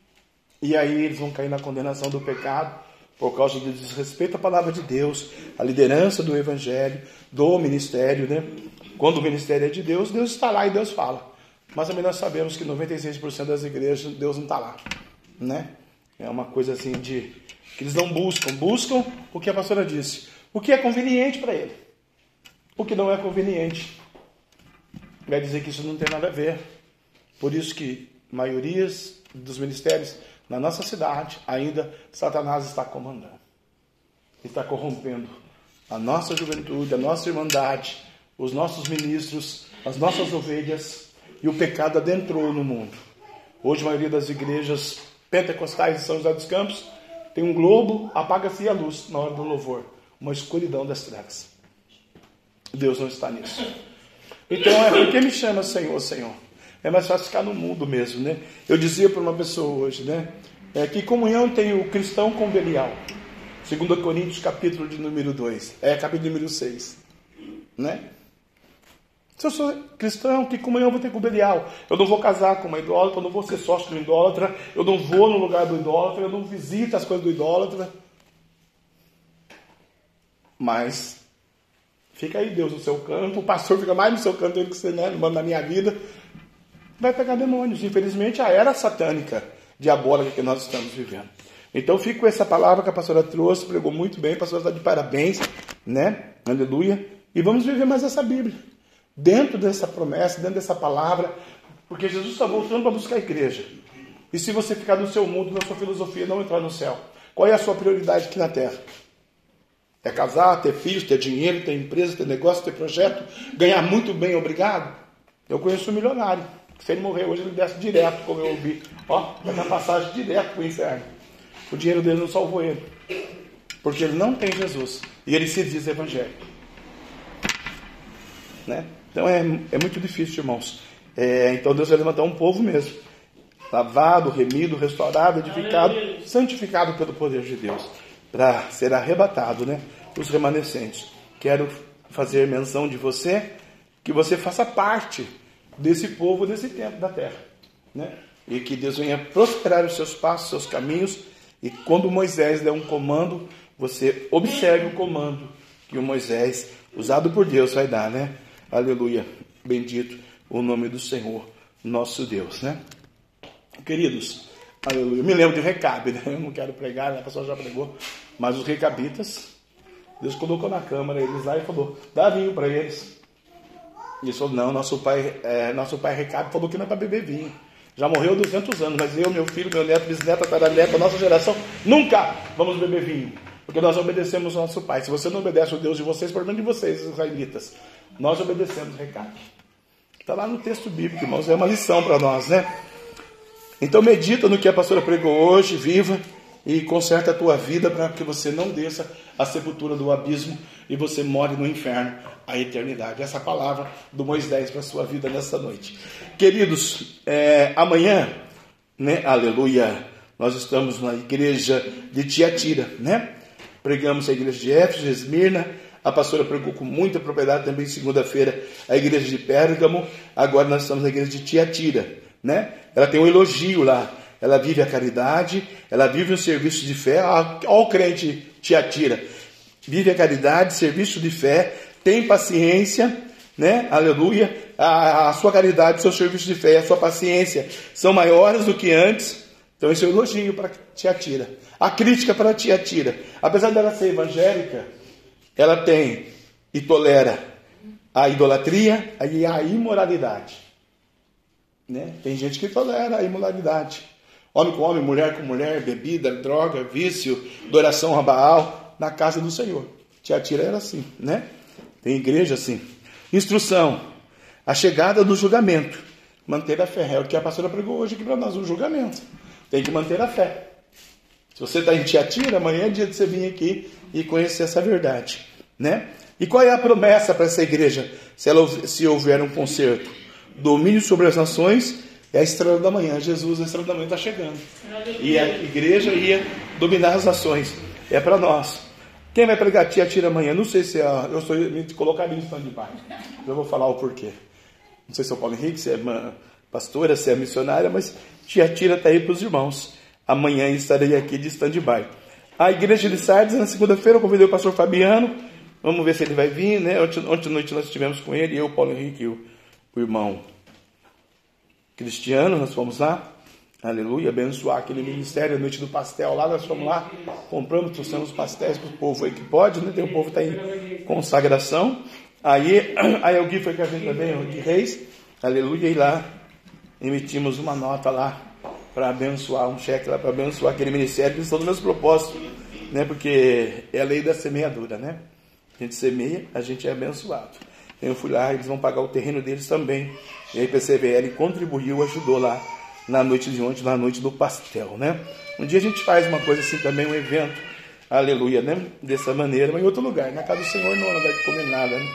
e 0.61 0.75
aí 0.75 1.05
eles 1.05 1.19
vão 1.19 1.31
cair 1.31 1.49
na 1.49 1.59
condenação 1.59 2.09
do 2.09 2.21
pecado 2.21 2.83
por 3.17 3.35
causa 3.35 3.59
do 3.59 3.71
desrespeito 3.71 4.35
à 4.35 4.39
palavra 4.39 4.71
de 4.71 4.81
Deus, 4.81 5.29
à 5.57 5.63
liderança 5.63 6.21
do 6.21 6.35
Evangelho, 6.35 7.01
do 7.31 7.57
ministério, 7.59 8.27
né? 8.27 8.43
Quando 8.97 9.17
o 9.17 9.21
ministério 9.21 9.67
é 9.67 9.69
de 9.69 9.83
Deus, 9.83 10.11
Deus 10.11 10.31
está 10.31 10.51
lá 10.51 10.67
e 10.67 10.71
Deus 10.71 10.91
fala. 10.91 11.33
Mas 11.75 11.87
também 11.87 12.03
nós 12.03 12.15
sabemos 12.15 12.55
que 12.55 12.63
96% 12.63 13.45
das 13.45 13.63
igrejas 13.63 14.13
Deus 14.13 14.37
não 14.37 14.43
está 14.43 14.57
lá, 14.57 14.77
né? 15.39 15.69
É 16.17 16.29
uma 16.29 16.45
coisa 16.45 16.73
assim 16.73 16.93
de 16.93 17.33
que 17.77 17.83
eles 17.83 17.93
não 17.93 18.11
buscam, 18.11 18.53
buscam 18.55 19.03
o 19.33 19.39
que 19.39 19.49
a 19.49 19.53
pastora 19.53 19.83
disse, 19.83 20.29
o 20.53 20.61
que 20.61 20.71
é 20.71 20.77
conveniente 20.77 21.39
para 21.39 21.53
ele. 21.53 21.75
O 22.77 22.85
que 22.85 22.95
não 22.95 23.11
é 23.11 23.17
conveniente 23.17 23.99
vai 25.27 25.41
dizer 25.41 25.63
que 25.63 25.69
isso 25.69 25.83
não 25.83 25.97
tem 25.97 26.07
nada 26.09 26.27
a 26.27 26.31
ver. 26.31 26.59
Por 27.39 27.53
isso 27.53 27.75
que 27.75 28.09
maiorias 28.31 29.21
dos 29.33 29.57
ministérios 29.57 30.15
na 30.49 30.59
nossa 30.59 30.83
cidade 30.83 31.39
ainda 31.45 31.93
Satanás 32.11 32.65
está 32.65 32.85
comandando. 32.85 33.39
Está 34.43 34.63
corrompendo 34.63 35.27
a 35.89 35.97
nossa 35.97 36.35
juventude, 36.35 36.93
a 36.93 36.97
nossa 36.97 37.29
irmandade, 37.29 38.04
os 38.37 38.53
nossos 38.53 38.87
ministros, 38.87 39.67
as 39.85 39.97
nossas 39.97 40.33
ovelhas 40.33 41.09
e 41.41 41.47
o 41.47 41.53
pecado 41.53 41.97
adentrou 41.97 42.51
no 42.51 42.63
mundo. 42.63 42.95
Hoje 43.63 43.81
a 43.81 43.85
maioria 43.85 44.09
das 44.09 44.29
igrejas 44.29 44.99
pentecostais 45.29 45.97
de 45.97 46.03
São 46.03 46.17
José 46.17 46.33
dos 46.33 46.45
Campos 46.45 46.85
tem 47.33 47.43
um 47.43 47.53
globo, 47.53 48.11
apaga-se 48.13 48.67
a 48.69 48.73
luz 48.73 49.09
na 49.09 49.19
hora 49.19 49.33
do 49.33 49.43
louvor, 49.43 49.85
uma 50.19 50.31
escuridão 50.31 50.85
das 50.85 51.03
trevas. 51.03 51.49
Deus 52.73 52.99
não 52.99 53.07
está 53.07 53.29
nisso. 53.31 53.65
Então 54.49 54.71
é 54.85 54.91
porque 54.91 55.19
me 55.19 55.31
chama 55.31 55.63
Senhor, 55.63 55.99
Senhor. 55.99 56.31
É 56.83 56.91
mais 56.91 57.07
fácil 57.07 57.25
ficar 57.27 57.41
no 57.41 57.53
mundo 57.53 57.87
mesmo, 57.87 58.21
né? 58.21 58.37
Eu 58.69 58.77
dizia 58.77 59.09
para 59.09 59.19
uma 59.19 59.33
pessoa 59.33 59.85
hoje, 59.85 60.03
né? 60.03 60.29
É 60.73 60.85
que 60.85 61.01
comunhão 61.01 61.49
tem 61.49 61.73
o 61.73 61.89
cristão 61.89 62.31
com 62.31 62.49
Belial. 62.49 62.91
2 63.67 63.99
Coríntios, 64.01 64.39
capítulo 64.39 64.87
de 64.87 64.97
número 64.97 65.33
2. 65.33 65.75
É, 65.81 65.95
capítulo 65.95 66.29
número 66.29 66.47
6. 66.47 66.97
Né? 67.77 68.11
Se 69.35 69.47
eu 69.47 69.51
sou 69.51 69.73
cristão, 69.97 70.45
que 70.45 70.57
comunhão 70.57 70.87
eu 70.87 70.91
vou 70.91 70.99
ter 70.99 71.11
com 71.11 71.19
Belial? 71.19 71.69
Eu 71.89 71.97
não 71.97 72.05
vou 72.05 72.19
casar 72.19 72.61
com 72.61 72.69
uma 72.69 72.79
idólatra, 72.79 73.19
eu 73.19 73.23
não 73.23 73.29
vou 73.29 73.43
ser 73.43 73.57
sócio 73.57 73.89
de 73.89 73.95
um 73.95 74.01
idólatra, 74.01 74.55
eu 74.73 74.83
não 74.83 74.97
vou 74.97 75.29
no 75.29 75.37
lugar 75.37 75.65
do 75.65 75.75
idólatra, 75.75 76.23
eu 76.23 76.29
não 76.29 76.43
visito 76.43 76.95
as 76.95 77.03
coisas 77.03 77.23
do 77.23 77.31
idólatra. 77.31 77.89
Mas 80.57 81.19
fica 82.13 82.39
aí 82.39 82.51
Deus 82.51 82.71
no 82.71 82.79
seu 82.79 82.97
canto, 82.99 83.39
o 83.39 83.43
pastor 83.43 83.77
fica 83.77 83.93
mais 83.93 84.13
no 84.13 84.19
seu 84.19 84.33
canto 84.33 84.63
do 84.63 84.69
que 84.69 84.77
você 84.77 84.91
né, 84.91 85.09
manda 85.09 85.41
na 85.41 85.43
minha 85.43 85.61
vida. 85.61 85.97
Vai 86.97 87.13
pegar 87.13 87.35
demônios. 87.35 87.83
Infelizmente, 87.83 88.41
a 88.41 88.47
era 88.47 88.73
satânica, 88.73 89.43
diabólica 89.77 90.31
que 90.31 90.41
nós 90.41 90.61
estamos 90.61 90.93
vivendo. 90.93 91.27
Então 91.73 91.97
fico 91.97 92.21
com 92.21 92.27
essa 92.27 92.45
palavra 92.45 92.81
que 92.81 92.89
a 92.89 92.93
pastora 92.93 93.21
trouxe, 93.21 93.65
pregou 93.65 93.91
muito 93.91 94.17
bem, 94.21 94.35
a 94.35 94.37
pastora 94.37 94.61
está 94.61 94.71
de 94.71 94.79
parabéns, 94.79 95.41
né? 95.85 96.35
Aleluia. 96.45 97.05
E 97.35 97.41
vamos 97.41 97.65
viver 97.65 97.83
mais 97.83 98.01
essa 98.01 98.23
Bíblia. 98.23 98.55
Dentro 99.15 99.57
dessa 99.57 99.87
promessa, 99.87 100.41
dentro 100.41 100.55
dessa 100.55 100.75
palavra, 100.75 101.33
porque 101.87 102.09
Jesus 102.09 102.33
está 102.33 102.45
voltando 102.45 102.81
para 102.81 102.91
buscar 102.91 103.15
a 103.15 103.19
igreja. 103.19 103.65
E 104.33 104.37
se 104.39 104.51
você 104.51 104.75
ficar 104.75 104.97
no 104.97 105.07
seu 105.07 105.25
mundo, 105.25 105.53
na 105.53 105.65
sua 105.65 105.75
filosofia, 105.75 106.25
não 106.25 106.41
entrar 106.41 106.59
no 106.59 106.69
céu, 106.69 106.97
qual 107.33 107.47
é 107.47 107.53
a 107.53 107.57
sua 107.57 107.75
prioridade 107.75 108.25
aqui 108.25 108.37
na 108.37 108.49
terra? 108.49 108.77
É 110.03 110.11
casar, 110.11 110.61
ter 110.61 110.73
filhos, 110.73 111.03
ter 111.03 111.17
dinheiro, 111.17 111.65
ter 111.65 111.73
empresa, 111.73 112.17
ter 112.17 112.27
negócio, 112.27 112.63
ter 112.63 112.73
projeto, 112.73 113.23
ganhar 113.57 113.81
muito 113.81 114.13
bem, 114.13 114.35
obrigado? 114.35 114.95
Eu 115.47 115.59
conheço 115.59 115.89
um 115.89 115.93
milionário. 115.93 116.43
Se 116.79 116.91
ele 116.91 117.01
morrer 117.01 117.25
hoje, 117.25 117.41
ele 117.41 117.51
desce 117.51 117.79
direto, 117.79 118.25
como 118.25 118.41
eu 118.41 118.47
ouvi. 118.47 118.83
Ó, 119.07 119.35
vai 119.43 119.55
na 119.55 119.63
passagem 119.63 120.11
direto 120.13 120.53
para 120.53 120.61
o 120.61 120.65
inferno. 120.65 121.03
O 121.71 121.77
dinheiro 121.77 122.01
dele 122.01 122.19
não 122.19 122.27
salvou 122.27 122.61
ele. 122.61 122.83
Porque 123.81 124.03
ele 124.03 124.17
não 124.17 124.35
tem 124.35 124.51
Jesus. 124.51 125.01
E 125.25 125.35
ele 125.35 125.47
se 125.47 125.63
diz 125.63 125.87
evangélico. 125.87 126.45
Né? 128.67 128.85
Então 129.15 129.29
é, 129.29 129.39
é 129.39 129.77
muito 129.79 129.97
difícil, 129.97 130.43
irmãos. 130.43 130.81
É, 131.15 131.53
então 131.53 131.73
Deus 131.73 131.87
vai 131.87 131.97
levantar 131.97 132.23
um 132.23 132.35
povo 132.35 132.61
mesmo. 132.61 132.97
Lavado, 133.71 134.29
remido, 134.29 134.75
restaurado, 134.75 135.39
edificado, 135.39 135.95
santificado 136.25 136.97
pelo 136.97 137.13
poder 137.13 137.41
de 137.41 137.55
Deus. 137.55 137.89
Para 138.29 138.63
ser 138.71 138.93
arrebatado, 138.93 139.65
né? 139.65 139.79
Os 140.19 140.27
remanescentes. 140.27 141.13
Quero 141.39 141.69
fazer 142.09 142.45
menção 142.45 142.89
de 142.89 142.97
você, 142.97 143.53
que 144.03 144.11
você 144.11 144.35
faça 144.35 144.65
parte 144.65 145.25
desse 145.77 146.09
povo, 146.09 146.45
desse 146.45 146.67
tempo 146.67 146.99
da 146.99 147.07
terra. 147.07 147.37
Né? 147.93 148.11
E 148.45 148.59
que 148.59 148.75
Deus 148.75 148.97
venha 148.97 149.17
prosperar 149.17 149.85
os 149.85 149.95
seus 149.95 150.13
passos, 150.13 150.43
os 150.43 150.49
seus 150.49 150.65
caminhos. 150.65 151.19
E 151.63 151.69
quando 151.69 152.11
Moisés 152.11 152.59
der 152.59 152.71
um 152.71 152.81
comando, 152.81 153.47
você 153.79 154.27
observe 154.29 154.87
o 154.87 154.91
comando 154.91 155.47
que 155.87 155.97
o 155.97 156.01
Moisés, 156.01 156.71
usado 156.93 157.29
por 157.29 157.45
Deus, 157.45 157.73
vai 157.73 157.87
dar, 157.87 158.11
né? 158.11 158.35
Aleluia. 158.71 159.25
Bendito 159.63 160.17
o 160.49 160.61
nome 160.61 160.89
do 160.89 160.99
Senhor, 160.99 161.47
nosso 161.83 162.25
Deus, 162.25 162.61
né? 162.61 162.79
Queridos, 163.85 164.47
aleluia. 164.85 165.23
Me 165.23 165.33
lembro 165.33 165.55
de 165.55 165.61
Recabe, 165.61 166.11
né? 166.11 166.21
Eu 166.25 166.39
não 166.39 166.51
quero 166.51 166.73
pregar, 166.73 167.11
né? 167.11 167.19
a 167.19 167.23
pessoa 167.23 167.45
já 167.45 167.55
pregou. 167.55 167.95
Mas 168.39 168.57
os 168.57 168.65
recabitas, 168.65 169.55
Deus 170.21 170.35
colocou 170.35 170.69
na 170.69 170.81
câmara 170.81 171.21
eles 171.21 171.45
lá 171.45 171.57
e 171.57 171.61
falou: 171.61 171.97
dá 172.13 172.29
vinho 172.29 172.53
para 172.53 172.67
eles. 172.67 173.19
E 174.23 174.27
ele 174.27 174.33
falou: 174.33 174.53
não, 174.53 174.71
nosso 174.71 174.99
pai, 174.99 175.39
é, 175.43 175.73
nosso 175.73 175.97
pai 175.97 176.15
Recabe 176.15 176.51
falou 176.51 176.69
que 176.69 176.77
não 176.77 176.85
é 176.85 176.87
para 176.87 176.97
beber 176.97 177.23
vinho. 177.23 177.51
Já 177.97 178.09
morreu 178.09 178.35
200 178.35 178.81
anos, 178.81 178.97
mas 178.99 179.17
eu, 179.17 179.29
meu 179.29 179.45
filho, 179.45 179.69
meu 179.73 179.85
neto, 179.85 180.05
bisneto, 180.05 180.43
tataraneto, 180.43 180.97
nossa 180.97 181.17
geração, 181.17 181.55
nunca 181.85 182.35
vamos 182.57 182.77
beber 182.77 183.03
vinho. 183.03 183.33
Porque 183.65 183.81
nós 183.81 183.97
obedecemos 183.97 184.55
nosso 184.55 184.81
pai. 184.81 185.01
Se 185.01 185.09
você 185.09 185.29
não 185.29 185.39
obedece 185.39 185.73
ao 185.73 185.79
Deus 185.79 185.97
de 185.97 186.03
vocês, 186.03 186.31
problema 186.31 186.59
de 186.59 186.65
vocês, 186.65 187.01
israelitas. 187.01 187.73
Nós 188.19 188.39
obedecemos 188.39 188.95
Recabe. 188.95 189.39
Está 190.19 190.33
lá 190.33 190.47
no 190.47 190.57
texto 190.57 190.89
bíblico, 190.89 191.23
irmãos, 191.23 191.47
é 191.47 191.53
uma 191.53 191.67
lição 191.67 192.01
para 192.01 192.17
nós, 192.17 192.47
né? 192.47 192.65
Então 193.79 194.01
medita 194.01 194.49
no 194.49 194.57
que 194.57 194.67
a 194.67 194.73
pastora 194.73 195.01
pregou 195.01 195.31
hoje, 195.31 195.75
viva 195.75 196.19
e 196.65 196.81
conserta 196.81 197.29
a 197.31 197.33
tua 197.33 197.55
vida 197.55 197.91
para 197.91 198.09
que 198.09 198.23
você 198.23 198.49
não 198.49 198.69
desça 198.69 199.05
a 199.37 199.45
sepultura 199.45 199.95
do 199.95 200.11
abismo 200.11 200.57
e 200.89 200.95
você 200.95 201.21
more 201.21 201.55
no 201.55 201.67
inferno 201.67 202.15
a 202.47 202.57
eternidade. 202.57 203.21
Essa 203.21 203.39
palavra 203.39 203.91
do 204.11 204.25
Moisés 204.25 204.71
para 204.71 204.79
a 204.79 204.83
sua 204.83 205.05
vida 205.05 205.29
nessa 205.29 205.57
noite. 205.57 205.97
Queridos, 206.37 207.21
é, 207.25 207.73
amanhã, 207.75 208.29
né, 208.97 209.21
aleluia, 209.25 210.07
nós 210.39 210.55
estamos 210.55 211.01
na 211.01 211.13
igreja 211.13 211.85
de 212.11 212.23
Tiatira, 212.23 212.89
né? 212.99 213.35
Pregamos 213.85 214.27
a 214.27 214.33
igreja 214.33 214.57
de 214.57 214.71
Éfeso, 214.71 215.07
Esmirna, 215.07 215.67
a 216.03 216.11
pastora 216.11 216.43
pregou 216.43 216.73
com 216.73 216.83
muita 216.83 217.19
propriedade 217.19 217.65
também 217.65 217.85
segunda-feira 217.85 218.63
a 218.89 218.97
igreja 218.97 219.29
de 219.29 219.37
Pérgamo, 219.37 220.07
agora 220.35 220.67
nós 220.67 220.81
estamos 220.81 221.03
na 221.03 221.09
igreja 221.09 221.29
de 221.29 221.43
Tiatira, 221.43 222.17
né? 222.41 222.69
Ela 222.95 223.05
tem 223.05 223.19
um 223.19 223.27
elogio 223.27 223.83
lá, 223.83 224.11
ela 224.41 224.57
vive 224.57 224.81
a 224.81 224.87
caridade, 224.87 225.69
ela 225.91 226.07
vive 226.07 226.33
o 226.33 226.37
serviço 226.37 226.83
de 226.83 226.95
fé, 226.95 227.23
olha 227.23 227.59
o 227.67 227.85
crente 227.87 228.51
Tiatira, 228.59 229.23
vive 229.87 230.09
a 230.09 230.15
caridade, 230.15 230.73
serviço 230.73 231.19
de 231.19 231.29
fé, 231.29 231.71
tem 232.03 232.25
paciência, 232.25 233.15
né? 233.55 233.87
Aleluia. 233.91 234.51
A, 234.79 235.29
a 235.29 235.33
sua 235.33 235.51
caridade, 235.51 236.01
seu 236.01 236.11
serviço 236.11 236.47
de 236.47 236.55
fé 236.55 236.77
a 236.77 236.83
sua 236.83 236.97
paciência 236.97 237.67
são 237.93 238.11
maiores 238.11 238.65
do 238.65 238.73
que 238.73 238.91
antes. 238.91 239.44
Então, 239.77 239.91
esse 239.91 240.05
é 240.05 240.07
o 240.07 240.11
elogio 240.11 240.53
para 240.53 240.71
Tiatira. 240.95 241.49
A 241.79 241.91
crítica 241.91 242.33
para 242.33 242.53
Tiatira. 242.53 243.17
Apesar 243.41 243.71
dela 243.71 243.93
ser 243.93 244.09
evangélica, 244.09 244.85
ela 245.55 245.77
tem 245.83 246.27
e 246.73 246.81
tolera 246.81 247.55
a 248.13 248.29
idolatria 248.29 249.15
e 249.29 249.45
a 249.45 249.61
imoralidade. 249.61 250.57
Né? 251.87 252.13
Tem 252.23 252.35
gente 252.37 252.59
que 252.59 252.69
tolera 252.69 253.17
a 253.17 253.23
imoralidade. 253.23 254.03
Homem 254.53 254.73
com 254.73 254.81
homem, 254.83 255.03
mulher 255.03 255.35
com 255.35 255.43
mulher, 255.43 255.81
bebida, 255.81 256.33
droga, 256.35 256.83
vício, 256.83 257.45
adoração 257.67 258.17
a 258.17 258.23
Baal, 258.23 258.95
na 258.97 259.11
casa 259.11 259.41
do 259.41 259.51
Senhor. 259.51 259.85
Tiatira 260.23 260.63
era 260.63 260.77
assim, 260.77 261.03
né? 261.19 261.49
Tem 262.01 262.15
igreja 262.15 262.55
assim. 262.55 262.81
Instrução. 263.31 263.99
A 264.65 264.73
chegada 264.73 265.23
do 265.23 265.35
julgamento. 265.35 265.99
Manter 266.47 266.81
a 266.81 266.87
fé. 266.87 267.15
É 267.15 267.19
o 267.19 267.25
que 267.25 267.35
a 267.35 267.41
pastora 267.41 267.67
pregou 267.67 267.97
hoje 267.97 268.15
aqui 268.15 268.23
para 268.23 268.35
nós, 268.35 268.55
um 268.55 268.63
julgamento. 268.63 269.21
Tem 269.75 269.83
que 269.83 269.91
manter 269.91 270.21
a 270.21 270.27
fé. 270.29 270.69
Se 271.53 271.59
você 271.59 271.79
está 271.79 271.93
em 271.93 272.01
Tiatira, 272.01 272.55
amanhã 272.55 272.85
é 272.85 272.89
dia 272.89 273.05
de 273.05 273.13
você 273.13 273.25
vir 273.25 273.45
aqui 273.45 273.91
e 274.13 274.23
conhecer 274.23 274.63
essa 274.63 274.79
verdade. 274.79 275.45
Né? 275.77 276.07
E 276.39 276.47
qual 276.47 276.63
é 276.63 276.71
a 276.71 276.77
promessa 276.77 277.33
para 277.35 277.45
essa 277.45 277.61
igreja? 277.61 278.09
Se, 278.37 278.49
ela, 278.49 278.65
se 278.87 279.05
houver 279.05 279.41
um 279.41 279.49
conserto. 279.49 280.09
Domínio 280.55 281.01
sobre 281.01 281.27
as 281.27 281.35
nações 281.35 282.05
é 282.31 282.39
a 282.39 282.43
estrela 282.43 282.79
da 282.79 282.89
manhã. 282.89 283.19
Jesus, 283.19 283.59
a 283.59 283.65
estrela 283.65 283.85
da 283.85 283.93
manhã, 283.93 284.05
está 284.05 284.15
chegando. 284.15 284.57
E 285.19 285.37
a 285.37 285.45
igreja 285.45 286.13
ia 286.13 286.47
dominar 286.79 287.13
as 287.13 287.25
nações. 287.25 287.73
É 288.09 288.21
para 288.21 288.37
nós. 288.37 288.79
Quem 289.33 289.45
vai 289.45 289.57
pregar 289.57 289.89
Tiatira 289.89 290.29
amanhã? 290.29 290.53
Não 290.53 290.63
sei 290.63 290.85
se 290.85 291.01
é. 291.01 291.05
Eu 291.29 291.39
estou 291.39 291.57
me 291.57 291.83
colocaria 291.95 292.37
em 292.37 292.39
stand-by. 292.39 292.87
Eu 293.45 293.55
vou 293.55 293.65
falar 293.65 293.87
o 293.87 293.95
porquê. 293.95 294.29
Não 295.05 295.13
sei 295.13 295.25
se 295.25 295.33
é 295.33 295.35
o 295.35 295.37
Paulo 295.37 295.53
Henrique, 295.53 295.77
se 295.77 295.89
é 295.89 295.97
pastora, 296.75 297.15
se 297.15 297.31
é 297.31 297.35
missionária, 297.37 297.89
mas 297.89 298.13
Tiatira 298.45 298.95
está 298.95 299.07
aí 299.07 299.21
para 299.21 299.31
os 299.31 299.41
irmãos. 299.41 299.93
Amanhã 300.27 300.67
estarei 300.71 301.15
aqui 301.15 301.37
de 301.37 301.47
stand-by. 301.47 302.05
A 302.59 302.69
igreja 302.69 303.09
de 303.09 303.17
Sardes, 303.17 303.55
na 303.55 303.65
segunda-feira, 303.65 304.17
eu 304.17 304.21
convidei 304.21 304.45
o 304.45 304.49
pastor 304.49 304.73
Fabiano. 304.73 305.33
Vamos 305.81 306.03
ver 306.03 306.13
se 306.15 306.23
ele 306.23 306.33
vai 306.33 306.49
vir, 306.49 306.81
né? 306.81 307.01
Ontem, 307.01 307.25
ontem 307.25 307.47
à 307.47 307.51
noite 307.51 307.73
nós 307.73 307.85
estivemos 307.85 308.19
com 308.19 308.35
ele, 308.35 308.57
eu, 308.57 308.69
Paulo 308.69 308.91
Henrique 308.91 309.23
e 309.23 309.27
o, 309.27 309.39
o 309.95 309.99
irmão 310.01 310.41
Cristiano, 311.95 312.57
nós 312.57 312.73
fomos 312.73 312.99
lá. 312.99 313.31
Aleluia, 313.81 314.29
abençoar 314.29 314.79
aquele 314.79 315.01
ministério, 315.01 315.55
a 315.55 315.59
noite 315.59 315.79
do 315.79 315.87
pastel 315.87 316.33
lá, 316.33 316.45
nós 316.47 316.65
fomos 316.65 316.85
lá, 316.85 317.09
compramos, 317.49 317.91
trouxemos 317.91 318.33
pastéis 318.33 318.77
para 318.77 318.89
o 318.89 318.93
povo 318.97 319.23
aí 319.23 319.31
que 319.31 319.43
pode, 319.45 319.79
né? 319.79 319.93
Tem 319.95 320.03
o 320.03 320.11
povo 320.11 320.27
está 320.27 320.43
em 320.43 321.03
consagração. 321.05 322.03
Aí, 322.43 322.93
aí 323.23 323.39
o 323.39 323.47
Gui 323.47 323.61
foi 323.61 323.75
com 323.75 323.83
a 323.83 323.85
gente 323.85 324.03
também, 324.03 324.35
o 324.35 324.45
Gui 324.45 324.59
Reis, 324.59 324.99
aleluia, 325.41 325.87
e 325.87 325.93
lá 325.93 326.25
emitimos 327.01 327.59
uma 327.59 327.75
nota 327.75 328.09
lá 328.09 328.41
para 328.93 329.09
abençoar, 329.09 329.67
um 329.67 329.77
cheque 329.77 330.09
lá 330.09 330.17
para 330.17 330.29
abençoar 330.29 330.73
aquele 330.73 330.91
ministério, 330.91 331.35
que 331.35 331.45
são 331.45 331.57
dos 331.57 331.65
meus 331.65 331.79
propósitos, 331.79 332.41
né? 332.91 333.03
Porque 333.03 333.83
é 333.91 334.01
a 334.01 334.05
lei 334.05 334.21
da 334.21 334.33
semeadura, 334.33 334.97
né? 334.97 335.19
A 335.79 335.83
gente 335.83 335.95
semeia, 335.95 336.45
a 336.53 336.61
gente 336.61 336.87
é 336.87 336.91
abençoado. 336.91 337.57
Eu 338.01 338.15
fui 338.15 338.31
lá, 338.31 338.53
eles 338.53 338.67
vão 338.67 338.77
pagar 338.77 339.01
o 339.01 339.07
terreno 339.09 339.41
deles 339.41 339.67
também. 339.67 340.11
E 340.53 340.59
aí 340.59 340.67
PCVL 340.67 341.29
contribuiu, 341.35 342.01
ajudou 342.03 342.37
lá 342.37 342.61
na 343.07 343.23
noite 343.23 343.49
de 343.49 343.61
ontem, 343.61 343.83
na 343.83 343.97
noite 343.97 344.21
do 344.21 344.31
pastel, 344.31 344.97
né? 344.97 345.19
Um 345.59 345.65
dia 345.65 345.79
a 345.79 345.81
gente 345.81 346.03
faz 346.03 346.27
uma 346.27 346.39
coisa 346.39 346.61
assim 346.61 346.77
também, 346.77 347.05
um 347.05 347.15
evento, 347.15 347.59
aleluia, 348.09 348.61
né? 348.61 348.81
Dessa 349.01 349.33
maneira, 349.33 349.71
mas 349.73 349.81
em 349.81 349.85
outro 349.85 350.01
lugar. 350.01 350.31
Na 350.31 350.43
casa 350.43 350.61
do 350.61 350.67
Senhor 350.67 350.95
não, 350.95 351.13
não 351.13 351.21
vai 351.21 351.33
comer 351.43 351.67
nada, 351.67 351.99
né? 351.99 352.07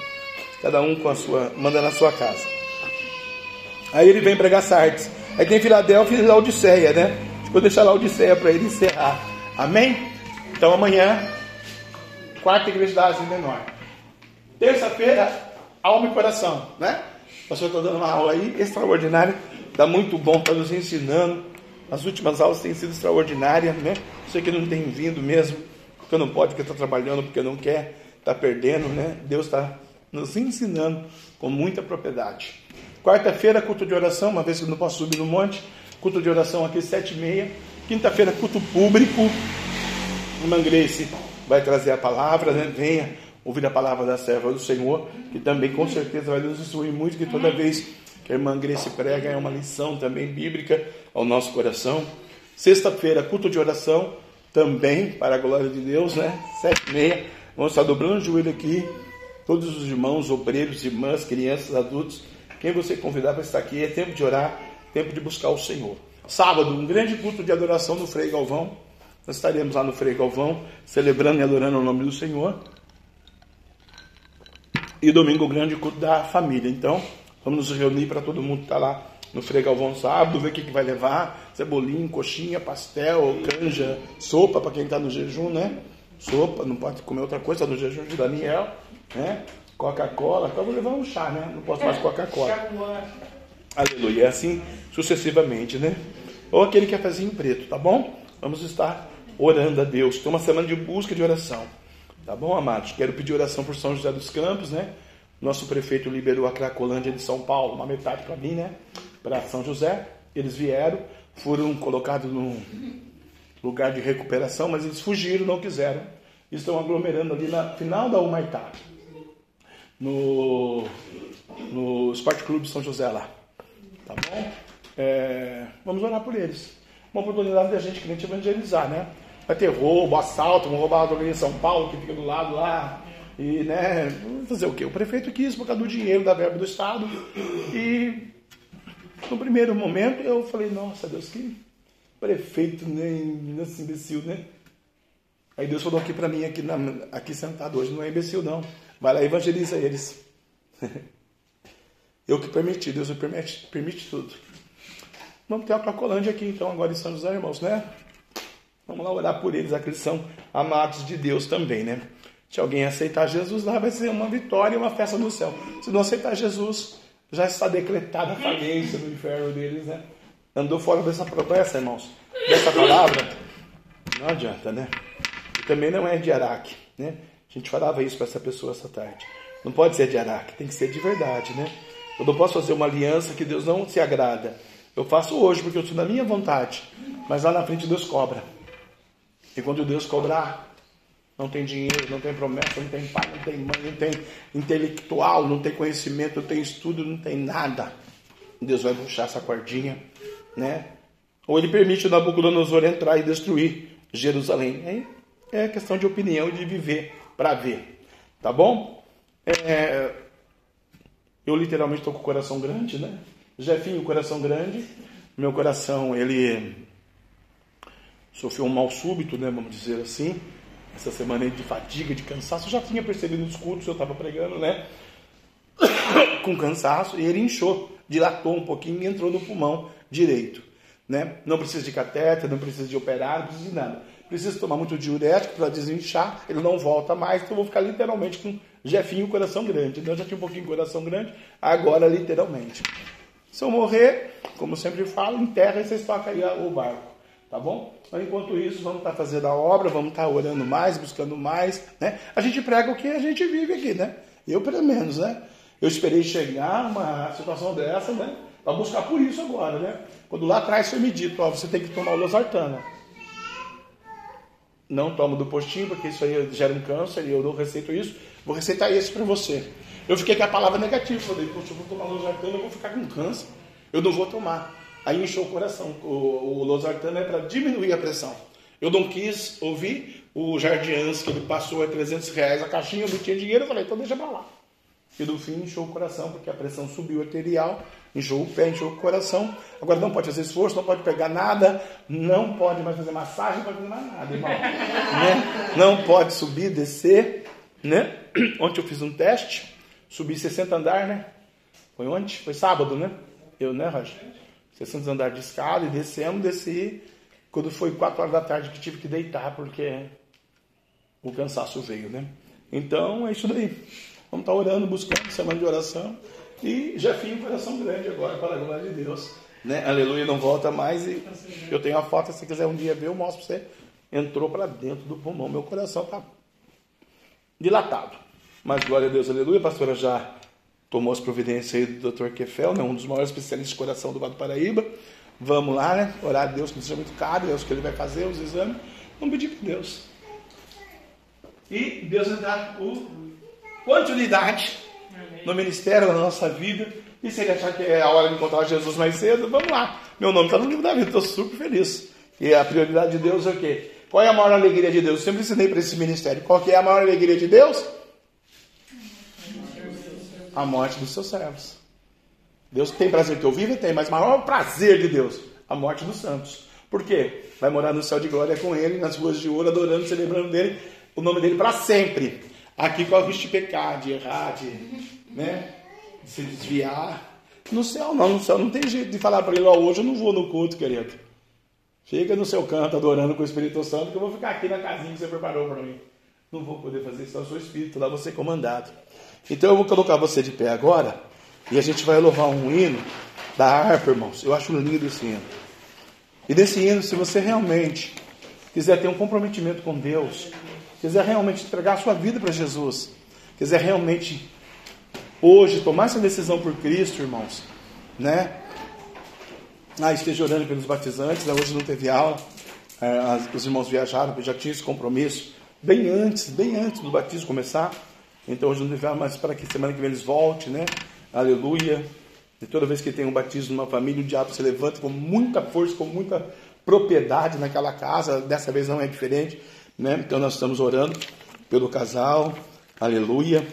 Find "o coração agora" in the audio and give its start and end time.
288.93-289.99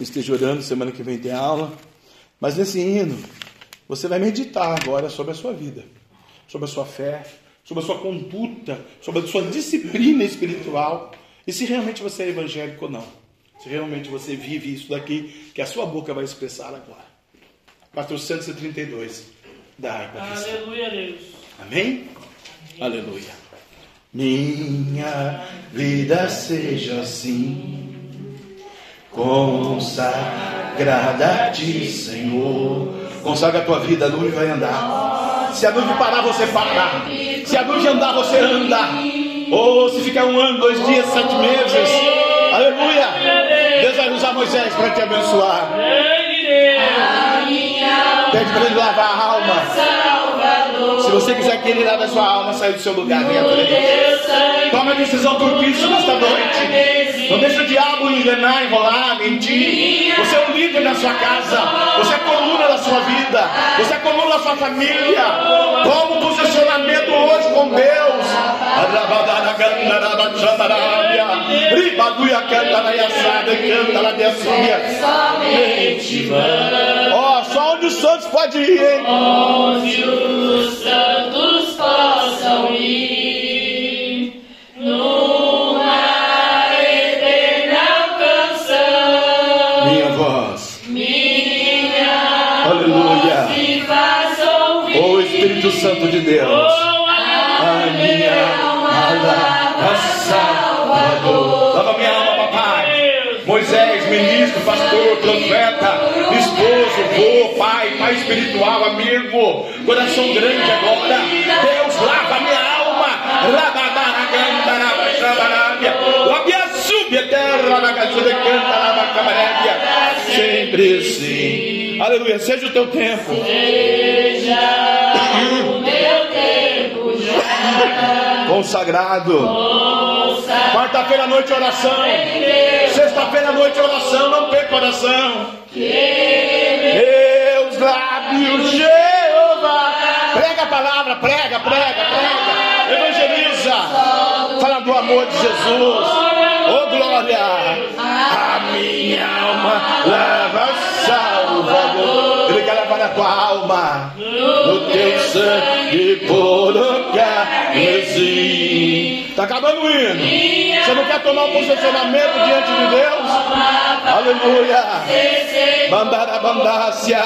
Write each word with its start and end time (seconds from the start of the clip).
Esteja 0.00 0.32
orando, 0.32 0.62
semana 0.62 0.90
que 0.92 1.02
vem 1.02 1.18
tem 1.18 1.32
aula. 1.32 1.72
Mas 2.40 2.56
nesse 2.56 2.80
hino, 2.80 3.18
você 3.88 4.08
vai 4.08 4.18
meditar 4.18 4.80
agora 4.82 5.08
sobre 5.08 5.32
a 5.32 5.34
sua 5.34 5.52
vida, 5.52 5.84
sobre 6.48 6.64
a 6.64 6.68
sua 6.68 6.84
fé, 6.84 7.24
sobre 7.64 7.82
a 7.82 7.86
sua 7.86 7.98
conduta, 7.98 8.80
sobre 9.00 9.22
a 9.22 9.26
sua 9.26 9.42
disciplina 9.42 10.24
espiritual 10.24 11.12
e 11.46 11.52
se 11.52 11.64
realmente 11.64 12.02
você 12.02 12.24
é 12.24 12.28
evangélico 12.28 12.86
ou 12.86 12.90
não. 12.90 13.06
Se 13.62 13.68
realmente 13.68 14.08
você 14.08 14.34
vive 14.34 14.74
isso 14.74 14.88
daqui, 14.88 15.50
que 15.54 15.62
a 15.62 15.66
sua 15.66 15.86
boca 15.86 16.12
vai 16.12 16.24
expressar 16.24 16.68
agora. 16.68 17.04
432 17.94 19.26
da 19.78 19.92
harpa. 19.92 20.18
Aleluia, 20.20 20.90
Deus. 20.90 21.20
Amém? 21.60 22.08
Aleluia. 22.80 23.30
Minha 24.12 25.46
vida 25.72 26.28
seja 26.28 27.00
assim, 27.00 27.91
consagrada 29.12 30.16
a 31.46 31.50
ti, 31.50 31.86
Senhor. 31.90 32.88
Consagra 33.22 33.60
a 33.60 33.64
tua 33.64 33.78
vida, 33.80 34.06
a 34.06 34.08
nuvem 34.08 34.30
vai 34.30 34.48
andar. 34.50 35.50
Se 35.52 35.66
a 35.66 35.70
nuvem 35.70 35.94
parar, 35.96 36.22
você 36.22 36.46
para. 36.46 37.02
Se 37.44 37.56
a 37.56 37.62
nuvem 37.62 37.86
andar, 37.88 38.14
você 38.14 38.38
anda. 38.38 38.78
Ou 39.50 39.90
se 39.90 40.00
ficar 40.00 40.24
um 40.24 40.40
ano, 40.40 40.58
dois 40.58 40.84
dias, 40.86 41.06
sete 41.06 41.34
meses. 41.36 41.90
Aleluia. 42.52 43.08
Deus 43.82 43.96
vai 43.96 44.10
usar 44.10 44.32
Moisés 44.32 44.74
para 44.74 44.90
te 44.90 45.02
abençoar. 45.02 45.72
Pede 48.32 48.50
para 48.50 48.64
ele 48.64 48.74
lavar 48.74 49.04
a 49.04 49.24
alma. 49.34 50.01
Se 51.12 51.16
você 51.16 51.34
quiser 51.34 51.62
que 51.62 51.68
ele 51.68 51.84
lave 51.84 52.04
a 52.04 52.08
sua 52.08 52.26
alma, 52.26 52.54
saia 52.54 52.72
do 52.72 52.80
seu 52.80 52.94
lugar. 52.94 53.22
Venha 53.24 53.44
para 53.44 53.52
ele. 53.52 54.70
Toma 54.70 54.92
a 54.92 54.94
decisão 54.94 55.34
por 55.34 55.58
Cristo 55.58 55.86
nesta 55.86 56.14
noite. 56.14 57.28
Não 57.28 57.38
deixa 57.38 57.60
o 57.60 57.66
diabo 57.66 58.10
enganar, 58.10 58.64
enrolar, 58.64 59.18
mentir. 59.18 60.14
Você 60.16 60.36
é 60.36 60.48
o 60.48 60.52
líder 60.52 60.82
da 60.82 60.94
sua 60.94 61.12
casa. 61.12 61.60
Você 61.98 62.14
é 62.14 62.16
a 62.16 62.20
coluna 62.20 62.66
da 62.66 62.78
sua 62.78 63.00
vida. 63.00 63.50
Você 63.76 63.92
é 63.92 63.96
a 63.96 64.00
coluna 64.00 64.30
da 64.30 64.38
sua 64.38 64.56
família. 64.56 65.22
Toma 65.84 66.16
um 66.16 66.20
posicionamento 66.22 67.12
hoje 67.12 67.48
com 67.52 67.68
Deus. 67.68 68.26
Ribaduia 71.74 72.40
canta 72.40 72.82
na 72.82 72.90
yassada, 72.92 73.54
canta 73.54 74.02
na 74.02 74.12
Somente 75.02 76.30
Ó, 77.84 77.88
só 77.88 77.88
onde 77.88 77.88
os 77.88 77.94
santos 77.94 78.26
podem 78.28 78.62
ir, 78.62 78.80
hein? 78.80 79.06
onde 79.06 80.04
os 80.04 80.74
santos 80.74 81.74
possam 81.74 82.72
ir 82.74 84.44
numa 84.76 85.96
eterna 86.80 88.18
canção. 88.18 89.92
Minha 89.92 90.10
voz. 90.10 90.80
Minha 90.86 92.64
Aleluia. 92.70 93.48
me 93.50 93.80
faz 93.80 94.38
ouvir. 94.38 94.98
Ô 94.98 95.20
Espírito 95.20 95.70
Santo 95.72 96.06
de 96.08 96.20
Deus. 96.20 96.72
A 97.64 97.90
minha 97.96 98.58
alma 98.64 99.61
Moisés, 103.62 104.08
ministro, 104.08 104.60
pastor, 104.62 105.18
profeta, 105.18 106.10
esposo, 106.36 107.00
vô, 107.14 107.54
pai, 107.56 107.92
pai 107.96 108.14
espiritual, 108.16 108.84
amigo, 108.86 109.68
coração 109.86 110.34
grande 110.34 110.68
agora. 110.68 111.20
Deus, 111.62 111.96
lava 112.00 112.40
minha 112.40 112.58
alma. 112.58 113.06
Sempre 120.26 121.02
sim. 121.04 122.00
Aleluia, 122.00 122.40
seja 122.40 122.66
o 122.66 122.70
teu 122.70 122.88
tempo. 122.88 123.30
Consagrado. 128.52 129.32
Quarta-feira 130.74 131.24
à 131.24 131.26
noite 131.26 131.50
oração. 131.50 131.90
Sexta-feira 132.92 133.48
à 133.48 133.52
noite 133.52 133.80
oração. 133.80 134.28
Não 134.28 134.50
perca 134.50 134.76
oração. 134.76 135.46
Meus 135.74 137.78
lábios, 137.78 138.70
Jeová. 138.72 139.92
Prega 140.34 140.62
a 140.64 140.66
palavra, 140.66 141.16
prega, 141.16 141.60
prega, 141.60 141.60
prega. 141.60 142.94
Evangeliza. 142.94 143.72
Fala 144.60 144.80
do 144.80 144.92
amor 144.92 145.24
de 145.26 145.38
Jesus. 145.38 146.06
Oh 146.68 146.86
glória. 146.90 147.38
A 147.98 148.60
minha 148.70 149.26
alma 149.26 149.82
leva 150.04 150.68
Salvador. 151.06 152.50
Ele 152.50 152.62
quer 152.62 152.74
levar 152.74 153.00
a 153.00 153.08
tua 153.08 153.26
alma 153.28 154.12
no 154.66 154.80
teu 154.90 155.18
sangue 155.20 156.16
por 156.26 156.74
carmesim. 157.14 159.26
Está 159.28 159.44
acabando 159.44 159.82
o 159.82 159.90
hino. 159.90 160.20
Você 160.84 160.94
não 160.94 161.04
quer 161.04 161.22
tomar 161.22 161.44
um 161.44 161.52
posicionamento 161.52 162.34
diante 162.44 162.72
de 162.72 162.86
Deus? 162.88 163.30
Aleluia. 164.06 164.84
Bandara 165.90 166.38
bandácia. 166.38 167.18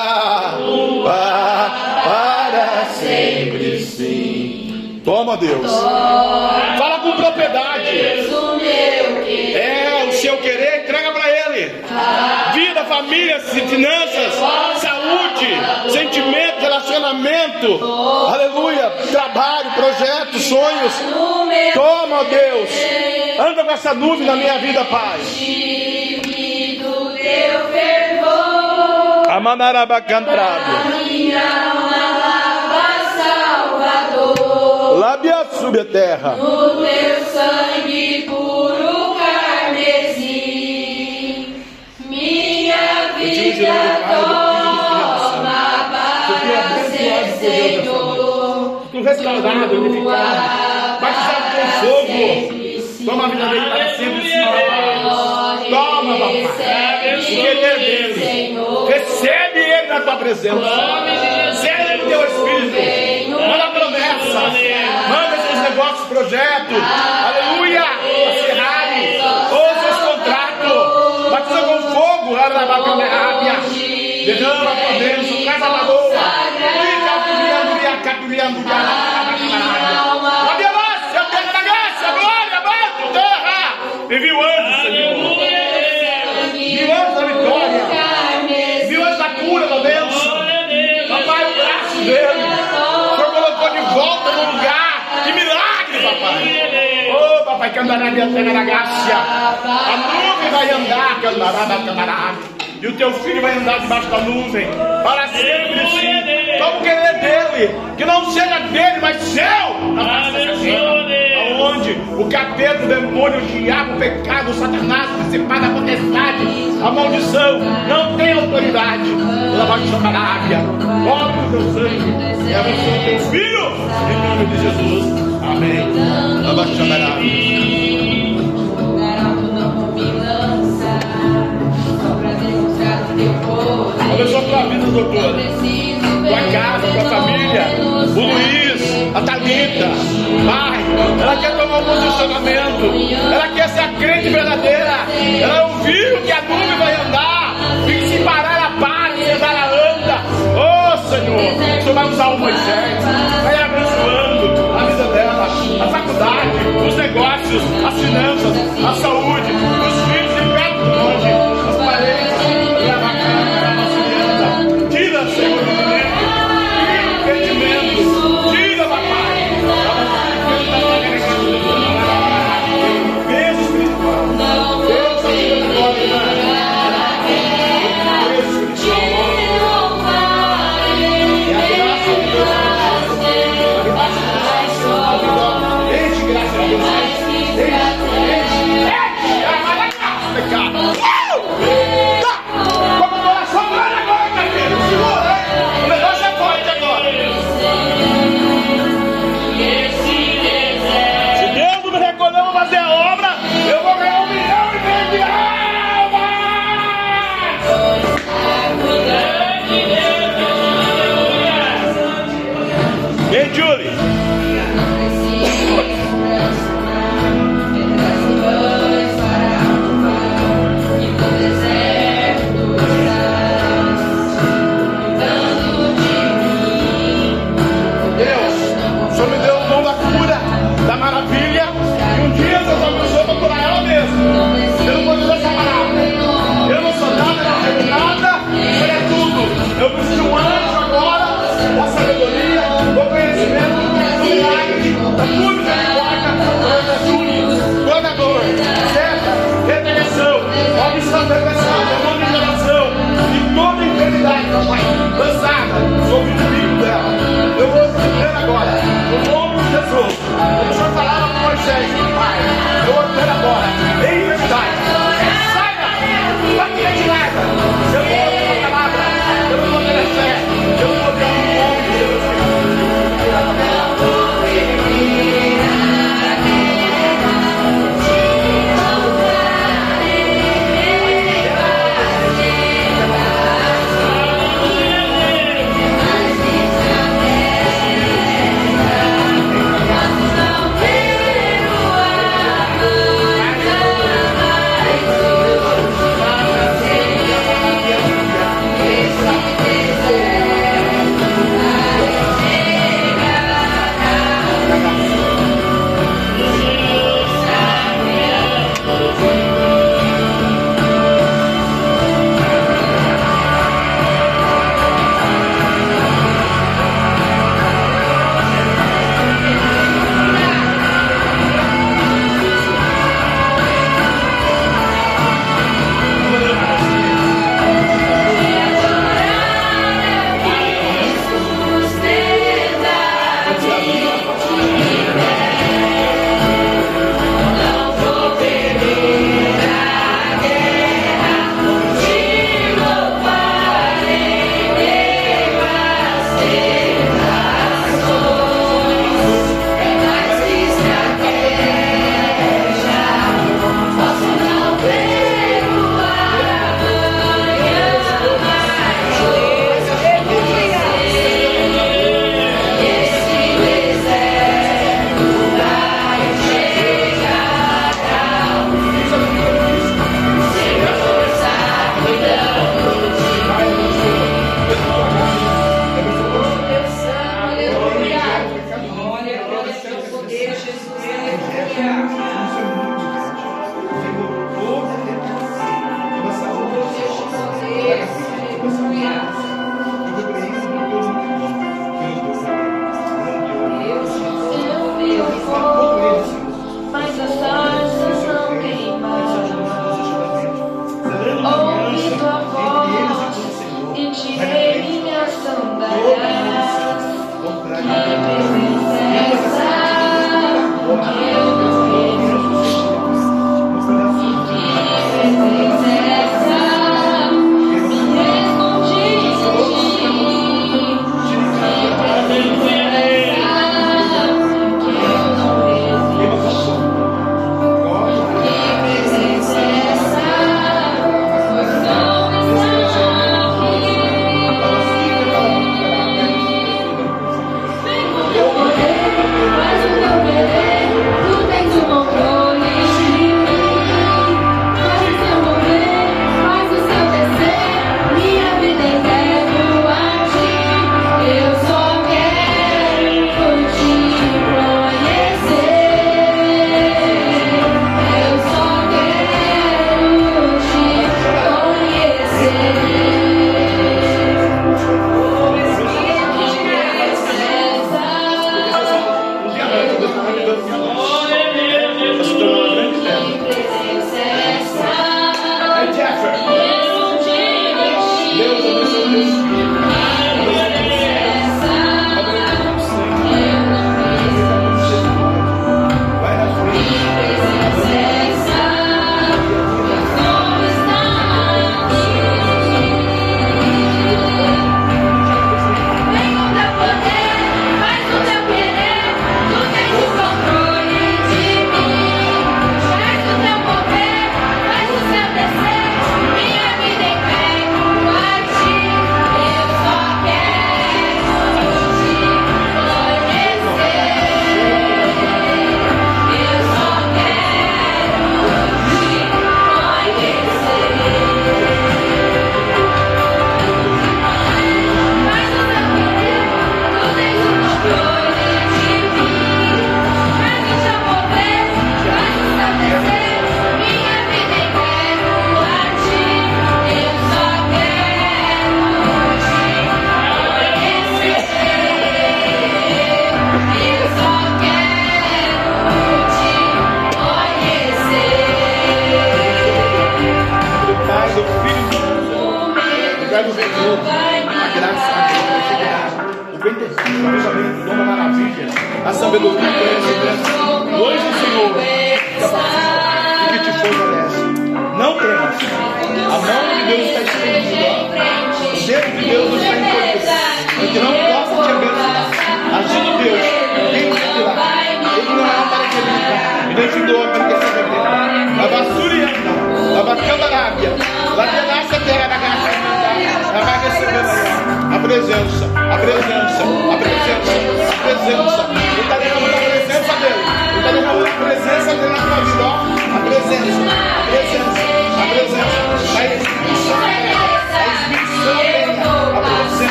Para 2.04 2.84
sempre 2.94 3.78
sim. 3.80 5.00
Toma 5.04 5.36
Deus. 5.36 5.70
Fala 6.78 6.98
com 7.00 7.12
propriedade. 7.12 7.90
É, 9.54 10.06
o 10.08 10.12
seu 10.12 10.36
querer, 10.38 10.82
entrega 10.82 11.12
para 11.12 11.28
Ele. 11.30 11.82
Vida, 12.54 12.84
família, 12.84 13.38
finanças, 13.40 14.34
saúde, 14.80 14.95
saúde, 15.06 15.90
sentimento, 15.90 16.60
relacionamento, 16.60 17.80
aleluia, 18.32 18.90
trabalho, 19.10 19.70
projetos, 19.72 20.42
sonhos. 20.42 20.92
Toma, 21.74 22.24
Deus, 22.24 22.70
anda 23.38 23.64
com 23.64 23.70
essa 23.70 23.94
nuvem 23.94 24.26
na 24.26 24.34
minha 24.34 24.58
vida, 24.58 24.84
Pai. 24.86 25.20
Amanaraba 29.28 30.00
cantado. 30.00 31.04
Minha 31.04 31.42
alma 31.70 32.06
Salvador. 33.16 34.98
Lábia 34.98 35.44
sube 35.52 35.80
a 35.80 35.84
terra. 35.84 36.36
No 36.36 36.76
teu 36.76 37.24
sangue 37.26 38.22
puro 38.22 39.14
carmesim. 39.18 40.46
Minha 42.08 43.12
vida 43.18 43.74
toma 44.08 44.45
ser 47.38 47.82
Senhor. 47.82 48.82
Tu 48.90 49.02
restaurado, 49.02 49.74
unificado, 49.74 51.00
batizado 51.00 51.46
com 51.56 51.66
fogo. 51.80 52.66
Toma 53.04 53.24
a 53.24 53.28
vida 53.28 53.46
dele 53.46 53.66
para 53.70 53.96
sempre, 53.96 54.28
Senhor. 54.28 55.70
Toma, 55.70 56.18
papai. 56.18 57.16
O 57.16 57.24
querer 57.24 57.78
dele. 57.78 58.58
Recebe 58.88 59.60
ele 59.60 59.86
na 59.88 60.00
tua 60.00 60.16
presença. 60.16 60.58
Sela 61.60 61.92
ele 61.94 62.06
teu 62.06 62.24
espírito. 62.24 63.30
Manda 63.30 63.68
promessa. 63.68 64.40
Manda 65.08 65.36
seus 65.36 65.60
negócios, 65.70 66.08
projetos. 66.08 66.82
Aleluia. 67.26 67.82
A 67.82 67.98
Ferrari. 68.44 69.20
Ou 69.52 69.68
seus 69.80 69.98
contratos. 70.10 71.30
Batiza 71.30 71.60
com 71.62 71.78
fogo. 71.94 72.34
Derrama 72.34 72.74
a 72.74 72.82
tua 72.82 72.96
bênção. 74.98 76.05
Da 78.26 78.50
boa. 78.50 78.66
E 84.08 84.18
viu 84.18 84.40
antes, 84.40 84.82
Senhor. 84.82 85.14
Viu 86.52 86.92
antes 86.92 87.14
da 87.14 87.24
vitória. 87.26 87.86
Viu 88.88 89.04
antes 89.04 89.18
da 89.18 89.28
cura, 89.30 89.66
da 89.66 89.78
bênção. 89.80 90.32
Papai, 91.08 91.44
o 91.44 91.54
braço 91.54 91.96
dele. 92.04 92.26
O 92.26 93.16
Senhor 93.16 93.30
colocou 93.32 93.70
de 93.70 93.80
volta 93.94 94.32
no 94.32 94.52
lugar. 94.52 95.22
Que 95.24 95.32
milagre, 95.32 95.98
papai. 96.02 97.10
Oh, 97.10 97.44
papai, 97.44 97.70
que 97.70 97.78
andará 97.78 98.10
minha 98.10 98.26
terra 98.28 98.52
na 98.52 98.64
graça. 98.64 99.14
A 99.14 99.96
nuvem 99.96 100.50
vai 100.50 100.70
andar, 100.70 101.20
que 101.20 101.26
andará 101.26 101.66
na 101.66 101.78
camarada. 101.84 102.38
E 102.80 102.86
o 102.86 102.92
teu 102.96 103.12
filho 103.12 103.40
vai 103.40 103.56
andar 103.56 103.80
debaixo 103.80 104.08
da 104.08 104.18
nuvem. 104.18 104.68
Para 105.02 105.26
sempre, 105.28 105.75
dele. 107.56 107.74
Que 107.96 108.04
não 108.04 108.30
seja 108.30 108.58
dele, 108.70 108.98
mas 109.00 109.16
seu. 109.22 109.44
Aonde 111.56 111.92
o 112.18 112.28
capeta, 112.28 112.84
o 112.84 112.88
demônio, 112.88 113.38
o 113.38 113.46
diabo, 113.46 113.94
o 113.94 113.98
pecado, 113.98 114.50
o 114.50 114.54
satanás, 114.54 115.10
o 115.10 115.14
principado, 115.24 115.64
a 115.64 115.68
potestade, 115.70 116.46
a 116.82 116.90
maldição, 116.90 117.58
não 117.88 118.16
tem 118.16 118.32
autoridade. 118.32 119.10
Ela 119.54 119.64
vai 119.64 119.80
te 119.80 119.88
chamar 119.88 120.14
a 120.14 120.20
área. 120.20 120.58
Pobre 121.08 121.40
do 121.40 121.50
teu 121.50 121.62
sangue. 121.72 122.26
E 122.48 122.54
abençoa 122.54 122.96
o 122.96 123.04
teu 123.04 123.18
filho. 123.30 123.66
Em 124.10 124.16
nome 124.28 124.46
de 124.46 124.56
Jesus. 124.62 125.04
Amém. 125.42 125.78
Ela 126.44 126.54
vai 126.54 126.66
te 126.66 126.76
chamar 126.76 127.00
a 127.00 127.04
área. 127.04 127.56
Abençoa 134.12 134.38
a 134.38 134.42
tua 134.42 134.62
vida, 134.68 134.86
doutora. 134.86 135.95
O 138.16 138.20
Luiz, 138.20 139.14
a 139.14 139.20
Thalita. 139.20 139.88
Pai, 140.46 140.86
ela 141.20 141.36
quer 141.36 141.54
tomar 141.54 141.80
um 141.80 141.84
posicionamento. 141.84 143.14
Ela 143.30 143.48
quer 143.48 143.68
ser 143.68 143.80
a 143.80 143.88
crente 143.88 144.30
verdadeira. 144.30 144.96
Ela 145.42 145.66
ouviu 145.66 146.22
que 146.22 146.32
a 146.32 146.40
nuvem 146.42 146.78
vai 146.78 146.94
andar. 146.94 147.56
E 147.86 147.92
que 147.92 148.08
se 148.08 148.18
parar, 148.24 148.56
ela 148.56 148.70
para. 148.80 149.16
Se 149.16 149.30
andar, 149.30 149.54
ela 149.54 149.66
anda. 149.66 150.22
Oh, 150.56 150.96
Senhor. 151.08 151.36
O 151.36 151.82
Senhor 151.82 151.94
vai 151.94 152.08
usar 152.08 152.28
o 152.28 152.38
Moisés. 152.38 153.04
Vai 153.44 153.62
abençoando 153.62 154.76
a 154.78 154.84
vida 154.86 155.04
dela. 155.12 155.48
A 155.82 155.88
faculdade, 155.88 156.86
os 156.88 156.96
negócios, 156.96 157.62
as 157.86 157.94
finanças, 158.00 158.56
a 158.82 158.94
saúde, 158.94 159.52
o 259.98 260.74
Senhor 260.74 260.90
falava 260.92 261.32
com 261.32 261.38
Moisés, 261.40 261.90
Pai, 262.14 262.38
eu 262.86 262.92
vou 262.92 263.02
dizer 263.08 263.28
agora, 263.28 263.66
em 264.02 264.24
enfermidade, 264.24 264.75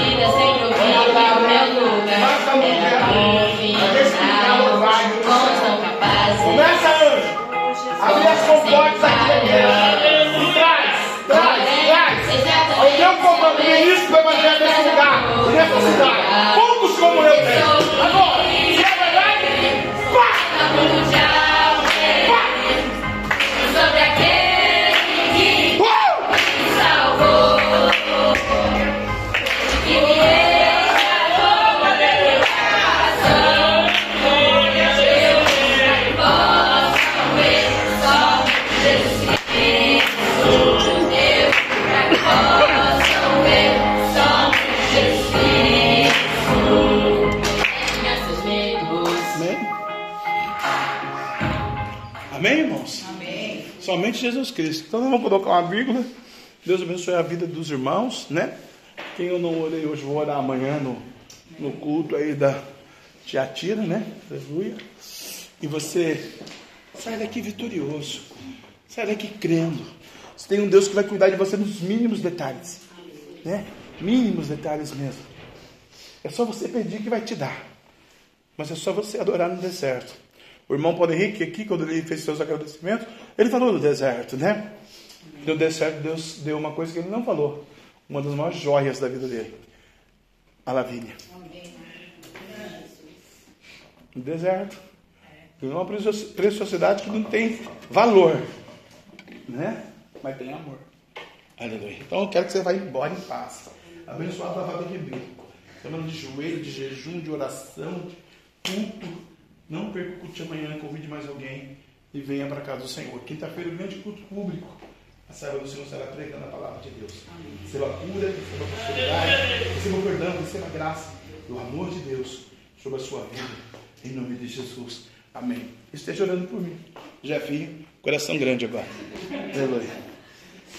vida 0.00 0.26
sempre 0.26 0.74
que 0.74 0.80
o 0.80 0.86
meu 0.86 1.04
lugar 1.06 1.38
era 1.50 1.66
confiançado, 1.66 3.04
como 5.24 5.48
são 5.60 5.74
capazes. 5.80 6.40
Começa, 6.42 6.88
anjo. 6.88 7.32
Abre 8.00 8.28
as 8.28 8.40
comportas 8.40 9.04
aqui. 9.04 9.46
E 10.40 10.52
traz, 10.52 10.94
traz, 11.26 11.62
traz. 11.86 12.14
Ao 12.78 12.86
teu 12.90 13.12
comando, 13.22 13.62
ministro 13.62 14.08
do 14.12 14.18
evangelho 14.18 14.60
nesse 14.60 14.82
lugar, 14.88 15.16
nessa 15.52 15.80
cidade. 15.80 16.22
Poucos 16.54 16.98
como 16.98 17.22
eu 17.22 17.36
tenho. 17.46 17.72
Agora, 18.04 18.42
se 18.44 18.82
é 18.82 18.94
verdade, 18.98 19.44
pá! 20.12 21.33
Jesus 54.24 54.50
Cristo. 54.50 54.86
Então, 54.88 55.00
nós 55.00 55.10
vamos 55.10 55.28
colocar 55.28 55.50
uma 55.50 55.68
vírgula. 55.68 56.02
Deus 56.64 56.80
abençoe 56.80 57.14
a 57.14 57.20
vida 57.20 57.46
dos 57.46 57.70
irmãos, 57.70 58.26
né? 58.30 58.56
Quem 59.16 59.26
eu 59.26 59.38
não 59.38 59.60
orei 59.60 59.84
hoje, 59.84 60.02
vou 60.02 60.16
orar 60.16 60.38
amanhã 60.38 60.78
no, 60.78 60.96
no 61.58 61.72
culto 61.72 62.16
aí 62.16 62.34
da 62.34 62.62
Tiatira, 63.26 63.82
né? 63.82 64.02
Aleluia. 64.30 64.76
E 65.60 65.66
você 65.66 66.32
sai 66.98 67.18
daqui 67.18 67.42
vitorioso. 67.42 68.22
Sai 68.88 69.06
daqui 69.06 69.28
crendo. 69.28 69.84
Você 70.34 70.48
tem 70.48 70.60
um 70.60 70.68
Deus 70.68 70.88
que 70.88 70.94
vai 70.94 71.04
cuidar 71.04 71.28
de 71.28 71.36
você 71.36 71.56
nos 71.58 71.80
mínimos 71.80 72.20
detalhes. 72.20 72.80
Né? 73.44 73.66
Mínimos 74.00 74.48
detalhes 74.48 74.92
mesmo. 74.92 75.20
É 76.22 76.30
só 76.30 76.46
você 76.46 76.66
pedir 76.66 77.02
que 77.02 77.10
vai 77.10 77.20
te 77.20 77.34
dar. 77.34 77.62
Mas 78.56 78.70
é 78.70 78.74
só 78.74 78.90
você 78.92 79.18
adorar 79.18 79.50
no 79.50 79.60
deserto. 79.60 80.23
O 80.68 80.74
irmão 80.74 80.94
Paulo 80.96 81.12
Henrique, 81.12 81.42
aqui, 81.42 81.64
quando 81.64 81.88
ele 81.88 82.02
fez 82.02 82.20
seus 82.22 82.40
agradecimentos, 82.40 83.06
ele 83.36 83.50
falou 83.50 83.72
do 83.72 83.78
deserto, 83.78 84.36
né? 84.36 84.72
No 85.46 85.56
deserto, 85.56 86.00
Deus 86.02 86.38
deu 86.42 86.56
uma 86.56 86.72
coisa 86.72 86.92
que 86.92 86.98
ele 87.00 87.08
não 87.10 87.24
falou. 87.24 87.66
Uma 88.08 88.22
das 88.22 88.34
maiores 88.34 88.58
joias 88.58 88.98
da 88.98 89.08
vida 89.08 89.26
dele. 89.26 89.54
A 90.64 90.72
lavínia. 90.72 91.14
No 94.14 94.22
deserto. 94.22 94.76
Tem 95.60 95.68
uma 95.70 95.84
precio- 95.84 96.28
preciosidade 96.32 97.02
que 97.02 97.10
não 97.10 97.22
tem 97.24 97.58
valor. 97.90 98.40
Né? 99.48 99.84
Mas 100.22 100.36
tem 100.38 100.52
amor. 100.52 100.78
Aleluia. 101.58 101.98
Então 102.00 102.20
eu 102.22 102.28
quero 102.28 102.46
que 102.46 102.52
você 102.52 102.62
vá 102.62 102.72
embora 102.72 103.12
em 103.12 103.20
paz. 103.22 103.68
Abençoado 104.06 104.60
da 104.66 104.82
de 104.82 104.98
bíblico. 104.98 105.44
Semana 105.82 106.02
de 106.08 106.16
joelho, 106.18 106.62
de 106.62 106.70
jejum, 106.70 107.20
de 107.20 107.30
oração, 107.30 108.06
de 108.62 108.72
culto. 108.72 109.33
Não 109.68 109.90
perca 109.92 110.16
o 110.16 110.18
culto 110.20 110.34
de 110.34 110.42
amanhã, 110.42 110.78
convide 110.78 111.08
mais 111.08 111.28
alguém 111.28 111.78
e 112.12 112.20
venha 112.20 112.46
para 112.46 112.58
a 112.58 112.62
casa 112.62 112.82
do 112.82 112.88
Senhor. 112.88 113.18
Quinta-feira, 113.20 113.70
o 113.70 113.76
grande 113.76 113.96
culto 113.96 114.22
público. 114.22 114.68
A 115.28 115.32
serva 115.32 115.58
do 115.58 115.68
Senhor 115.68 115.86
será 115.86 116.06
pregando 116.06 116.44
a 116.44 116.48
palavra 116.48 116.82
de 116.82 116.90
Deus. 116.90 117.12
Receba 117.62 117.86
a 117.86 117.92
cura, 117.94 118.28
receba 118.28 118.64
a 118.64 118.68
prosperidade, 118.68 119.64
receba 119.74 119.96
o 119.96 120.02
perdão, 120.02 120.40
receba 120.40 120.66
a 120.66 120.70
graça 120.70 121.12
e 121.48 121.52
o 121.52 121.58
amor 121.58 121.90
de 121.90 122.00
Deus 122.00 122.42
sobre 122.82 123.00
a 123.00 123.02
sua 123.02 123.24
vida. 123.24 123.48
Em 124.04 124.10
nome 124.10 124.36
de 124.36 124.46
Jesus. 124.46 125.04
Amém. 125.32 125.70
Esteja 125.92 126.24
orando 126.24 126.46
por 126.46 126.60
mim. 126.60 126.76
Jefinho, 127.22 127.84
coração 128.02 128.36
grande 128.36 128.66
agora. 128.66 128.86
Aleluia. 129.54 129.90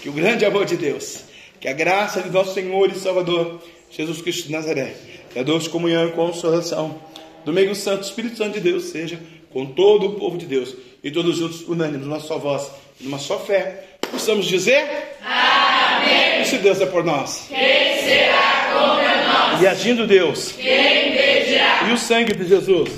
Que 0.00 0.08
o 0.08 0.12
grande 0.12 0.44
amor 0.44 0.64
de 0.64 0.76
Deus, 0.76 1.24
que 1.60 1.68
a 1.68 1.72
graça 1.72 2.22
de 2.22 2.30
nosso 2.30 2.54
Senhor 2.54 2.90
e 2.90 2.94
Salvador, 2.94 3.60
Jesus 3.90 4.22
Cristo 4.22 4.46
de 4.46 4.52
Nazaré, 4.52 4.96
que 5.30 5.38
a 5.38 5.42
doce 5.42 5.68
comunhão 5.68 6.08
e 6.08 6.12
consolação 6.12 6.98
do 7.46 7.52
meio 7.52 7.74
santo 7.76 8.02
Espírito 8.02 8.36
Santo 8.36 8.54
de 8.54 8.60
Deus 8.60 8.86
seja 8.86 9.20
com 9.52 9.64
todo 9.64 10.06
o 10.06 10.14
povo 10.14 10.36
de 10.36 10.46
Deus 10.46 10.74
e 11.02 11.12
todos 11.12 11.36
juntos, 11.36 11.62
unânimes, 11.68 12.04
numa 12.04 12.18
só 12.18 12.38
voz, 12.38 12.68
numa 13.00 13.20
só 13.20 13.38
fé, 13.38 13.84
possamos 14.10 14.46
dizer: 14.46 14.84
Amém. 15.24 16.42
E 16.42 16.44
se 16.44 16.58
Deus 16.58 16.80
é 16.80 16.86
por 16.86 17.04
nós, 17.04 17.46
quem 17.48 18.00
será 18.00 18.72
contra 18.72 19.24
nós? 19.28 19.62
E 19.62 19.66
agindo 19.68 20.08
Deus, 20.08 20.52
quem 20.52 21.10
impedirá? 21.10 21.86
E 21.88 21.92
o 21.92 21.96
sangue 21.96 22.34
de 22.34 22.48
Jesus. 22.48 22.90